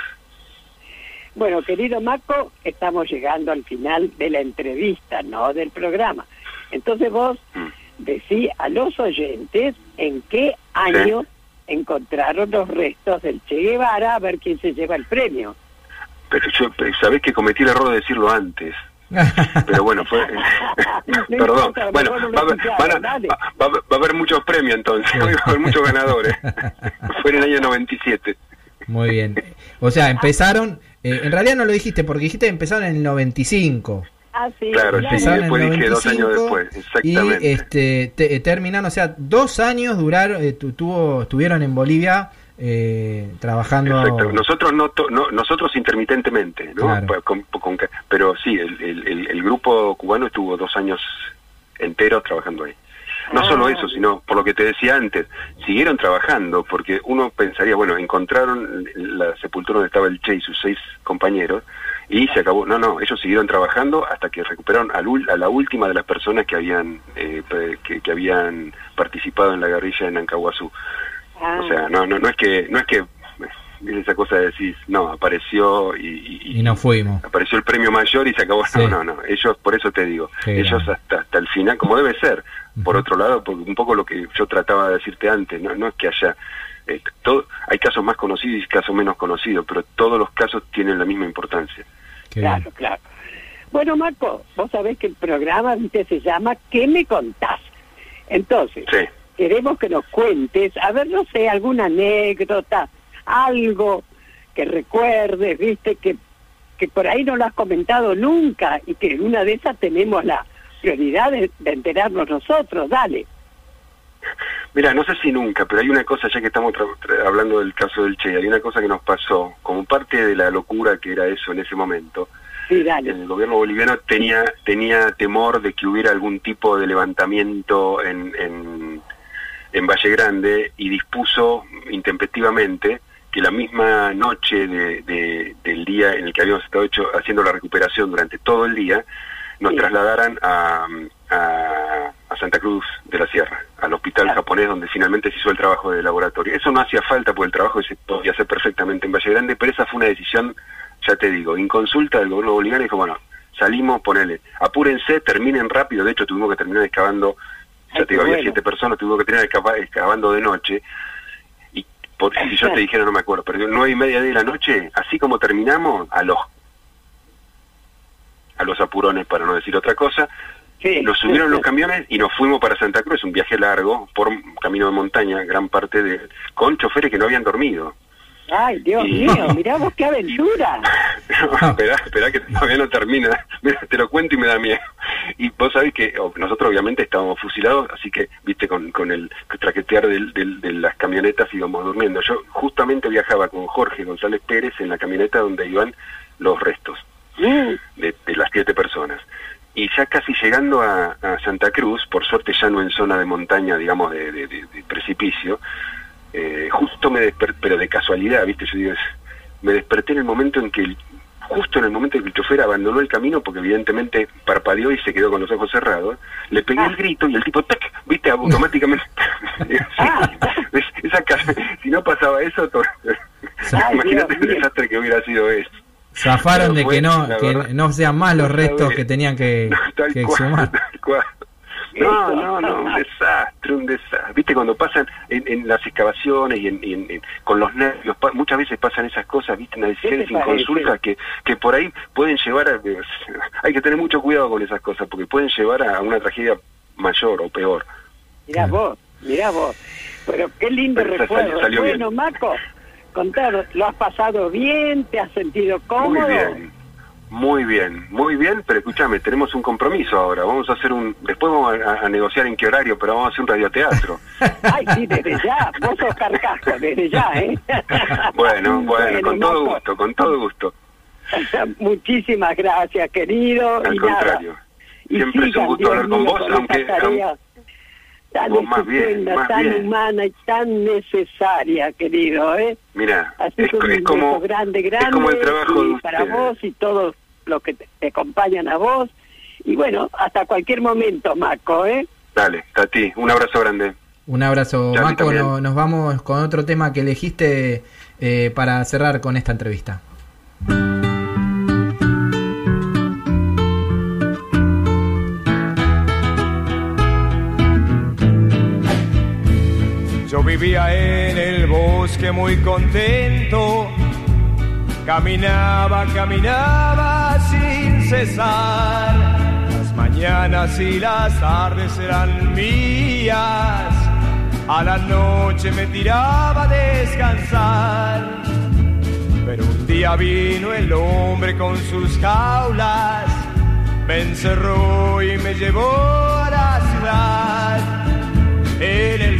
Bueno, 1.34 1.62
querido 1.62 2.00
Marco, 2.00 2.52
estamos 2.64 3.08
llegando 3.10 3.52
al 3.52 3.64
final 3.64 4.10
de 4.18 4.30
la 4.30 4.40
entrevista, 4.40 5.22
no 5.22 5.52
del 5.54 5.70
programa. 5.70 6.26
Entonces 6.70 7.10
vos 7.10 7.38
Mm. 7.54 7.66
decí 7.98 8.48
a 8.58 8.68
los 8.68 8.98
oyentes 9.00 9.74
en 9.96 10.22
qué 10.30 10.54
año 10.74 11.24
encontraron 11.66 12.50
los 12.50 12.68
restos 12.68 13.22
del 13.22 13.40
Che 13.46 13.56
Guevara, 13.56 14.14
a 14.16 14.18
ver 14.18 14.38
quién 14.38 14.58
se 14.60 14.72
lleva 14.74 14.96
el 14.96 15.04
premio. 15.04 15.54
pero 16.30 16.46
yo 16.58 16.68
sabés 17.00 17.20
que 17.22 17.32
cometí 17.32 17.62
el 17.64 17.70
error 17.70 17.88
de 17.90 17.96
decirlo 17.96 18.30
antes 18.30 18.72
pero 19.66 19.82
bueno 19.82 20.04
fue 20.04 20.20
No 21.06 21.26
perdón 21.28 21.58
importa, 21.68 21.90
bueno 21.90 22.18
no 22.20 22.30
va, 22.32 22.40
a 22.40 22.42
haber- 22.44 23.06
a- 23.06 23.18
va- 23.60 23.82
va 23.92 24.06
a 24.08 24.12
muchos 24.14 24.44
premios 24.44 24.76
entonces 24.76 25.10
va 25.20 25.26
a 25.26 25.50
haber 25.50 25.58
muchos 25.60 25.82
ganadores 25.82 26.36
fue 27.22 27.32
en 27.32 27.36
el 27.38 27.42
año 27.44 27.60
97 27.60 28.36
muy 28.86 29.10
bien. 29.10 29.34
O 29.78 29.90
sea, 29.92 30.10
empezaron, 30.10 30.80
eh, 31.04 31.20
en 31.22 31.30
realidad 31.30 31.54
no 31.54 31.64
lo 31.64 31.70
dijiste 31.72 32.02
porque 32.02 32.24
dijiste 32.24 32.46
que 32.46 32.50
empezaron 32.50 32.84
en 32.84 32.96
el 32.96 33.02
95. 33.04 34.04
Ah, 34.33 34.49
sí, 34.61 34.70
Claro, 34.70 34.99
claro. 34.99 35.01
sí, 35.01 35.07
Empezaron 35.07 35.41
después 35.41 35.70
dije 35.72 35.89
dos 35.89 36.07
años 36.07 36.20
95 36.20 36.43
después, 36.62 36.76
exactamente. 36.76 37.47
Y 37.49 37.53
este, 37.53 38.12
te- 38.14 38.35
eh, 38.37 38.41
terminaron, 38.41 38.87
o 38.87 38.91
sea, 38.91 39.14
dos 39.18 39.59
años 39.59 39.99
duraron, 39.99 40.43
eh, 40.43 40.53
tu- 40.53 40.72
tuvo, 40.72 41.22
estuvieron 41.22 41.62
en 41.62 41.74
Bolivia 41.74 42.31
eh, 42.62 43.33
trabajando. 43.41 43.99
Exacto. 44.01 44.33
Nosotros 44.33 44.72
no, 44.74 44.91
to- 44.91 45.09
no- 45.11 45.31
nosotros 45.31 45.74
intermitentemente, 45.74 46.66
¿no? 46.74 46.83
Claro. 46.83 47.22
Con- 47.24 47.43
con- 47.45 47.78
pero 48.09 48.37
sí, 48.37 48.55
el, 48.55 48.81
el- 48.83 49.09
el- 49.09 49.26
el 49.31 49.43
grupo 49.43 49.97
cubano 49.97 50.26
estuvo 50.26 50.57
dos 50.59 50.76
años 50.76 51.01
enteros 51.78 52.22
trabajando 52.22 52.64
ahí. 52.64 52.74
No 53.33 53.41
Ah. 53.41 53.45
solo 53.49 53.68
eso, 53.68 53.89
sino 53.89 54.20
por 54.26 54.37
lo 54.37 54.45
que 54.45 54.53
te 54.55 54.64
decía 54.64 54.97
antes, 54.97 55.26
siguieron 55.64 55.97
trabajando 55.97 56.62
porque 56.62 57.01
uno 57.05 57.31
pensaría, 57.31 57.74
bueno, 57.76 57.97
encontraron 57.97 58.85
la 58.95 59.35
sepultura 59.39 59.78
donde 59.78 59.87
estaba 59.87 60.07
el 60.09 60.20
Che 60.20 60.35
y 60.35 60.41
sus 60.41 60.59
seis 60.61 60.76
compañeros 61.03 61.62
y 62.11 62.26
se 62.28 62.40
acabó. 62.40 62.66
No, 62.66 62.78
no, 62.78 63.00
ellos 63.00 63.18
siguieron 63.20 63.46
trabajando 63.46 64.04
hasta 64.06 64.28
que 64.28 64.42
recuperaron 64.42 64.90
al 64.94 65.06
ul- 65.06 65.30
a 65.30 65.36
la 65.36 65.48
última 65.48 65.88
de 65.88 65.94
las 65.94 66.04
personas 66.04 66.44
que 66.44 66.56
habían 66.56 67.00
eh, 67.16 67.42
que, 67.84 68.00
que 68.00 68.11
habían 68.11 68.74
participado 68.96 69.54
en 69.54 69.61
la 69.61 69.68
guerrilla 69.68 70.08
en 70.08 70.18
Ancahuazú. 70.18 70.70
Ah, 71.40 71.61
O 71.62 71.68
sea, 71.68 71.88
no, 71.88 72.04
no, 72.06 72.18
no 72.18 72.28
es 72.28 72.36
que, 72.36 72.66
no 72.68 72.78
es 72.78 72.84
que 72.86 72.96
es 72.98 73.96
esa 73.96 74.14
cosa 74.14 74.36
de 74.36 74.46
decir, 74.46 74.76
no, 74.88 75.08
apareció 75.08 75.96
y, 75.96 76.06
y- 76.44 76.58
Y 76.58 76.62
nos 76.62 76.78
fuimos. 76.80 77.24
apareció 77.24 77.56
el 77.56 77.64
premio 77.64 77.90
mayor 77.90 78.28
y 78.28 78.34
se 78.34 78.42
acabó. 78.42 78.66
Sí. 78.66 78.78
No, 78.80 78.88
no, 78.88 79.04
no. 79.04 79.16
Ellos, 79.26 79.56
por 79.62 79.74
eso 79.74 79.90
te 79.90 80.04
digo, 80.04 80.30
Qué 80.44 80.61
ellos 80.61 80.82
hasta, 80.86 81.20
hasta 81.20 81.38
el 81.38 81.48
final, 81.48 81.78
como 81.78 81.96
debe 81.96 82.12
ser. 82.18 82.44
Por 82.84 82.96
otro 82.96 83.16
lado, 83.16 83.42
porque 83.42 83.62
un 83.68 83.74
poco 83.74 83.94
lo 83.94 84.04
que 84.04 84.26
yo 84.38 84.46
trataba 84.46 84.88
de 84.88 84.94
decirte 84.98 85.28
antes, 85.28 85.61
no, 85.62 85.74
no 85.74 85.88
es 85.88 85.94
que 85.94 86.08
haya, 86.08 86.36
eh, 86.86 87.00
todo, 87.22 87.46
hay 87.68 87.78
casos 87.78 88.02
más 88.04 88.16
conocidos 88.16 88.64
y 88.64 88.68
casos 88.68 88.94
menos 88.94 89.16
conocidos, 89.16 89.64
pero 89.66 89.82
todos 89.96 90.18
los 90.18 90.30
casos 90.30 90.62
tienen 90.72 90.98
la 90.98 91.04
misma 91.04 91.24
importancia. 91.24 91.84
Qué 92.31 92.41
claro, 92.41 92.62
bien. 92.62 92.74
claro. 92.76 93.01
Bueno, 93.72 93.97
Marco, 93.97 94.45
vos 94.57 94.70
sabés 94.70 94.99
que 94.99 95.07
el 95.09 95.14
programa 95.14 95.76
¿viste? 95.76 96.05
se 96.05 96.20
llama 96.20 96.57
¿Qué 96.70 96.87
me 96.89 97.05
contás? 97.05 97.61
Entonces, 98.28 98.85
Sí. 98.91 98.99
queremos 99.37 99.78
que 99.78 99.89
nos 99.89 100.05
cuentes, 100.07 100.72
a 100.76 100.93
ver, 100.93 101.07
no 101.09 101.24
sé, 101.33 101.49
alguna 101.49 101.85
anécdota, 101.87 102.89
algo 103.26 104.03
que 104.55 104.64
recuerdes, 104.64 105.59
viste, 105.59 105.97
que, 105.97 106.16
que 106.78 106.89
por 106.89 107.07
ahí 107.07 107.22
no 107.24 107.37
lo 107.37 107.45
has 107.45 107.53
comentado 107.53 108.14
nunca 108.14 108.81
y 108.87 108.95
que 108.95 109.12
en 109.12 109.22
una 109.22 109.45
de 109.45 109.55
esas 109.55 109.76
tenemos 109.78 110.24
la 110.24 110.45
prioridad 110.81 111.31
de, 111.31 111.51
de 111.59 111.70
enterarnos 111.72 112.28
nosotros, 112.28 112.89
dale. 112.89 113.26
Mira, 114.74 114.94
no 114.94 115.02
sé 115.04 115.14
si 115.22 115.32
nunca, 115.32 115.64
pero 115.66 115.80
hay 115.80 115.88
una 115.90 116.04
cosa, 116.04 116.28
ya 116.32 116.40
que 116.40 116.46
estamos 116.46 116.72
tra- 116.72 116.86
tra- 117.00 117.26
hablando 117.26 117.58
del 117.58 117.74
caso 117.74 118.04
del 118.04 118.16
Che, 118.16 118.36
hay 118.36 118.46
una 118.46 118.60
cosa 118.60 118.80
que 118.80 118.86
nos 118.88 119.02
pasó, 119.02 119.54
como 119.62 119.84
parte 119.84 120.24
de 120.24 120.36
la 120.36 120.48
locura 120.50 120.98
que 120.98 121.12
era 121.12 121.26
eso 121.26 121.50
en 121.52 121.58
ese 121.58 121.74
momento. 121.74 122.28
Sí, 122.68 122.84
dale. 122.84 123.10
El 123.10 123.26
gobierno 123.26 123.56
boliviano 123.56 123.98
tenía 123.98 124.44
tenía 124.64 125.10
temor 125.12 125.60
de 125.60 125.72
que 125.72 125.88
hubiera 125.88 126.12
algún 126.12 126.38
tipo 126.38 126.78
de 126.78 126.86
levantamiento 126.86 128.00
en, 128.00 128.32
en, 128.38 129.02
en 129.72 129.86
Valle 129.88 130.10
Grande 130.10 130.72
y 130.76 130.88
dispuso 130.88 131.64
intempestivamente 131.90 133.00
que 133.32 133.40
la 133.40 133.50
misma 133.50 134.12
noche 134.14 134.68
de, 134.68 135.02
de- 135.02 135.56
del 135.64 135.84
día 135.84 136.12
en 136.12 136.26
el 136.28 136.32
que 136.32 136.42
habíamos 136.42 136.64
estado 136.64 136.84
hecho, 136.84 137.06
haciendo 137.16 137.42
la 137.42 137.52
recuperación 137.52 138.10
durante 138.10 138.38
todo 138.38 138.66
el 138.66 138.74
día, 138.76 139.04
nos 139.58 139.72
Sí. 139.72 139.76
trasladaran 139.78 140.38
a, 140.42 140.86
a, 141.30 141.36
a 141.36 142.12
Santa 142.41 142.59
Cruz 142.59 142.84
de 143.05 143.18
la 143.18 143.26
Sierra, 143.26 143.61
al 143.82 143.93
hospital 143.93 144.24
Claro. 144.24 144.41
japonés 144.41 144.66
donde 144.68 144.88
finalmente 144.88 145.30
se 145.30 145.38
hizo 145.38 145.51
el 145.51 145.57
trabajo 145.57 145.91
de 145.93 146.03
laboratorio. 146.03 146.55
Eso 146.55 146.70
no 146.72 146.80
hacía 146.80 147.03
falta 147.03 147.32
porque 147.34 147.47
el 147.47 147.53
trabajo 147.53 147.82
se 147.82 147.95
podía 147.97 148.32
hacer 148.32 148.47
perfectamente 148.47 149.07
en 149.07 149.12
Valle 149.12 149.30
Grande, 149.30 149.57
pero 149.57 149.70
esa 149.72 149.86
fue 149.86 149.99
una 149.99 150.07
decisión, 150.07 150.57
ya 151.07 151.14
te 151.16 151.30
digo, 151.30 151.57
inconsulta 151.59 152.18
del 152.18 152.30
gobierno 152.30 152.53
boliviano 152.55 152.82
y 152.82 152.86
dijo, 152.86 152.97
bueno, 152.97 153.18
salimos, 153.59 154.01
ponele, 154.01 154.41
apúrense, 154.61 155.20
terminen 155.20 155.68
rápido, 155.68 156.05
de 156.05 156.12
hecho 156.12 156.24
tuvimos 156.26 156.51
que 156.51 156.57
terminar 156.57 156.82
excavando, 156.84 157.36
ya 157.95 158.07
te 158.07 158.14
digo, 158.14 158.22
había 158.22 158.36
bueno. 158.36 158.43
siete 158.51 158.62
personas, 158.62 158.99
tuvimos 158.99 159.18
que 159.18 159.24
terminar 159.26 159.49
excava- 159.49 159.78
excavando 159.78 160.32
de 160.32 160.41
noche, 160.41 160.82
y 161.74 161.84
por, 162.18 162.32
si 162.34 162.57
yo 162.57 162.72
te 162.72 162.80
dijera, 162.80 163.05
no 163.05 163.12
me 163.12 163.20
acuerdo, 163.20 163.45
pero 163.45 163.59
nueve 163.68 163.91
y 163.91 163.97
media 163.97 164.22
de 164.22 164.32
la 164.32 164.43
noche, 164.45 164.91
así 164.95 165.18
como 165.18 165.38
terminamos, 165.38 166.09
a 166.11 166.22
los 166.22 166.38
a 168.57 168.64
los 168.64 168.78
apurones 168.80 169.26
para 169.26 169.47
no 169.47 169.55
decir 169.55 169.74
otra 169.74 169.95
cosa, 169.95 170.28
Sí. 170.83 171.03
nos 171.03 171.18
subieron 171.18 171.51
los 171.51 171.61
camiones 171.61 172.07
y 172.09 172.16
nos 172.18 172.33
fuimos 172.37 172.59
para 172.61 172.76
Santa 172.76 173.03
Cruz, 173.03 173.22
un 173.24 173.33
viaje 173.33 173.59
largo, 173.59 174.09
por 174.14 174.31
camino 174.61 174.87
de 174.87 174.93
montaña, 174.93 175.43
gran 175.45 175.68
parte 175.68 176.03
de, 176.03 176.20
con 176.55 176.76
choferes 176.78 177.11
que 177.11 177.18
no 177.18 177.26
habían 177.26 177.45
dormido. 177.45 177.95
Ay, 178.53 178.81
Dios 178.81 179.05
Y- 179.07 179.26
mío, 179.26 179.47
mirá 179.55 179.76
vos 179.76 179.93
qué 179.95 180.05
aventura. 180.07 180.81
No, 181.62 181.68
espera, 181.70 181.95
espera 181.95 182.33
que 182.33 182.41
todavía 182.41 182.76
no 182.76 182.89
termina. 182.89 183.47
Mira, 183.62 183.78
te 183.89 183.97
lo 183.97 184.09
cuento 184.09 184.35
y 184.35 184.39
me 184.39 184.49
da 184.49 184.59
miedo. 184.59 184.81
Y 185.39 185.49
vos 185.51 185.72
sabés 185.72 185.95
que 185.95 186.12
o- 186.18 186.33
nosotros 186.37 186.68
obviamente 186.68 187.05
estábamos 187.05 187.39
fusilados, 187.39 187.89
así 187.95 188.11
que, 188.11 188.28
viste, 188.43 188.66
con, 188.66 188.91
con 188.91 189.12
el 189.12 189.31
traquetear 189.61 190.09
del- 190.09 190.33
del- 190.33 190.61
de 190.61 190.72
las 190.72 190.97
camionetas 190.97 191.49
íbamos 191.55 191.85
durmiendo. 191.85 192.20
Yo 192.22 192.43
justamente 192.49 193.09
viajaba 193.09 193.47
con 193.49 193.66
Jorge 193.68 194.03
González 194.05 194.41
Pérez 194.45 194.72
en 194.81 194.89
la 194.89 194.99
camioneta 194.99 195.39
donde 195.39 195.66
iban 195.68 195.95
los 196.41 196.59
restos 196.59 196.99
Mm, 197.39 197.74
de, 197.97 198.14
de 198.26 198.37
las 198.37 198.51
siete 198.53 198.74
personas. 198.74 199.20
Y 199.74 199.88
ya 199.96 200.06
casi 200.06 200.32
llegando 200.42 200.82
a, 200.82 201.16
a 201.22 201.38
Santa 201.44 201.70
Cruz, 201.70 202.04
por 202.10 202.24
suerte 202.24 202.52
ya 202.60 202.68
no 202.70 202.82
en 202.82 202.90
zona 202.90 203.16
de 203.18 203.24
montaña, 203.24 203.76
digamos, 203.76 204.10
de, 204.10 204.32
de- 204.32 204.46
de- 204.48 204.66
de 204.66 204.82
precipicio, 204.86 205.60
eh, 206.32 206.68
justo 206.70 207.10
me 207.10 207.20
desperté, 207.20 207.58
pero 207.60 207.76
de 207.76 207.88
casualidad, 207.88 208.44
¿viste? 208.46 208.66
Yo 208.66 208.78
digo, 208.78 208.92
me 209.62 209.72
desperté 209.72 210.12
en 210.12 210.18
el 210.18 210.24
momento 210.24 210.58
en 210.60 210.70
que 210.70 210.80
el- 210.82 210.96
justo 211.48 211.78
en 211.78 211.84
el 211.86 211.90
momento 211.90 212.16
en 212.16 212.22
que 212.24 212.28
el 212.28 212.34
chofer 212.34 212.60
abandonó 212.60 213.00
el 213.00 213.08
camino, 213.08 213.40
porque 213.40 213.60
evidentemente 213.60 214.28
parpadeó 214.44 214.90
y 214.92 214.98
se 214.98 215.12
quedó 215.14 215.30
con 215.30 215.40
los 215.40 215.50
ojos 215.50 215.70
cerrados, 215.70 216.16
le 216.50 216.62
pegué 216.62 216.84
el 216.84 216.96
grito 216.96 217.28
y 217.28 217.34
el 217.36 217.44
tipo, 217.44 217.62
¡tac! 217.62 217.80
viste, 218.06 218.30
automáticamente. 218.30 219.04
Es- 220.72 220.84
Esa 221.02 221.24
si 221.82 221.90
no 221.90 222.02
pasaba 222.04 222.42
eso, 222.42 222.70
Ay, 223.72 223.94
imagínate 223.94 224.34
Dios 224.36 224.42
el 224.48 224.54
desastre 224.56 224.88
que 224.88 224.98
hubiera 224.98 225.20
sido 225.22 225.50
eso. 225.50 225.70
Zafaron 226.14 226.74
de 226.74 226.82
fue, 226.84 226.94
que 226.96 227.02
no, 227.02 227.28
que 227.40 227.46
verdad, 227.54 227.68
no 227.70 227.92
sean 227.92 228.16
más 228.18 228.36
los 228.36 228.50
restos 228.50 228.92
que 228.94 229.04
tenían 229.04 229.36
que, 229.36 229.70
Tal 229.96 230.12
que 230.12 230.22
cual, 230.24 230.70
tal 230.70 231.00
cual. 231.04 231.22
No, 231.92 232.34
no, 232.34 232.61
no, 232.61 232.82
un 232.82 232.94
desastre, 232.94 233.74
un 233.74 233.84
desastre. 233.86 234.32
Viste, 234.34 234.54
cuando 234.54 234.76
pasan 234.76 235.06
en, 235.28 235.42
en 235.48 235.66
las 235.66 235.84
excavaciones 235.84 236.58
y, 236.61 236.68
en, 236.68 236.78
y 236.82 236.94
en- 236.94 237.11
en- 237.11 237.22
con 237.42 237.58
los 237.58 237.74
nervios, 237.74 238.16
pa- 238.16 238.30
muchas 238.32 238.58
veces 238.58 238.78
pasan 238.78 239.06
esas 239.06 239.26
cosas, 239.26 239.58
viste, 239.58 239.74
en 239.76 239.82
las 239.82 239.90
decisiones 239.90 240.28
sin 240.28 240.40
consulta 240.40 240.98
que, 240.98 241.18
que 241.44 241.56
por 241.56 241.74
ahí 241.74 241.92
pueden 242.14 242.36
llevar 242.44 242.68
a... 242.68 242.80
Hay 243.64 243.72
que 243.72 243.80
tener 243.80 243.98
mucho 243.98 244.20
cuidado 244.22 244.48
con 244.50 244.62
esas 244.62 244.80
cosas, 244.80 245.08
porque 245.08 245.26
pueden 245.26 245.48
llevar 245.48 245.82
a 245.82 246.00
una 246.00 246.20
tragedia 246.20 246.54
mayor 246.96 247.42
o 247.42 247.48
peor. 247.48 247.84
Mirá 248.46 248.66
vos, 248.66 248.96
mirá 249.22 249.50
vos. 249.50 249.76
Pero 250.26 250.48
qué 250.61 250.70
lindo 250.70 251.02
Pero 251.02 251.16
recuerdo. 251.16 251.44
salió- 251.48 251.61
salió 251.61 251.82
bien. 251.82 251.98
bueno, 251.98 252.11
Contanos, 253.12 253.66
¿lo 253.74 253.86
has 253.86 253.94
pasado 253.96 254.50
bien? 254.50 255.04
¿Te 255.04 255.18
has 255.20 255.30
sentido 255.32 255.80
cómodo? 255.86 256.20
Muy 256.20 256.30
bien. 256.32 256.72
Muy 257.30 257.64
bien, 257.64 258.06
muy 258.11 258.34
bien, 258.34 258.64
pero 258.66 258.80
escúchame, 258.80 259.20
tenemos 259.20 259.54
un 259.54 259.62
compromiso 259.62 260.16
ahora. 260.18 260.42
Vamos 260.42 260.68
a 260.68 260.72
hacer 260.72 260.92
un. 260.92 261.14
Después 261.20 261.52
vamos 261.52 261.74
a, 261.80 262.04
a 262.04 262.08
negociar 262.08 262.46
en 262.48 262.56
qué 262.56 262.66
horario, 262.66 262.98
pero 262.98 263.14
vamos 263.14 263.28
a 263.28 263.32
hacer 263.32 263.42
un 263.42 263.46
radioteatro. 263.46 264.18
Ay, 264.62 264.84
sí, 264.96 265.06
desde 265.06 265.38
ya. 265.44 265.70
Vos 265.80 265.94
sos 265.96 266.12
carcasco, 266.16 266.72
desde 266.80 267.08
ya, 267.08 267.30
¿eh? 267.36 267.56
bueno, 268.34 268.80
bueno, 268.82 269.20
con 269.22 269.38
todo 269.38 269.64
gusto, 269.64 269.96
con 269.96 270.14
todo 270.14 270.40
gusto. 270.40 270.74
Muchísimas 271.78 272.56
gracias, 272.56 273.08
querido. 273.12 273.76
Al 273.76 273.94
y 273.94 273.98
nada. 273.98 274.11
contrario. 274.18 274.56
Y 275.08 275.16
Siempre 275.16 275.48
es 275.50 275.56
un 275.56 275.66
gusto 275.66 275.88
hablar 275.92 276.08
con 276.08 276.24
vos, 276.24 276.42
aunque- 276.50 276.86
tan 278.33 278.53
más 278.64 278.87
bien, 278.87 279.24
más 279.24 279.49
tan 279.49 279.62
bien. 279.62 279.87
humana 279.87 280.24
y 280.26 280.31
tan 280.47 280.85
necesaria, 280.85 281.93
querido, 281.93 282.57
¿eh? 282.57 282.76
Mira, 282.95 283.35
Así 283.39 283.55
es, 283.62 283.72
un 283.72 283.91
es 283.91 284.03
como, 284.03 284.41
grande, 284.41 284.83
grande. 284.83 285.07
es 285.09 285.12
como 285.14 285.31
el 285.31 285.41
trabajo 285.41 285.85
y 285.85 285.95
de 285.95 286.01
para 286.01 286.24
vos 286.24 286.59
y 286.62 286.70
todos 286.72 287.14
los 287.47 287.62
que 287.62 287.74
te, 287.74 287.89
te 287.99 288.07
acompañan 288.09 288.68
a 288.68 288.76
vos. 288.76 289.11
Y 289.64 289.76
bueno, 289.76 290.09
hasta 290.12 290.47
cualquier 290.47 290.81
momento, 290.81 291.35
Marco, 291.37 291.85
¿eh? 291.87 292.07
Dale, 292.35 292.64
Tati, 292.74 293.12
un 293.16 293.31
abrazo 293.31 293.61
grande. 293.61 293.95
Un 294.26 294.43
abrazo, 294.45 294.95
Ya, 294.95 295.09
a 295.09 295.12
no- 295.12 295.61
nos 295.61 295.74
vamos 295.74 296.22
con 296.22 296.43
otro 296.43 296.64
tema 296.64 296.93
que 296.93 297.01
elegiste 297.01 297.83
eh, 298.20 298.53
para 298.55 298.85
cerrar 298.85 299.20
con 299.20 299.37
esta 299.37 299.51
entrevista. 299.53 300.01
Vivía 310.57 310.92
en 310.92 311.38
el 311.38 311.66
bosque 311.68 312.32
muy 312.32 312.57
contento, 312.57 313.88
caminaba, 315.07 316.05
caminaba 316.12 317.38
sin 317.48 318.03
cesar. 318.09 319.14
Las 319.70 319.94
mañanas 319.94 320.76
y 320.80 320.98
las 320.98 321.38
tardes 321.38 321.96
eran 321.98 322.53
mías, 322.55 323.94
a 324.66 324.82
la 324.82 324.98
noche 324.98 325.70
me 325.70 325.86
tiraba 325.86 326.64
a 326.64 326.66
descansar. 326.66 328.42
Pero 329.46 329.64
un 329.64 329.86
día 329.86 330.16
vino 330.16 330.72
el 330.72 330.92
hombre 330.92 331.57
con 331.57 331.76
sus 331.76 332.18
jaulas, 332.18 333.26
me 334.09 334.22
encerró 334.22 335.22
y 335.22 335.38
me 335.38 335.55
llevó 335.55 335.92
a 336.44 336.51
la 336.51 336.80
ciudad. 336.90 338.01
En 338.80 339.20
el 339.20 339.39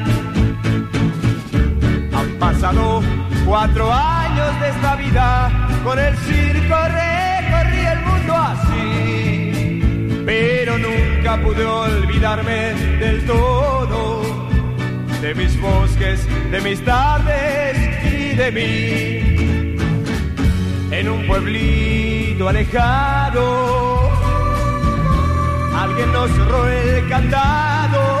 Pasado 2.41 3.03
cuatro 3.45 3.93
años 3.93 4.59
de 4.59 4.69
esta 4.69 4.95
vida, 4.95 5.51
con 5.83 5.99
el 5.99 6.17
circo 6.17 6.75
recorrí 6.87 7.85
el 7.85 7.99
mundo 7.99 8.35
así, 8.35 10.23
pero 10.25 10.79
nunca 10.79 11.37
pude 11.37 11.63
olvidarme 11.63 12.73
del 12.99 13.23
todo, 13.27 14.23
de 15.21 15.35
mis 15.35 15.61
bosques, 15.61 16.27
de 16.49 16.61
mis 16.61 16.83
tardes 16.83 17.77
y 18.11 18.35
de 18.35 18.51
mí. 18.51 19.77
En 20.89 21.09
un 21.09 21.27
pueblito 21.27 22.49
alejado, 22.49 24.09
alguien 25.77 26.11
nos 26.11 26.31
cerró 26.31 26.67
el 26.67 27.07
candado. 27.07 28.20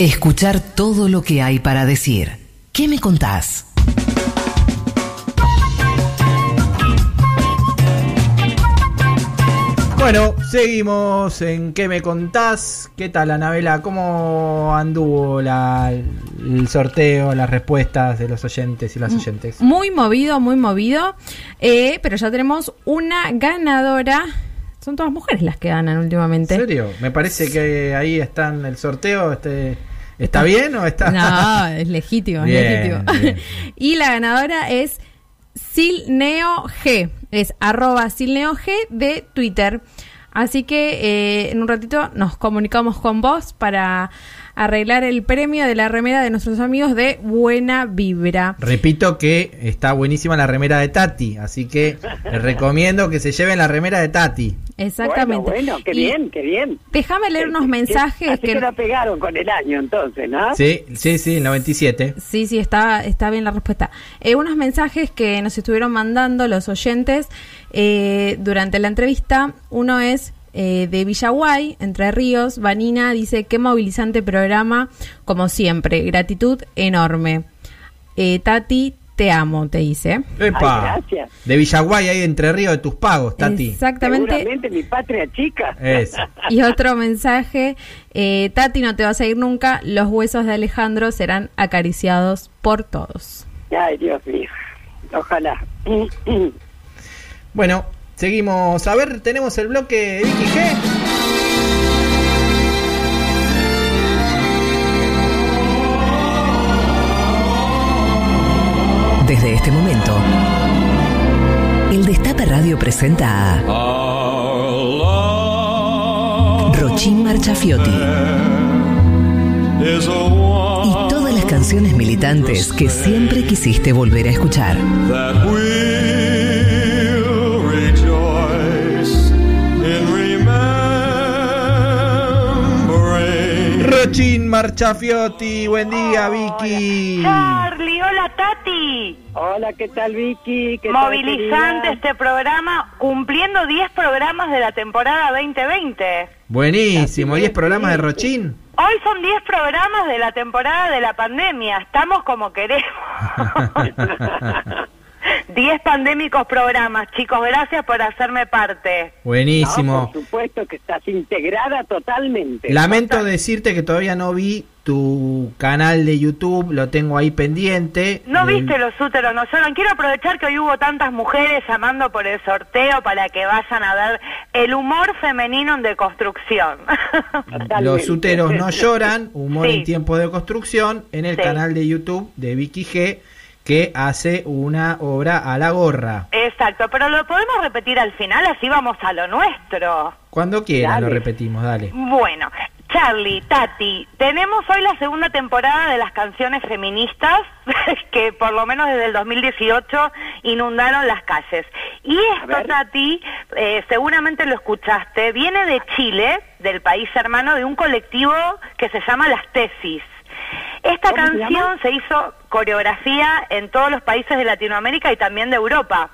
Escuchar 0.00 0.60
todo 0.60 1.08
lo 1.10 1.20
que 1.22 1.42
hay 1.42 1.58
para 1.60 1.84
decir. 1.84 2.32
¿Qué 2.72 2.88
me 2.88 2.98
contás? 2.98 3.66
Bueno, 9.98 10.34
seguimos 10.50 11.42
en 11.42 11.74
¿Qué 11.74 11.86
me 11.86 12.00
contás? 12.00 12.90
¿Qué 12.96 13.10
tal, 13.10 13.30
Anabela? 13.30 13.82
¿Cómo 13.82 14.74
anduvo 14.74 15.42
la- 15.42 15.92
el 15.92 16.68
sorteo, 16.68 17.34
las 17.34 17.50
respuestas 17.50 18.18
de 18.18 18.26
los 18.28 18.42
oyentes 18.44 18.96
y 18.96 18.98
las 18.98 19.14
oyentes? 19.14 19.60
Muy 19.60 19.90
movido, 19.90 20.40
muy 20.40 20.56
movido. 20.56 21.14
Eh, 21.60 22.00
pero 22.02 22.16
ya 22.16 22.30
tenemos 22.30 22.72
una 22.86 23.30
ganadora. 23.32 24.24
Son 24.82 24.96
todas 24.96 25.12
mujeres 25.12 25.42
las 25.42 25.58
que 25.58 25.68
ganan 25.68 25.98
últimamente. 25.98 26.54
¿En 26.54 26.60
serio? 26.62 26.86
Me 27.02 27.10
parece 27.10 27.50
que 27.52 27.94
ahí 27.94 28.18
está 28.18 28.48
en 28.48 28.64
el 28.64 28.78
sorteo. 28.78 29.32
Este, 29.32 29.76
¿Está 30.20 30.42
bien 30.42 30.74
o 30.76 30.86
está.? 30.86 31.10
No, 31.10 31.66
es 31.68 31.88
legítimo, 31.88 32.44
es 32.44 32.50
legítimo. 32.50 33.12
bien. 33.20 33.38
y 33.76 33.96
la 33.96 34.10
ganadora 34.12 34.68
es 34.68 35.00
Silneo 35.54 36.64
G. 36.84 37.10
Es 37.30 37.54
arroba 37.58 38.10
silneog 38.10 38.58
de 38.90 39.26
Twitter. 39.32 39.80
Así 40.30 40.64
que 40.64 41.00
eh, 41.00 41.50
en 41.50 41.62
un 41.62 41.68
ratito 41.68 42.10
nos 42.14 42.36
comunicamos 42.36 42.98
con 42.98 43.22
vos 43.22 43.54
para 43.54 44.10
arreglar 44.54 45.04
el 45.04 45.22
premio 45.22 45.66
de 45.66 45.74
la 45.74 45.88
remera 45.88 46.22
de 46.22 46.30
nuestros 46.30 46.60
amigos 46.60 46.94
de 46.94 47.18
Buena 47.22 47.86
Vibra. 47.86 48.56
Repito 48.58 49.18
que 49.18 49.50
está 49.62 49.92
buenísima 49.92 50.36
la 50.36 50.46
remera 50.46 50.78
de 50.78 50.88
Tati, 50.88 51.36
así 51.38 51.66
que 51.66 51.96
les 52.30 52.42
recomiendo 52.42 53.08
que 53.10 53.20
se 53.20 53.32
lleven 53.32 53.58
la 53.58 53.68
remera 53.68 54.00
de 54.00 54.08
Tati. 54.08 54.56
Exactamente. 54.76 55.42
Bueno, 55.50 55.72
bueno, 55.74 55.84
qué 55.84 55.90
Y 55.92 56.06
bien, 56.06 56.30
qué 56.30 56.40
bien. 56.40 56.78
Déjame 56.90 57.30
leer 57.30 57.48
unos 57.48 57.64
Eh, 57.64 57.68
mensajes 57.68 58.28
Así 58.30 58.40
que 58.40 58.54
que... 58.54 58.60
la 58.60 58.72
pegaron 58.72 59.18
con 59.18 59.36
el 59.36 59.48
año 59.48 59.78
entonces, 59.78 60.28
¿no? 60.30 60.54
Sí, 60.54 60.84
sí, 60.94 61.18
sí, 61.18 61.36
el 61.36 61.42
97. 61.42 62.14
Sí, 62.18 62.46
sí, 62.46 62.58
está, 62.58 63.04
está 63.04 63.28
bien 63.30 63.44
la 63.44 63.50
respuesta. 63.50 63.90
Eh, 64.20 64.36
unos 64.36 64.56
mensajes 64.56 65.10
que 65.10 65.42
nos 65.42 65.58
estuvieron 65.58 65.92
mandando 65.92 66.48
los 66.48 66.68
oyentes 66.70 67.28
eh, 67.72 68.36
durante 68.40 68.78
la 68.78 68.88
entrevista. 68.88 69.52
Uno 69.68 70.00
es 70.00 70.32
eh, 70.52 70.88
de 70.90 71.04
Villaguay, 71.04 71.76
Entre 71.80 72.10
Ríos. 72.10 72.58
Vanina 72.58 73.12
dice, 73.12 73.44
qué 73.44 73.58
movilizante 73.58 74.22
programa, 74.22 74.88
como 75.24 75.48
siempre. 75.48 76.02
Gratitud 76.02 76.62
enorme. 76.76 77.44
Eh, 78.16 78.38
Tati, 78.40 78.94
te 79.16 79.30
amo, 79.30 79.68
te 79.68 79.78
dice. 79.78 80.22
Epa. 80.38 80.94
Ay, 80.94 81.02
gracias. 81.02 81.30
De 81.44 81.56
Villaguay, 81.56 82.08
ahí 82.08 82.22
entre 82.22 82.52
Río 82.52 82.70
de 82.70 82.78
tus 82.78 82.94
pagos, 82.94 83.36
Tati. 83.36 83.70
Exactamente. 83.70 84.30
Seguramente 84.30 84.70
mi 84.70 84.82
patria 84.82 85.30
chica. 85.32 85.76
Eso. 85.80 86.22
Y 86.50 86.62
otro 86.62 86.96
mensaje, 86.96 87.76
eh, 88.14 88.50
Tati, 88.54 88.80
no 88.80 88.96
te 88.96 89.04
vas 89.04 89.20
a 89.20 89.26
ir 89.26 89.36
nunca. 89.36 89.80
Los 89.84 90.08
huesos 90.08 90.46
de 90.46 90.54
Alejandro 90.54 91.12
serán 91.12 91.50
acariciados 91.56 92.50
por 92.62 92.82
todos. 92.82 93.46
Ay, 93.70 93.98
Dios 93.98 94.26
mío. 94.26 94.48
Ojalá. 95.12 95.62
Bueno, 97.52 97.84
seguimos. 98.20 98.86
A 98.86 98.94
ver, 98.94 99.20
tenemos 99.20 99.56
el 99.56 99.68
bloque 99.68 100.20
Vicky 100.22 100.44
G. 100.44 100.76
Desde 109.26 109.54
este 109.54 109.70
momento, 109.70 110.14
el 111.92 112.04
Destape 112.04 112.44
Radio 112.44 112.78
presenta 112.78 113.62
a 113.66 113.92
Rochín 116.74 117.24
Marchafiotti 117.24 117.90
y 119.82 121.08
todas 121.08 121.32
las 121.32 121.46
canciones 121.46 121.94
militantes 121.94 122.70
que 122.72 122.90
siempre 122.90 123.44
quisiste 123.44 123.92
volver 123.94 124.28
a 124.28 124.30
escuchar. 124.30 124.76
Rochín 134.02 134.48
Marchafiotti, 134.48 135.66
buen 135.66 135.90
día, 135.90 136.30
Vicky. 136.30 137.20
Charlie, 137.22 138.00
hola 138.00 138.32
Tati. 138.34 139.18
Hola, 139.34 139.74
¿qué 139.74 139.88
tal, 139.88 140.14
Vicky? 140.14 140.78
¿Qué 140.78 140.88
tal, 140.90 141.02
Movilizante 141.02 141.82
querida? 141.82 141.92
este 141.92 142.14
programa, 142.14 142.94
cumpliendo 142.96 143.66
10 143.66 143.90
programas 143.90 144.50
de 144.52 144.60
la 144.60 144.72
temporada 144.72 145.32
2020. 145.32 146.30
Buenísimo, 146.48 147.36
10 147.36 147.50
programas 147.50 147.90
de 147.90 147.96
Rochín. 147.98 148.56
Hoy 148.78 148.94
son 149.04 149.20
10 149.20 149.42
programas 149.42 150.06
de 150.06 150.18
la 150.18 150.32
temporada 150.32 150.90
de 150.90 151.02
la 151.02 151.12
pandemia. 151.12 151.76
Estamos 151.76 152.22
como 152.22 152.54
queremos. 152.54 152.82
10 155.54 155.80
pandémicos 155.82 156.46
programas, 156.46 157.08
chicos. 157.16 157.38
Gracias 157.46 157.84
por 157.84 158.00
hacerme 158.02 158.46
parte. 158.46 159.12
No, 159.16 159.20
Buenísimo. 159.24 160.10
por 160.12 160.22
supuesto 160.22 160.66
que 160.66 160.76
estás 160.76 161.06
integrada 161.08 161.84
totalmente. 161.84 162.72
Lamento 162.72 163.22
decirte 163.24 163.74
que 163.74 163.82
todavía 163.82 164.14
no 164.16 164.32
vi 164.34 164.64
tu 164.82 165.52
canal 165.58 166.06
de 166.06 166.18
YouTube, 166.18 166.72
lo 166.72 166.88
tengo 166.88 167.18
ahí 167.18 167.30
pendiente. 167.30 168.22
¿No 168.26 168.48
Eh, 168.48 168.54
viste 168.54 168.78
los 168.78 168.98
úteros 168.98 169.34
no 169.34 169.44
lloran? 169.44 169.74
Quiero 169.74 169.90
aprovechar 169.90 170.38
que 170.38 170.46
hoy 170.46 170.58
hubo 170.58 170.78
tantas 170.78 171.12
mujeres 171.12 171.62
llamando 171.68 172.10
por 172.10 172.26
el 172.26 172.42
sorteo 172.44 173.02
para 173.02 173.28
que 173.28 173.44
vayan 173.44 173.84
a 173.84 173.94
ver 173.94 174.20
el 174.54 174.72
humor 174.74 175.14
femenino 175.20 175.74
en 175.74 175.82
deconstrucción. 175.82 176.78
Totalmente. 177.32 177.82
Los 177.82 178.08
úteros 178.08 178.52
no 178.54 178.70
lloran, 178.70 179.30
humor 179.34 179.66
Sí. 179.68 179.74
en 179.76 179.84
tiempo 179.84 180.16
de 180.16 180.30
construcción, 180.30 181.04
en 181.12 181.26
el 181.26 181.36
Sí. 181.36 181.42
canal 181.42 181.74
de 181.74 181.86
YouTube 181.86 182.32
de 182.36 182.54
Vicky 182.54 182.84
G, 182.84 183.18
que 183.64 183.92
hace 183.94 184.42
una 184.46 184.96
obra 185.00 185.38
a 185.38 185.58
la 185.58 185.70
gorra. 185.70 186.26
Exacto, 186.32 186.88
pero 186.90 187.08
lo 187.08 187.26
podemos 187.26 187.62
repetir 187.62 187.98
al 187.98 188.12
final, 188.12 188.44
así 188.46 188.68
vamos 188.68 188.96
a 189.00 189.12
lo 189.12 189.26
nuestro. 189.28 190.14
Cuando 190.30 190.64
quieran 190.64 190.94
Dale. 190.94 191.06
lo 191.06 191.12
repetimos, 191.12 191.62
dale. 191.62 191.90
Bueno, 191.92 192.50
Charlie, 192.92 193.40
Tati, 193.42 194.08
tenemos 194.16 194.64
hoy 194.68 194.82
la 194.82 194.96
segunda 194.98 195.30
temporada 195.30 195.92
de 195.92 195.98
las 195.98 196.12
canciones 196.12 196.62
feministas 196.66 197.40
que 198.10 198.32
por 198.32 198.52
lo 198.52 198.66
menos 198.66 198.88
desde 198.88 199.06
el 199.06 199.12
2018 199.12 200.12
inundaron 200.42 201.06
las 201.06 201.22
calles. 201.22 201.66
Y 202.02 202.18
esto. 202.40 202.66
Tati, 202.66 203.20
eh, 203.56 203.84
seguramente 203.88 204.44
lo 204.46 204.54
escuchaste, 204.54 205.32
viene 205.32 205.66
de 205.66 205.80
Chile, 205.96 206.40
del 206.58 206.80
país 206.80 207.08
hermano, 207.14 207.54
de 207.54 207.64
un 207.64 207.76
colectivo 207.76 208.34
que 208.76 208.88
se 208.88 209.00
llama 209.06 209.28
Las 209.28 209.46
Tesis. 209.52 210.02
Esta 210.82 211.10
¿Cómo 211.10 211.26
se 211.26 211.38
canción 211.38 211.78
se 211.82 211.90
hizo 211.92 212.34
coreografía 212.50 213.46
en 213.48 213.70
todos 213.70 213.90
los 213.90 214.02
países 214.02 214.36
de 214.36 214.44
Latinoamérica 214.44 215.10
y 215.10 215.16
también 215.16 215.48
de 215.48 215.56
Europa. 215.56 216.10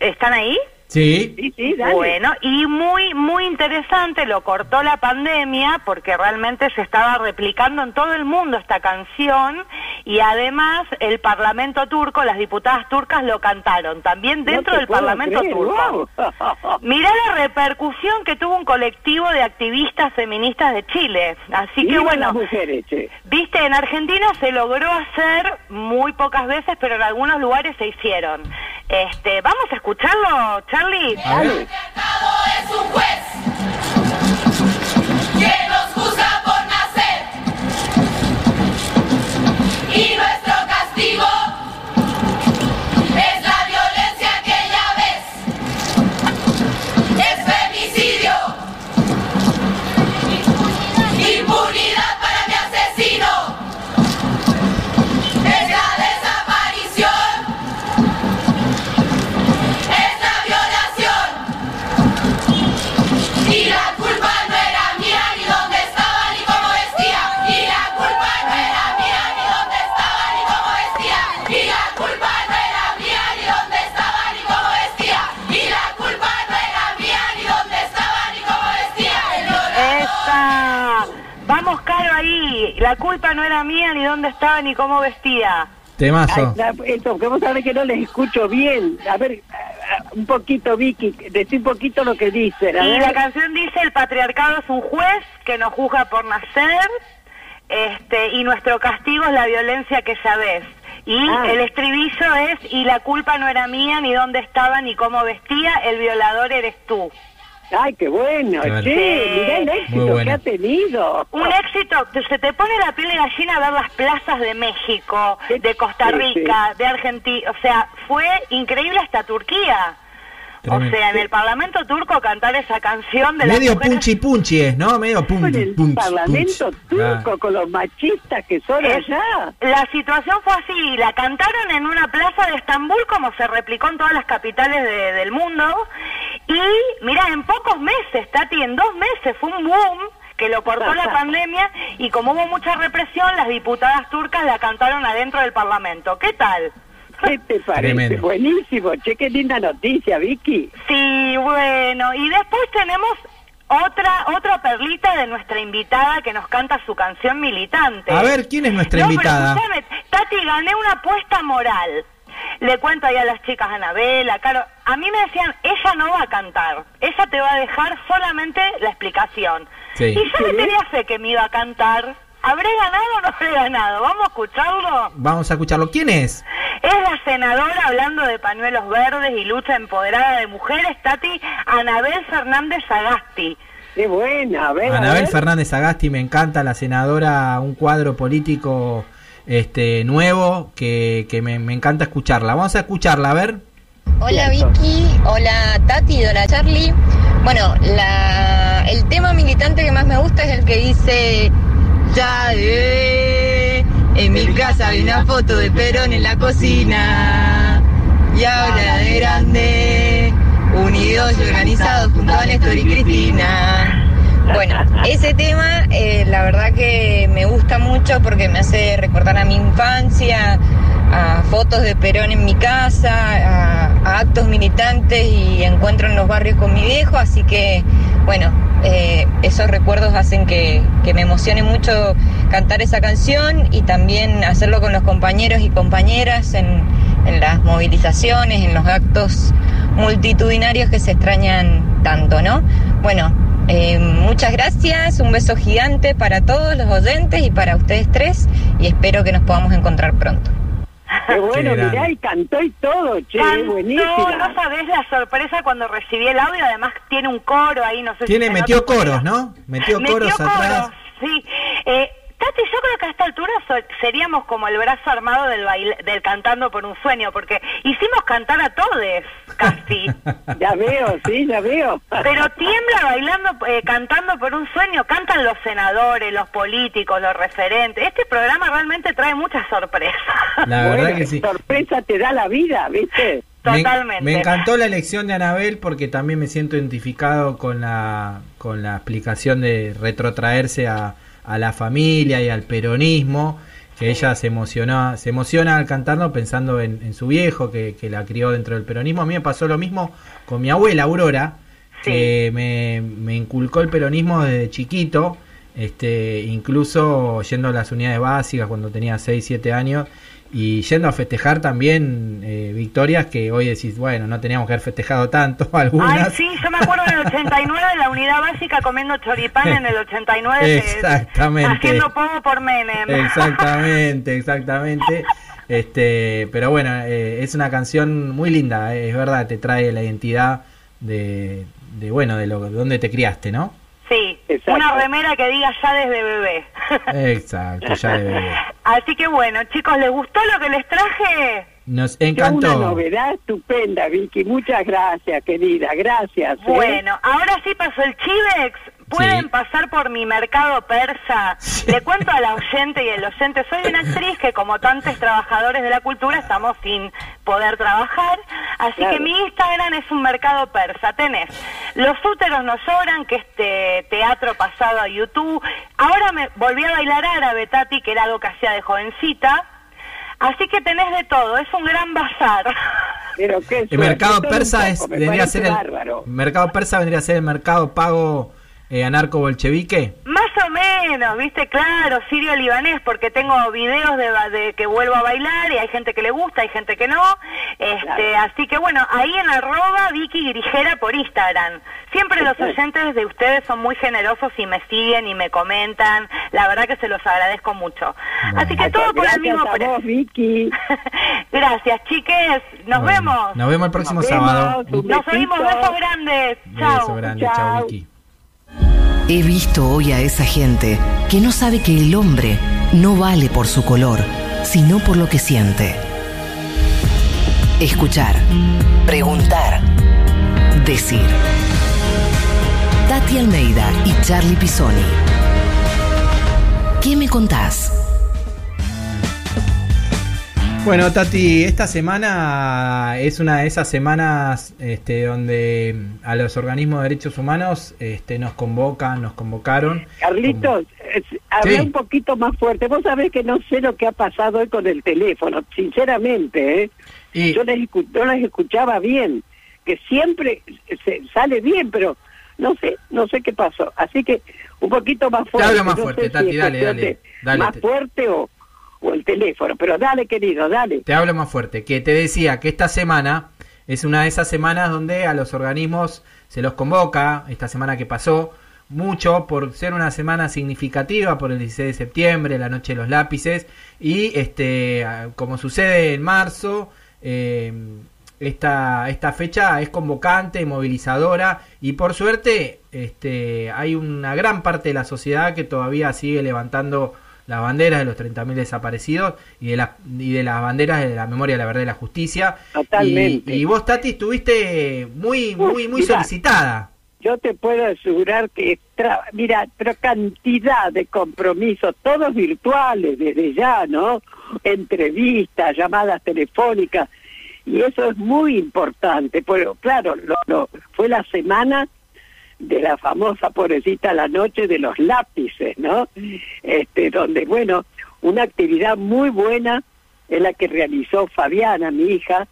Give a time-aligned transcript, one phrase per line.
[0.00, 0.58] ¿Están ahí?
[0.88, 1.94] Sí, Sí, sí, dale.
[1.94, 7.92] Bueno, y muy, muy interesante, lo cortó la pandemia porque realmente se estaba replicando en
[7.92, 9.64] todo el mundo esta canción
[10.04, 15.54] y además el Parlamento turco, las diputadas turcas lo cantaron, también dentro del Parlamento creer,
[15.54, 16.08] turco.
[16.16, 16.78] wow.
[16.80, 21.36] Mirá la repercusión que tuvo un colectivo de activistas feministas de Chile.
[21.50, 23.10] Así que bueno, las mujeres, che.
[23.24, 28.42] Viste, en Argentina se logró hacer muy pocas veces, pero en algunos lugares se hicieron.
[28.88, 31.16] Este, vamos a escucharlo, Charlie.
[31.24, 31.62] a ver.
[31.62, 33.22] es un juez
[35.38, 37.18] que nos juzga por nacer
[39.94, 41.35] y nuestro castigo
[82.76, 85.66] La culpa no era mía, ni dónde estaba, ni cómo vestía.
[85.96, 86.52] Temazo.
[86.54, 88.98] Ay, la- esto, que vos sabés que no les escucho bien.
[89.10, 92.76] A ver, ah, un poquito, Vicky, decí un poquito lo que dicen.
[92.78, 93.00] A Y ver.
[93.00, 96.88] la canción dice, el patriarcado es un juez que nos juzga por nacer,
[97.68, 100.64] este, y nuestro castigo es la violencia que ya ves.
[101.06, 101.44] Y Ah.
[101.50, 105.72] el estribillo es, y la culpa no era mía, ni dónde estaba, ni cómo vestía,
[105.84, 107.10] el violador eres tú.
[107.76, 108.82] Ay, qué bueno, Qué bueno.
[108.82, 110.24] che, mirá el éxito bueno.
[110.24, 111.26] que ha tenido.
[111.32, 111.96] Un éxito,
[112.28, 116.12] se te pone la piel de gallina ver las plazas de México, de Costa Sí,
[116.14, 119.96] Rica, de Argentina, o sea, fue increíble hasta Turquía.
[120.70, 120.96] Tremendo.
[120.96, 124.98] O sea, en el Parlamento turco cantar esa canción de Medio punchi punchi es, ¿no?
[124.98, 125.94] Medio punchi el punchi.
[125.94, 127.36] Parlamento turco, Ah.
[127.38, 129.52] con los machistas que son Es- allá.
[129.60, 133.98] La situación fue así, la cantaron en una plaza de Estambul como se replicó en
[133.98, 135.64] todas las capitales de- del mundo
[136.48, 136.60] y
[137.02, 139.98] mira, en pocos meses, Tati, en dos meses fue un boom
[140.36, 145.04] que lo cortó la pandemia y como hubo mucha represión, las diputadas turcas la cantaron
[145.06, 146.18] adentro del Parlamento.
[146.18, 146.72] ¿Qué tal?
[147.22, 147.82] ¿Qué te parece?
[147.94, 148.22] Tremendo.
[148.22, 150.70] Buenísimo, che, qué linda noticia, Vicky.
[150.88, 153.12] Sí, bueno, y después tenemos
[153.68, 158.12] otra otra perlita de nuestra invitada que nos canta su canción militante.
[158.12, 159.54] A ver, ¿quién es nuestra No, pero invitada?
[159.54, 162.04] escúchame, Tati, gané una apuesta moral.
[162.60, 164.62] Le cuento ahí a las chicas, Anabela, Caro.
[164.84, 166.84] A mí me decían, ella no va a cantar.
[167.00, 169.66] Ella te va a dejar solamente la explicación.
[169.94, 170.04] Sí.
[170.04, 172.14] Y yo le tenía fe que me iba a cantar.
[172.48, 174.02] ¿Habré ganado o no habré ganado?
[174.02, 175.10] ¿Vamos a escucharlo?
[175.16, 175.90] Vamos a escucharlo.
[175.90, 176.44] ¿Quién es?
[176.80, 182.84] Es la senadora hablando de pañuelos verdes y lucha empoderada de mujeres, Tati, Anabel Fernández
[182.86, 183.56] Sagasti.
[183.96, 184.92] Qué buena, a ver.
[184.92, 185.32] a Anabel ver.
[185.32, 189.04] Fernández Agasti, me encanta, la senadora, un cuadro político
[189.48, 192.54] este nuevo que, que me, me encanta escucharla.
[192.54, 193.56] Vamos a escucharla, a ver.
[194.20, 196.94] Hola Vicky, hola Tati, hola Charlie.
[197.42, 201.52] Bueno, la, el tema militante que más me gusta es el que dice
[202.14, 203.84] Ya eh,
[204.14, 207.82] en mi casa hay una foto de Perón en la cocina.
[208.36, 210.34] Y ahora de grande,
[210.74, 214.05] unidos y organizados junto a Néstor y Cristina.
[214.54, 214.76] Bueno,
[215.06, 219.56] ese tema eh, la verdad que me gusta mucho porque me hace recordar a mi
[219.56, 220.58] infancia,
[221.12, 226.56] a fotos de Perón en mi casa, a, actos militantes y encuentro en los barrios
[226.56, 227.82] con mi viejo, así que
[228.24, 228.52] bueno,
[228.84, 232.14] eh, esos recuerdos hacen que, que me emocione mucho
[232.50, 236.82] cantar esa canción y también hacerlo con los compañeros y compañeras en,
[237.26, 239.52] en las movilizaciones, en los actos
[239.94, 242.62] multitudinarios que se extrañan tanto, ¿no?
[243.02, 243.32] Bueno,
[243.68, 248.48] eh, muchas gracias, un beso gigante para todos los oyentes y para ustedes tres
[248.78, 250.50] y espero que nos podamos encontrar pronto.
[251.28, 254.36] Qué bueno, Qué mirá, y cantó y todo, che, Cantó, buenísima.
[254.36, 258.24] no sabés la sorpresa cuando recibí el audio, además tiene un coro ahí, no sé
[258.26, 259.22] Tiene, si metió coros.
[259.22, 259.54] ¿no?
[259.66, 260.88] Metió, Metió coros atrás.
[260.88, 260.90] coros,
[261.20, 261.44] sí.
[261.86, 265.64] Eh, Tati, yo creo que a esta altura so- seríamos como el brazo armado del
[265.64, 269.24] baile, del cantando por un sueño, porque hicimos cantar a todes,
[269.56, 270.06] casi.
[270.58, 272.00] Ya veo, sí, ya veo.
[272.22, 278.06] Pero tiembla bailando, eh, cantando por un sueño, cantan los senadores, los políticos, los referentes.
[278.06, 280.14] Este programa realmente trae muchas sorpresas.
[280.66, 281.40] La verdad Bueno, que sí.
[281.40, 283.42] sorpresa te da la vida, ¿viste?
[283.64, 284.22] Me- Totalmente.
[284.24, 288.94] Me, encantó la elección de Anabel porque también me siento identificado con la, con la
[288.96, 291.14] explicación de retrotraerse a,
[291.46, 293.58] a la familia y al peronismo,
[293.98, 298.10] que ella se emocionó, se emociona al cantarlo pensando en, en su viejo que, que
[298.10, 299.22] la crió dentro del peronismo.
[299.22, 300.12] A mí me pasó lo mismo
[300.44, 301.56] con mi abuela Aurora,
[302.02, 305.38] que me, me inculcó el peronismo desde chiquito,
[305.74, 310.06] este, incluso yendo a las unidades básicas cuando tenía 6, 7 años
[310.52, 314.82] y yendo a festejar también eh, victorias que hoy decís, bueno, no teníamos que haber
[314.84, 316.28] festejado tanto algunas.
[316.28, 319.86] Ay, sí, yo me acuerdo en el 89, en la unidad básica, comiendo choripán en
[319.86, 320.60] el 89.
[320.64, 321.76] que- Exactamente.
[321.76, 323.08] Haciendo poco por Menem.
[323.10, 325.24] Exactamente, exactamente.
[325.68, 330.02] Este, pero bueno, eh, es una canción muy linda, eh, es verdad, te trae la
[330.02, 330.62] identidad
[331.00, 331.66] de,
[331.98, 333.74] de bueno, de lo de dónde te criaste, ¿no?
[334.08, 334.74] Sí, Exacto.
[334.74, 336.64] una remera que diga ya desde bebé.
[337.32, 338.50] Exacto, ya de bebé.
[338.84, 341.66] Así que bueno, chicos, ¿les gustó lo que les traje?
[341.86, 342.78] Nos Qué Una encantó.
[342.78, 344.44] novedad estupenda, Vicky.
[344.44, 345.88] Muchas gracias, querida.
[345.96, 346.58] Gracias.
[346.58, 346.62] ¿eh?
[346.66, 348.78] Bueno, ahora sí pasó el Chivex.
[349.08, 349.48] Pueden Sí.
[349.48, 351.56] pasar por mi mercado persa.
[351.86, 355.82] Le cuento a la oyente y el oyente, soy una actriz que como tantos trabajadores
[355.82, 357.12] de la cultura estamos sin
[357.44, 358.40] poder trabajar.
[358.78, 359.16] Así Claro.
[359.16, 361.12] que mi Instagram es un mercado persa.
[361.12, 361.48] Tenés
[361.94, 365.62] Los úteros no lloran, que este teatro pasado a YouTube.
[365.96, 369.64] Ahora me volví a bailar árabe, Tati, que era algo que hacía de jovencita.
[370.38, 372.66] Así que tenés de todo, es un gran bazar.
[373.38, 376.24] Pero qué El mercado persa es, vendría a ser el bárbaro.
[376.26, 378.52] mercado persa vendría a ser el mercado pago
[378.90, 380.14] eh, anarco bolchevique.
[380.24, 385.78] Más o menos, viste, claro, sirio-libanés, porque tengo videos de, que vuelvo a bailar y
[385.78, 387.22] hay gente que le gusta, hay gente que no.
[387.78, 391.80] Este, Así que bueno, ahí en arroba Vicky Grijera por Instagram.
[392.12, 396.28] Siempre los oyentes de ustedes son muy generosos y me siguen y me comentan.
[396.52, 398.14] La verdad que se los agradezco mucho.
[398.56, 399.92] Así que todo por el mismo a precio.
[399.94, 400.70] vos, Vicky.
[401.52, 402.62] Gracias, chiques.
[402.86, 403.56] Nos Bueno, vemos.
[403.56, 404.84] Nos vemos el próximo Nos sábado.
[404.84, 405.58] vemos, Nos oímos.
[405.58, 406.58] Besos grandes.
[406.78, 406.98] Chao.
[407.00, 407.82] beso grande, Chao.
[407.86, 408.15] Vicky.
[409.28, 410.98] He visto hoy a esa gente
[411.28, 412.58] que no sabe que el hombre
[412.92, 414.24] no vale por su color,
[414.64, 415.96] sino por lo que siente.
[417.80, 418.36] Escuchar,
[419.04, 419.80] preguntar,
[420.84, 421.26] decir.
[423.08, 425.02] Tati Almeida y Charlie Pisoni.
[427.02, 428.05] ¿Qué me contás?
[430.86, 437.08] Bueno, Tati, esta semana es una de esas semanas este, donde a los organismos de
[437.08, 440.06] derechos humanos este, nos convocan, nos convocaron.
[440.20, 441.80] Carlitos, es- habla Sí.
[441.80, 442.86] un poquito más fuerte.
[442.86, 446.90] Vos sabés que no sé lo que ha pasado hoy con el teléfono, sinceramente, ¿eh?
[447.32, 449.42] Y- Yo les, escu- yo les escuchaba bien,
[449.84, 450.62] que siempre
[451.04, 452.16] se sale bien, pero
[452.58, 453.92] no sé, no sé qué pasó.
[453.96, 454.40] Así que
[454.78, 455.68] un poquito más fuerte.
[455.68, 456.80] hablo más no fuerte, sé Tati, dale,
[457.42, 458.48] dale, Más te- fuerte o,
[459.00, 461.02] o el teléfono, pero dale, querido, dale.
[461.02, 463.50] Te hablo más fuerte, que te decía que esta semana
[463.86, 468.06] es una de esas semanas donde a los organismos se los convoca, esta semana que
[468.06, 468.52] pasó,
[468.88, 473.08] mucho por ser una semana significativa por el 16 de septiembre, la noche de los
[473.08, 473.66] lápices,
[473.98, 476.90] y este como sucede en marzo,
[477.22, 477.72] eh,
[478.38, 484.94] esta, esta fecha es convocante, movilizadora, y por suerte este, hay una gran parte de
[484.94, 487.14] la sociedad que todavía sigue levantando
[487.46, 491.26] las banderas de los 30.000 desaparecidos y de, las y de las banderas de la
[491.26, 492.56] memoria, la verdad y la justicia.
[492.72, 493.54] Totalmente.
[493.54, 496.14] Y, y vos, Tati, estuviste muy, muy, muy mirá.
[496.14, 496.90] solicitada.
[497.20, 498.78] Yo te puedo asegurar que,
[499.32, 504.22] mira, pero cantidad de compromisos, todos virtuales desde ya, ¿no?
[504.62, 507.08] Entrevistas, llamadas telefónicas,
[507.64, 509.42] y eso es muy importante.
[509.42, 511.88] Pero claro, lo, lo- fue la semana
[512.58, 516.08] de la famosa pobrecita la noche de los lápices, ¿no?
[516.62, 517.84] Este, donde, bueno,
[518.22, 519.82] una actividad muy buena
[520.28, 522.48] es la que realizó Fabiana, mi hija,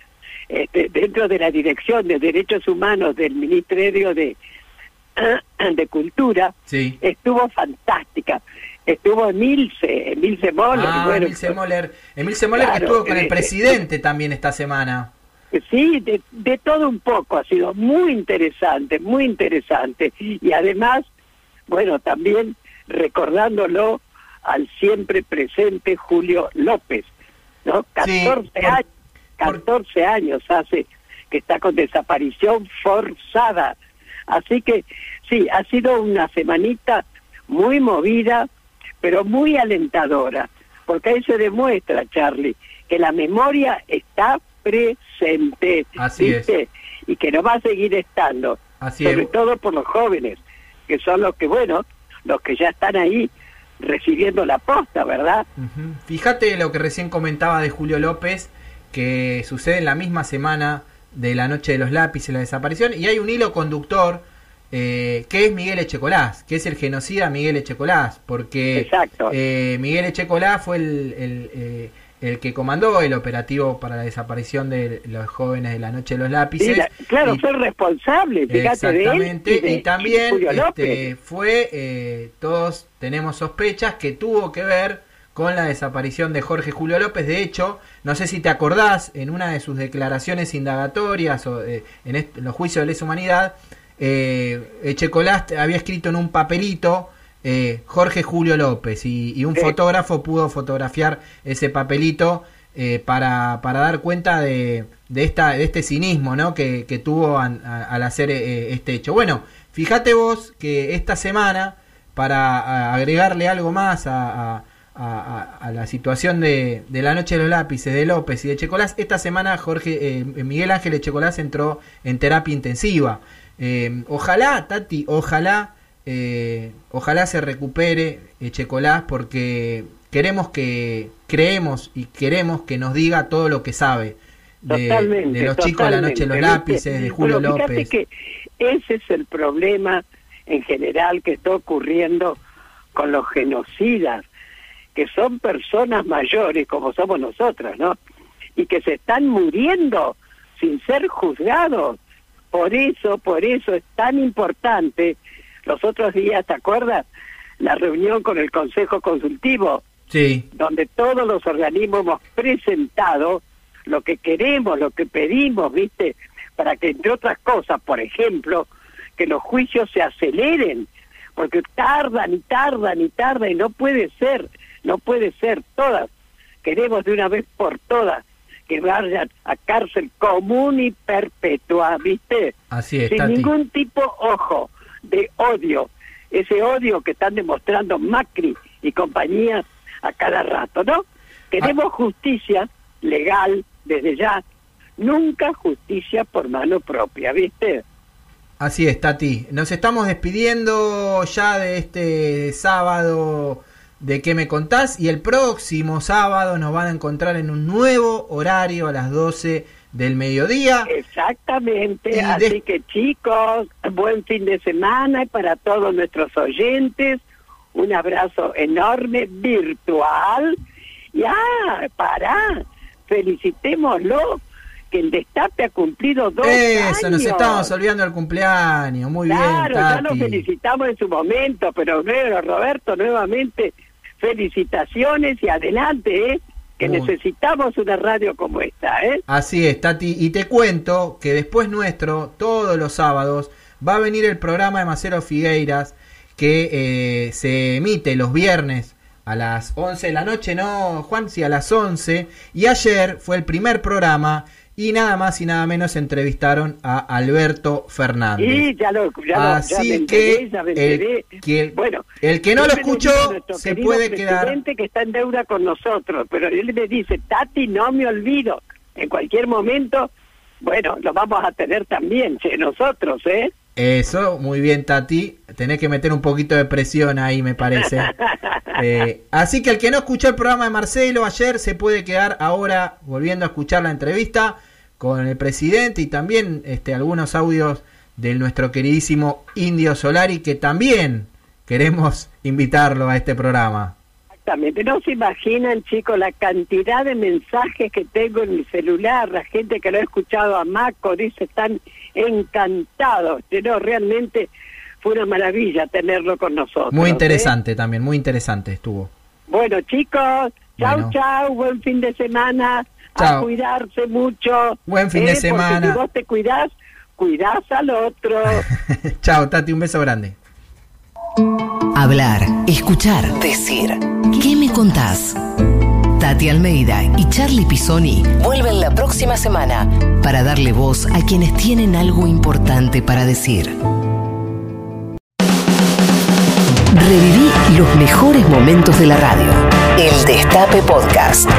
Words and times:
este, 0.49 0.89
dentro 0.91 1.27
de 1.27 1.39
la 1.39 1.51
Dirección 1.51 2.07
de 2.07 2.19
Derechos 2.19 2.69
Humanos 2.69 3.17
del 3.17 3.35
Ministerio 3.35 4.15
de, 4.15 4.37
de 5.75 5.87
Cultura, 5.87 6.55
Sí. 6.65 6.99
estuvo 7.01 7.49
fantástica. 7.49 8.43
Estuvo 8.87 9.31
Emilce, 9.31 10.13
Emilce 10.13 10.53
Moller. 10.53 10.85
Ah, 10.87 11.05
bueno, 11.07 11.25
Emilce 11.25 11.51
Moller. 11.55 11.95
Emilce 12.15 12.47
Moller 12.47 12.69
que 12.71 12.79
estuvo 12.85 13.05
con 13.07 13.17
eh, 13.17 13.21
el 13.23 13.29
presidente 13.29 13.99
también 13.99 14.33
esta 14.33 14.53
semana. 14.53 15.11
Sí, 15.71 16.01
de, 16.01 16.21
de 16.33 16.59
todo 16.59 16.89
un 16.89 16.99
poco, 17.01 17.37
ha 17.37 17.45
sido 17.45 17.75
muy 17.75 18.13
interesante, 18.13 18.99
muy 18.99 19.25
interesante. 19.25 20.13
Y 20.19 20.53
además, 20.53 21.05
bueno, 21.69 21.99
también 22.01 22.57
recordándolo 22.89 24.01
al 24.43 24.69
siempre 24.79 25.23
presente 25.23 25.97
Julio 25.97 26.51
López, 26.55 27.05
¿no? 27.65 27.85
14, 27.95 28.25
por- 28.27 28.65
años, 28.65 28.87
14 29.37 30.05
años 30.05 30.43
hace 30.49 30.87
que 31.31 31.39
está 31.39 31.59
con 31.61 31.75
desaparición 31.75 32.69
forzada. 32.83 33.77
Así 34.27 34.61
que 34.61 34.85
sí, 35.29 35.47
ha 35.53 35.63
sido 35.65 36.03
una 36.03 36.29
semanita 36.29 37.05
muy 37.49 37.79
movida, 37.81 38.49
pero 39.01 39.25
muy 39.25 39.57
alentadora, 39.57 40.49
porque 40.87 41.11
ahí 41.11 41.23
se 41.23 41.39
demuestra, 41.39 42.05
Charlie, 42.07 42.57
que 42.89 42.99
la 42.99 43.13
memoria 43.13 43.83
está 43.89 44.41
presente, 44.65 45.87
Así 45.97 46.35
y 47.07 47.17
que 47.17 47.31
no 47.31 47.43
va 47.43 47.53
a 47.53 47.61
seguir 47.61 47.95
estando, 47.95 48.59
Así 48.81 49.05
sobre 49.05 49.23
es. 49.23 49.31
todo 49.31 49.57
por 49.59 49.75
los 49.75 49.85
jóvenes, 49.85 50.39
que 50.89 50.99
son 50.99 51.21
los 51.21 51.37
que, 51.37 51.47
bueno, 51.47 51.85
los 52.25 52.41
que 52.41 52.57
ya 52.57 52.71
están 52.71 52.97
ahí 52.97 53.31
recibiendo 53.79 54.45
la 54.47 54.59
posta, 54.59 55.05
¿verdad? 55.05 55.47
Fíjate 56.07 56.57
lo 56.57 56.73
que 56.73 56.79
recién 56.79 57.11
comentaba 57.11 57.61
de 57.61 57.71
Julio 57.71 57.99
López, 57.99 58.51
que 58.91 59.45
sucede 59.47 59.79
en 59.79 59.85
la 59.85 59.95
misma 59.95 60.25
semana 60.25 60.83
de 61.13 61.35
la 61.35 61.47
noche 61.47 61.73
de 61.73 61.79
los 61.79 61.91
lápices, 61.93 62.33
la 62.33 62.41
desaparición, 62.41 62.93
y 62.97 63.07
hay 63.07 63.19
un 63.19 63.29
hilo 63.29 63.53
conductor 63.53 64.23
eh, 64.73 65.27
que 65.29 65.47
es 65.47 65.53
Miguel 65.53 65.79
Echecolás, 65.79 66.43
que 66.45 66.57
es 66.57 66.67
el 66.67 66.77
genocida 66.77 67.31
Miguel 67.31 67.57
Echecolás, 67.57 68.21
porque 68.25 68.91
eh, 69.33 69.77
Miguel 69.79 70.07
Echecolás 70.07 70.65
fue 70.65 70.79
el, 70.79 71.15
el, 71.19 71.51
eh, 71.55 71.91
el 72.29 72.39
que 72.39 72.55
comandó 72.55 73.01
el 73.01 73.13
operativo 73.15 73.79
para 73.79 73.97
la 73.97 74.03
desaparición 74.03 74.71
de 74.71 75.03
los 75.07 75.27
jóvenes 75.27 75.73
de 75.73 75.79
la 75.79 75.91
noche 75.93 76.15
de 76.15 76.23
los 76.23 76.31
lápices. 76.31 76.77
La- 76.79 76.91
claro, 77.07 77.35
Y- 77.35 77.39
fue 77.39 77.53
responsable, 77.53 78.47
fíjate, 78.47 78.53
de 78.57 78.63
él. 78.63 78.67
Exactamente, 78.67 79.61
de 79.61 79.71
y 79.73 79.83
también 79.83 80.35
este, 80.51 81.17
fue, 81.17 81.69
eh, 81.73 82.31
todos 82.39 82.87
tenemos 82.99 83.37
sospechas 83.37 83.95
que 83.95 84.13
tuvo 84.13 84.53
que 84.53 84.65
ver 84.65 85.03
con 85.35 85.55
la 85.57 85.65
desaparición 85.65 86.33
de 86.33 86.41
Jorge 86.41 86.71
Julio 86.71 86.99
López. 86.99 87.27
De 87.27 87.43
hecho, 87.43 87.81
no 88.05 88.15
sé 88.15 88.27
si 88.29 88.41
te 88.41 88.49
acordás, 88.49 89.11
en 89.15 89.31
una 89.31 89.49
de 89.51 89.61
sus 89.61 89.77
declaraciones 89.77 90.55
indagatorias 90.55 91.47
o 91.47 91.63
eh, 91.65 91.83
en 92.05 92.29
los 92.37 92.55
juicios 92.55 92.83
de 92.83 92.87
lesa 92.87 93.05
humanidad, 93.05 93.55
eh, 93.99 94.63
Echecolás 94.83 95.45
había 95.59 95.77
escrito 95.77 96.09
en 96.09 96.17
un 96.17 96.29
papelito 96.31 97.11
eh, 97.45 97.83
Jorge 97.87 98.23
Julio 98.23 98.57
López 98.57 99.05
y, 99.07 99.33
y 99.37 99.45
un 99.45 99.55
Sí. 99.55 99.61
fotógrafo 99.61 100.23
pudo 100.23 100.49
fotografiar 100.49 101.21
ese 101.45 101.69
papelito 101.71 102.43
eh, 102.75 102.99
para, 103.05 103.61
para 103.63 103.79
dar 103.81 104.01
cuenta 104.01 104.41
de, 104.41 104.87
de, 105.09 105.23
esta, 105.25 105.51
de 105.51 105.63
este 105.63 105.83
cinismo 105.83 106.35
¿no? 106.35 106.55
que, 106.55 106.87
que 106.87 106.99
tuvo 106.99 107.39
an- 107.39 107.63
a- 107.65 107.85
al 107.85 108.03
hacer 108.03 108.31
eh, 108.31 108.73
este 108.73 108.95
hecho. 108.95 109.13
Bueno, 109.13 109.43
fíjate 109.73 110.13
vos 110.15 110.55
que 110.59 110.95
esta 110.97 111.15
semana, 111.15 111.77
para 112.15 112.93
agregarle 112.95 113.49
algo 113.49 113.71
más 113.73 114.07
a, 114.07 114.57
a- 114.57 114.65
a- 114.97 115.59
a 115.61 115.71
la 115.73 115.87
situación 115.87 116.41
de, 116.41 116.85
de 116.89 117.03
la 117.03 117.15
noche 117.15 117.37
de 117.37 117.43
los 117.43 117.51
lápices 117.51 117.93
de 117.93 118.07
López 118.07 118.45
y 118.45 118.49
de 118.49 118.57
Checolás, 118.57 118.95
esta 118.97 119.19
semana 119.19 119.57
Jorge 119.59 120.19
eh, 120.19 120.25
Miguel 120.25 120.71
Ángel 120.71 121.01
Checolás 121.01 121.39
entró 121.39 121.81
en 122.05 122.19
terapia 122.19 122.55
intensiva. 122.55 123.21
Eh, 123.59 124.03
ojalá, 124.09 124.67
Tati, 124.69 125.05
ojalá, 125.09 125.74
eh, 126.07 126.73
ojalá 126.91 127.27
se 127.27 127.41
recupere 127.41 128.21
Checolás 128.51 129.03
porque 129.03 129.85
queremos 130.11 130.51
que, 130.51 131.11
creemos 131.27 131.91
y 131.95 132.05
queremos 132.07 132.63
que 132.63 132.79
nos 132.79 132.95
diga 132.95 133.29
todo 133.29 133.49
lo 133.49 133.63
que 133.63 133.73
sabe 133.73 134.17
de, 134.61 134.89
Totalmente, 134.89 135.39
de 135.39 135.45
los 135.45 135.57
chicos 135.59 135.87
de 135.87 135.91
la 135.91 136.01
noche 136.01 136.27
de 136.27 136.27
los 136.27 136.41
lápices, 136.41 137.03
de 137.03 137.11
Julio 137.11 137.41
fíjate 137.41 137.59
López. 137.59 137.89
que 137.89 138.09
ese 138.59 138.95
es 138.95 139.11
el 139.11 139.27
problema 139.27 140.05
en 140.47 140.63
general 140.63 141.23
que 141.23 141.33
está 141.33 141.51
ocurriendo 141.51 142.39
con 142.93 143.13
los 143.13 143.29
genocidas, 143.29 144.25
que 144.95 145.07
son 145.09 145.39
personas 145.39 146.07
mayores 146.07 146.67
como 146.67 146.93
somos 146.93 147.19
nosotros, 147.19 147.77
¿no? 147.79 147.97
Y 148.57 148.67
que 148.67 148.81
se 148.81 148.95
están 148.95 149.27
muriendo 149.27 150.17
sin 150.61 150.81
ser 150.87 151.09
juzgados. 151.09 151.99
Por 152.51 152.73
eso, 152.73 153.19
por 153.19 153.45
eso 153.45 153.75
es 153.75 153.83
tan 153.97 154.19
importante. 154.19 155.17
Los 155.67 155.83
otros 155.85 156.13
días, 156.15 156.45
¿te 156.47 156.55
acuerdas? 156.55 157.07
la 157.59 157.77
reunión 157.77 158.23
con 158.25 158.37
el 158.37 158.51
Consejo 158.51 159.01
Consultivo, 159.01 159.83
Sí. 160.09 160.49
donde 160.53 160.87
todos 160.87 161.27
los 161.27 161.47
organismos 161.47 162.01
hemos 162.01 162.21
presentado 162.35 163.43
lo 163.85 164.01
que 164.03 164.17
queremos, 164.17 164.79
lo 164.79 164.91
que 164.91 165.07
pedimos, 165.07 165.73
¿viste? 165.73 166.17
Para 166.57 166.77
que, 166.77 166.89
entre 166.89 167.13
otras 167.13 167.39
cosas, 167.39 167.81
por 167.81 168.01
ejemplo, 168.01 168.67
que 169.17 169.27
los 169.27 169.41
juicios 169.43 169.89
se 169.93 170.03
aceleren, 170.03 170.89
porque 171.35 171.63
tardan 171.77 172.35
y 172.35 172.39
tardan 172.41 173.01
y 173.01 173.09
tardan 173.11 173.51
y 173.53 173.55
no 173.55 173.71
puede 173.71 174.11
ser, 174.19 174.49
no 174.83 174.99
puede 174.99 175.33
ser 175.41 175.63
todas. 175.77 176.11
Queremos 176.63 177.05
de 177.05 177.13
una 177.13 177.29
vez 177.29 177.45
por 177.57 177.79
todas 177.79 178.25
que 178.69 178.81
vayan 178.81 179.31
a 179.45 179.57
cárcel 179.57 180.11
común 180.19 180.81
y 180.81 180.91
perpetua, 180.91 181.99
¿viste? 182.03 182.55
Así 182.71 183.01
es, 183.01 183.11
Sin 183.11 183.27
ningún 183.29 183.69
tipo, 183.71 184.03
ojo, 184.19 184.71
de 185.05 185.31
odio. 185.37 185.91
Ese 186.31 186.63
odio 186.63 187.01
que 187.01 187.13
están 187.13 187.35
demostrando 187.35 187.99
Macri 187.99 188.57
y 188.83 188.93
compañía 188.93 189.65
a 190.03 190.13
cada 190.13 190.43
rato, 190.43 190.85
¿no? 190.85 191.05
Queremos 191.51 191.93
justicia 191.93 192.69
legal 193.01 193.65
desde 193.85 194.17
ya, 194.17 194.43
nunca 194.97 195.53
justicia 195.55 196.25
por 196.25 196.49
mano 196.49 196.81
propia, 196.81 197.33
¿viste? 197.33 197.85
Así 198.59 198.87
es, 198.87 199.01
Tati. 199.01 199.47
Nos 199.51 199.73
estamos 199.73 200.07
despidiendo 200.07 201.23
ya 201.25 201.59
de 201.59 201.79
este 201.79 202.53
sábado 202.53 203.63
de 204.01 204.23
qué 204.23 204.35
me 204.35 204.49
contás 204.49 205.01
y 205.01 205.09
el 205.09 205.21
próximo 205.21 206.01
sábado 206.01 206.59
nos 206.59 206.73
van 206.73 206.87
a 206.89 206.91
encontrar 206.91 207.37
en 207.37 207.51
un 207.51 207.67
nuevo 207.67 208.27
horario 208.29 208.87
a 208.87 208.93
las 208.93 209.11
12 209.11 209.67
del 209.95 210.17
mediodía. 210.17 210.85
Exactamente, 210.91 212.21
así 212.21 212.49
de- 212.51 212.61
que 212.61 212.83
chicos, 212.93 213.67
buen 213.93 214.23
fin 214.25 214.45
de 214.45 214.59
semana 214.61 215.23
y 215.23 215.27
para 215.27 215.57
todos 215.57 215.95
nuestros 215.95 216.37
oyentes, 216.37 217.21
un 217.73 217.93
abrazo 217.93 218.53
enorme 218.57 219.27
virtual. 219.31 220.57
Y 221.13 221.23
ah, 221.25 221.87
pará, 221.97 222.65
felicitémoslo, 223.07 224.41
que 224.91 225.01
el 225.01 225.11
Destape 225.11 225.65
ha 225.65 225.69
cumplido 225.71 226.31
dos 226.31 226.47
Eso, 226.47 226.91
nos 227.11 227.21
años. 227.21 227.25
estamos 227.27 227.71
olvidando 227.71 228.03
del 228.05 228.13
cumpleaños. 228.13 229.11
Muy 229.11 229.29
Claro, 229.29 229.75
ya 229.75 229.93
bien, 230.01 230.05
lo 230.05 230.17
felicitamos 230.17 230.89
en 230.89 230.97
su 230.97 231.09
momento, 231.09 231.73
pero 231.73 232.03
bueno, 232.03 232.41
Roberto, 232.43 232.95
nuevamente, 232.97 233.73
felicitaciones 234.19 235.43
y 235.43 235.49
adelante, 235.49 236.33
¿eh? 236.33 236.41
Que 236.79 236.89
necesitamos 236.89 237.79
una 237.79 237.97
radio 237.97 238.35
como 238.35 238.61
esta, 238.61 239.05
¿eh? 239.05 239.23
Así 239.27 239.67
es, 239.67 239.81
Tati. 239.81 240.17
Y 240.19 240.31
te 240.31 240.47
cuento 240.47 241.19
que 241.21 241.33
después 241.33 241.69
nuestro, 241.69 242.35
todos 242.37 242.77
los 242.77 242.95
sábados, 242.95 243.51
va 243.87 243.97
a 243.97 244.01
venir 244.01 244.25
el 244.25 244.39
programa 244.39 244.81
de 244.81 244.85
Macero 244.85 245.23
Figueiras 245.23 245.95
que 246.37 246.69
eh, 246.73 247.33
se 247.33 247.77
emite 247.77 248.17
los 248.17 248.33
viernes 248.33 248.97
a 249.25 249.37
las 249.37 249.73
11 249.77 250.09
de 250.09 250.13
la 250.13 250.25
noche, 250.25 250.55
¿no, 250.55 251.03
Juan? 251.05 251.31
Sí, 251.31 251.43
a 251.43 251.49
las 251.49 251.71
11. 251.71 252.29
Y 252.53 252.67
ayer 252.67 253.19
fue 253.21 253.37
el 253.37 253.45
primer 253.45 253.81
programa 253.81 254.45
y 254.77 254.93
nada 254.93 255.17
más 255.17 255.41
y 255.41 255.47
nada 255.47 255.67
menos 255.67 255.95
entrevistaron 255.97 256.79
a 256.83 256.99
Alberto 256.99 257.87
Fernández. 257.89 258.47
Y 258.49 258.75
ya 258.77 258.91
lo, 258.93 259.05
ya 259.05 259.11
lo- 259.21 259.25
ya 259.25 259.57
Así 259.57 259.89
que 259.89 259.95
enteré, 260.37 260.51
ya 260.51 260.63
me 260.63 260.71
enteré. 260.71 261.25
el 261.31 261.41
que, 261.41 261.73
bueno, 261.75 262.05
el 262.21 262.41
que 262.41 262.55
no 262.55 262.67
lo 262.67 262.73
escuchó 262.73 263.11
se 263.53 263.77
puede 263.77 264.11
quedar. 264.11 264.63
que 264.65 264.85
está 264.85 265.03
en 265.03 265.13
deuda 265.13 265.45
con 265.45 265.65
nosotros, 265.65 266.27
pero 266.31 266.49
él 266.49 266.73
me 266.75 266.89
dice, 266.89 267.21
Tati, 267.29 267.67
no 267.69 267.93
me 267.93 268.07
olvido. 268.07 268.63
En 268.97 269.09
cualquier 269.09 269.47
momento, 269.47 270.11
bueno, 270.61 270.97
lo 271.01 271.13
vamos 271.13 271.41
a 271.45 271.53
tener 271.53 271.85
también, 271.87 272.39
nosotros, 272.59 273.23
¿eh? 273.27 273.53
Eso, 273.77 274.39
muy 274.39 274.61
bien, 274.61 274.85
Tati. 274.85 275.39
Tenés 275.57 275.79
que 275.79 275.89
meter 275.89 276.13
un 276.13 276.21
poquito 276.21 276.55
de 276.55 276.65
presión 276.65 277.19
ahí, 277.19 277.43
me 277.43 277.55
parece. 277.55 278.01
Eh, 278.83 279.23
así 279.31 279.63
que 279.63 279.71
el 279.71 279.79
que 279.79 279.93
no 279.93 279.99
escuchó 279.99 280.29
el 280.29 280.35
programa 280.35 280.65
de 280.65 280.71
Marcelo 280.71 281.25
ayer 281.25 281.61
se 281.61 281.77
puede 281.77 282.03
quedar 282.03 282.37
ahora 282.41 282.99
volviendo 283.03 283.45
a 283.45 283.49
escuchar 283.49 283.85
la 283.85 283.93
entrevista 283.93 284.57
con 284.99 285.29
el 285.29 285.37
presidente 285.37 286.03
y 286.03 286.07
también 286.07 286.63
este, 286.65 286.93
algunos 286.93 287.37
audios 287.37 287.85
de 288.17 288.35
nuestro 288.35 288.73
queridísimo 288.73 289.45
Indio 289.55 289.95
Solari 289.95 290.41
que 290.41 290.57
también 290.57 291.29
queremos 291.67 292.31
invitarlo 292.43 293.09
a 293.09 293.17
este 293.17 293.37
programa. 293.37 293.97
Exactamente. 294.31 294.85
No 294.85 295.01
se 295.01 295.13
imaginan, 295.13 295.83
chicos, 295.85 296.19
la 296.19 296.33
cantidad 296.33 297.05
de 297.05 297.15
mensajes 297.15 297.91
que 297.91 298.05
tengo 298.05 298.43
en 298.43 298.57
mi 298.57 298.65
celular. 298.65 299.31
La 299.31 299.45
gente 299.45 299.81
que 299.81 299.91
lo 299.91 299.99
ha 299.99 300.03
escuchado 300.03 300.57
a 300.57 300.65
Maco 300.65 301.17
dice 301.17 301.45
están 301.45 301.81
encantados. 302.15 303.43
No, 303.63 303.79
realmente 303.79 304.49
fue 305.01 305.13
una 305.13 305.27
maravilla 305.27 305.87
tenerlo 305.87 306.37
con 306.37 306.55
nosotros. 306.55 306.93
Muy 306.93 307.11
¿eh? 307.11 307.13
interesante 307.13 307.75
también, 307.75 308.03
muy 308.03 308.17
interesante 308.17 308.73
estuvo. 308.73 309.11
Bueno, 309.47 309.81
chicos, 309.83 310.53
chau, 310.79 310.95
Bueno. 310.97 311.11
chau, 311.13 311.55
buen 311.55 311.83
fin 311.83 312.01
de 312.01 312.15
semana. 312.15 312.87
Chau. 313.17 313.39
A 313.39 313.43
cuidarse 313.43 314.07
mucho. 314.09 314.79
Buen 314.87 315.11
fin 315.11 315.25
de 315.25 315.33
¿eh? 315.33 315.35
Porque 315.35 315.49
semana. 315.49 315.93
si 315.93 315.99
vos 315.99 316.11
te 316.13 316.25
cuidás, 316.25 316.71
cuidás 317.17 317.61
al 317.71 317.91
otro. 317.91 318.41
Chao, 319.21 319.49
Tati, 319.49 319.73
un 319.73 319.81
beso 319.81 320.01
grande. 320.01 320.35
Hablar, 321.97 322.43
escuchar, 322.67 323.25
decir. 323.41 323.91
¿Qué 324.43 324.57
me 324.57 324.73
contás? 324.73 325.37
Tati 326.25 326.49
Almeida 326.49 327.03
y 327.19 327.29
Charlie 327.29 327.67
Pisoni 327.67 328.23
vuelven 328.43 328.81
la 328.81 328.95
próxima 328.95 329.37
semana 329.37 329.87
para 330.23 330.43
darle 330.43 330.73
voz 330.73 331.07
a 331.13 331.21
quienes 331.21 331.55
tienen 331.55 331.95
algo 331.95 332.27
importante 332.27 333.03
para 333.03 333.27
decir. 333.27 333.79
Reviví 336.95 337.51
los 337.77 337.95
mejores 337.97 338.49
momentos 338.49 338.99
de 338.99 339.07
la 339.07 339.19
radio. 339.19 339.51
El 339.99 340.25
Destape 340.25 340.81
Podcast. 340.81 341.51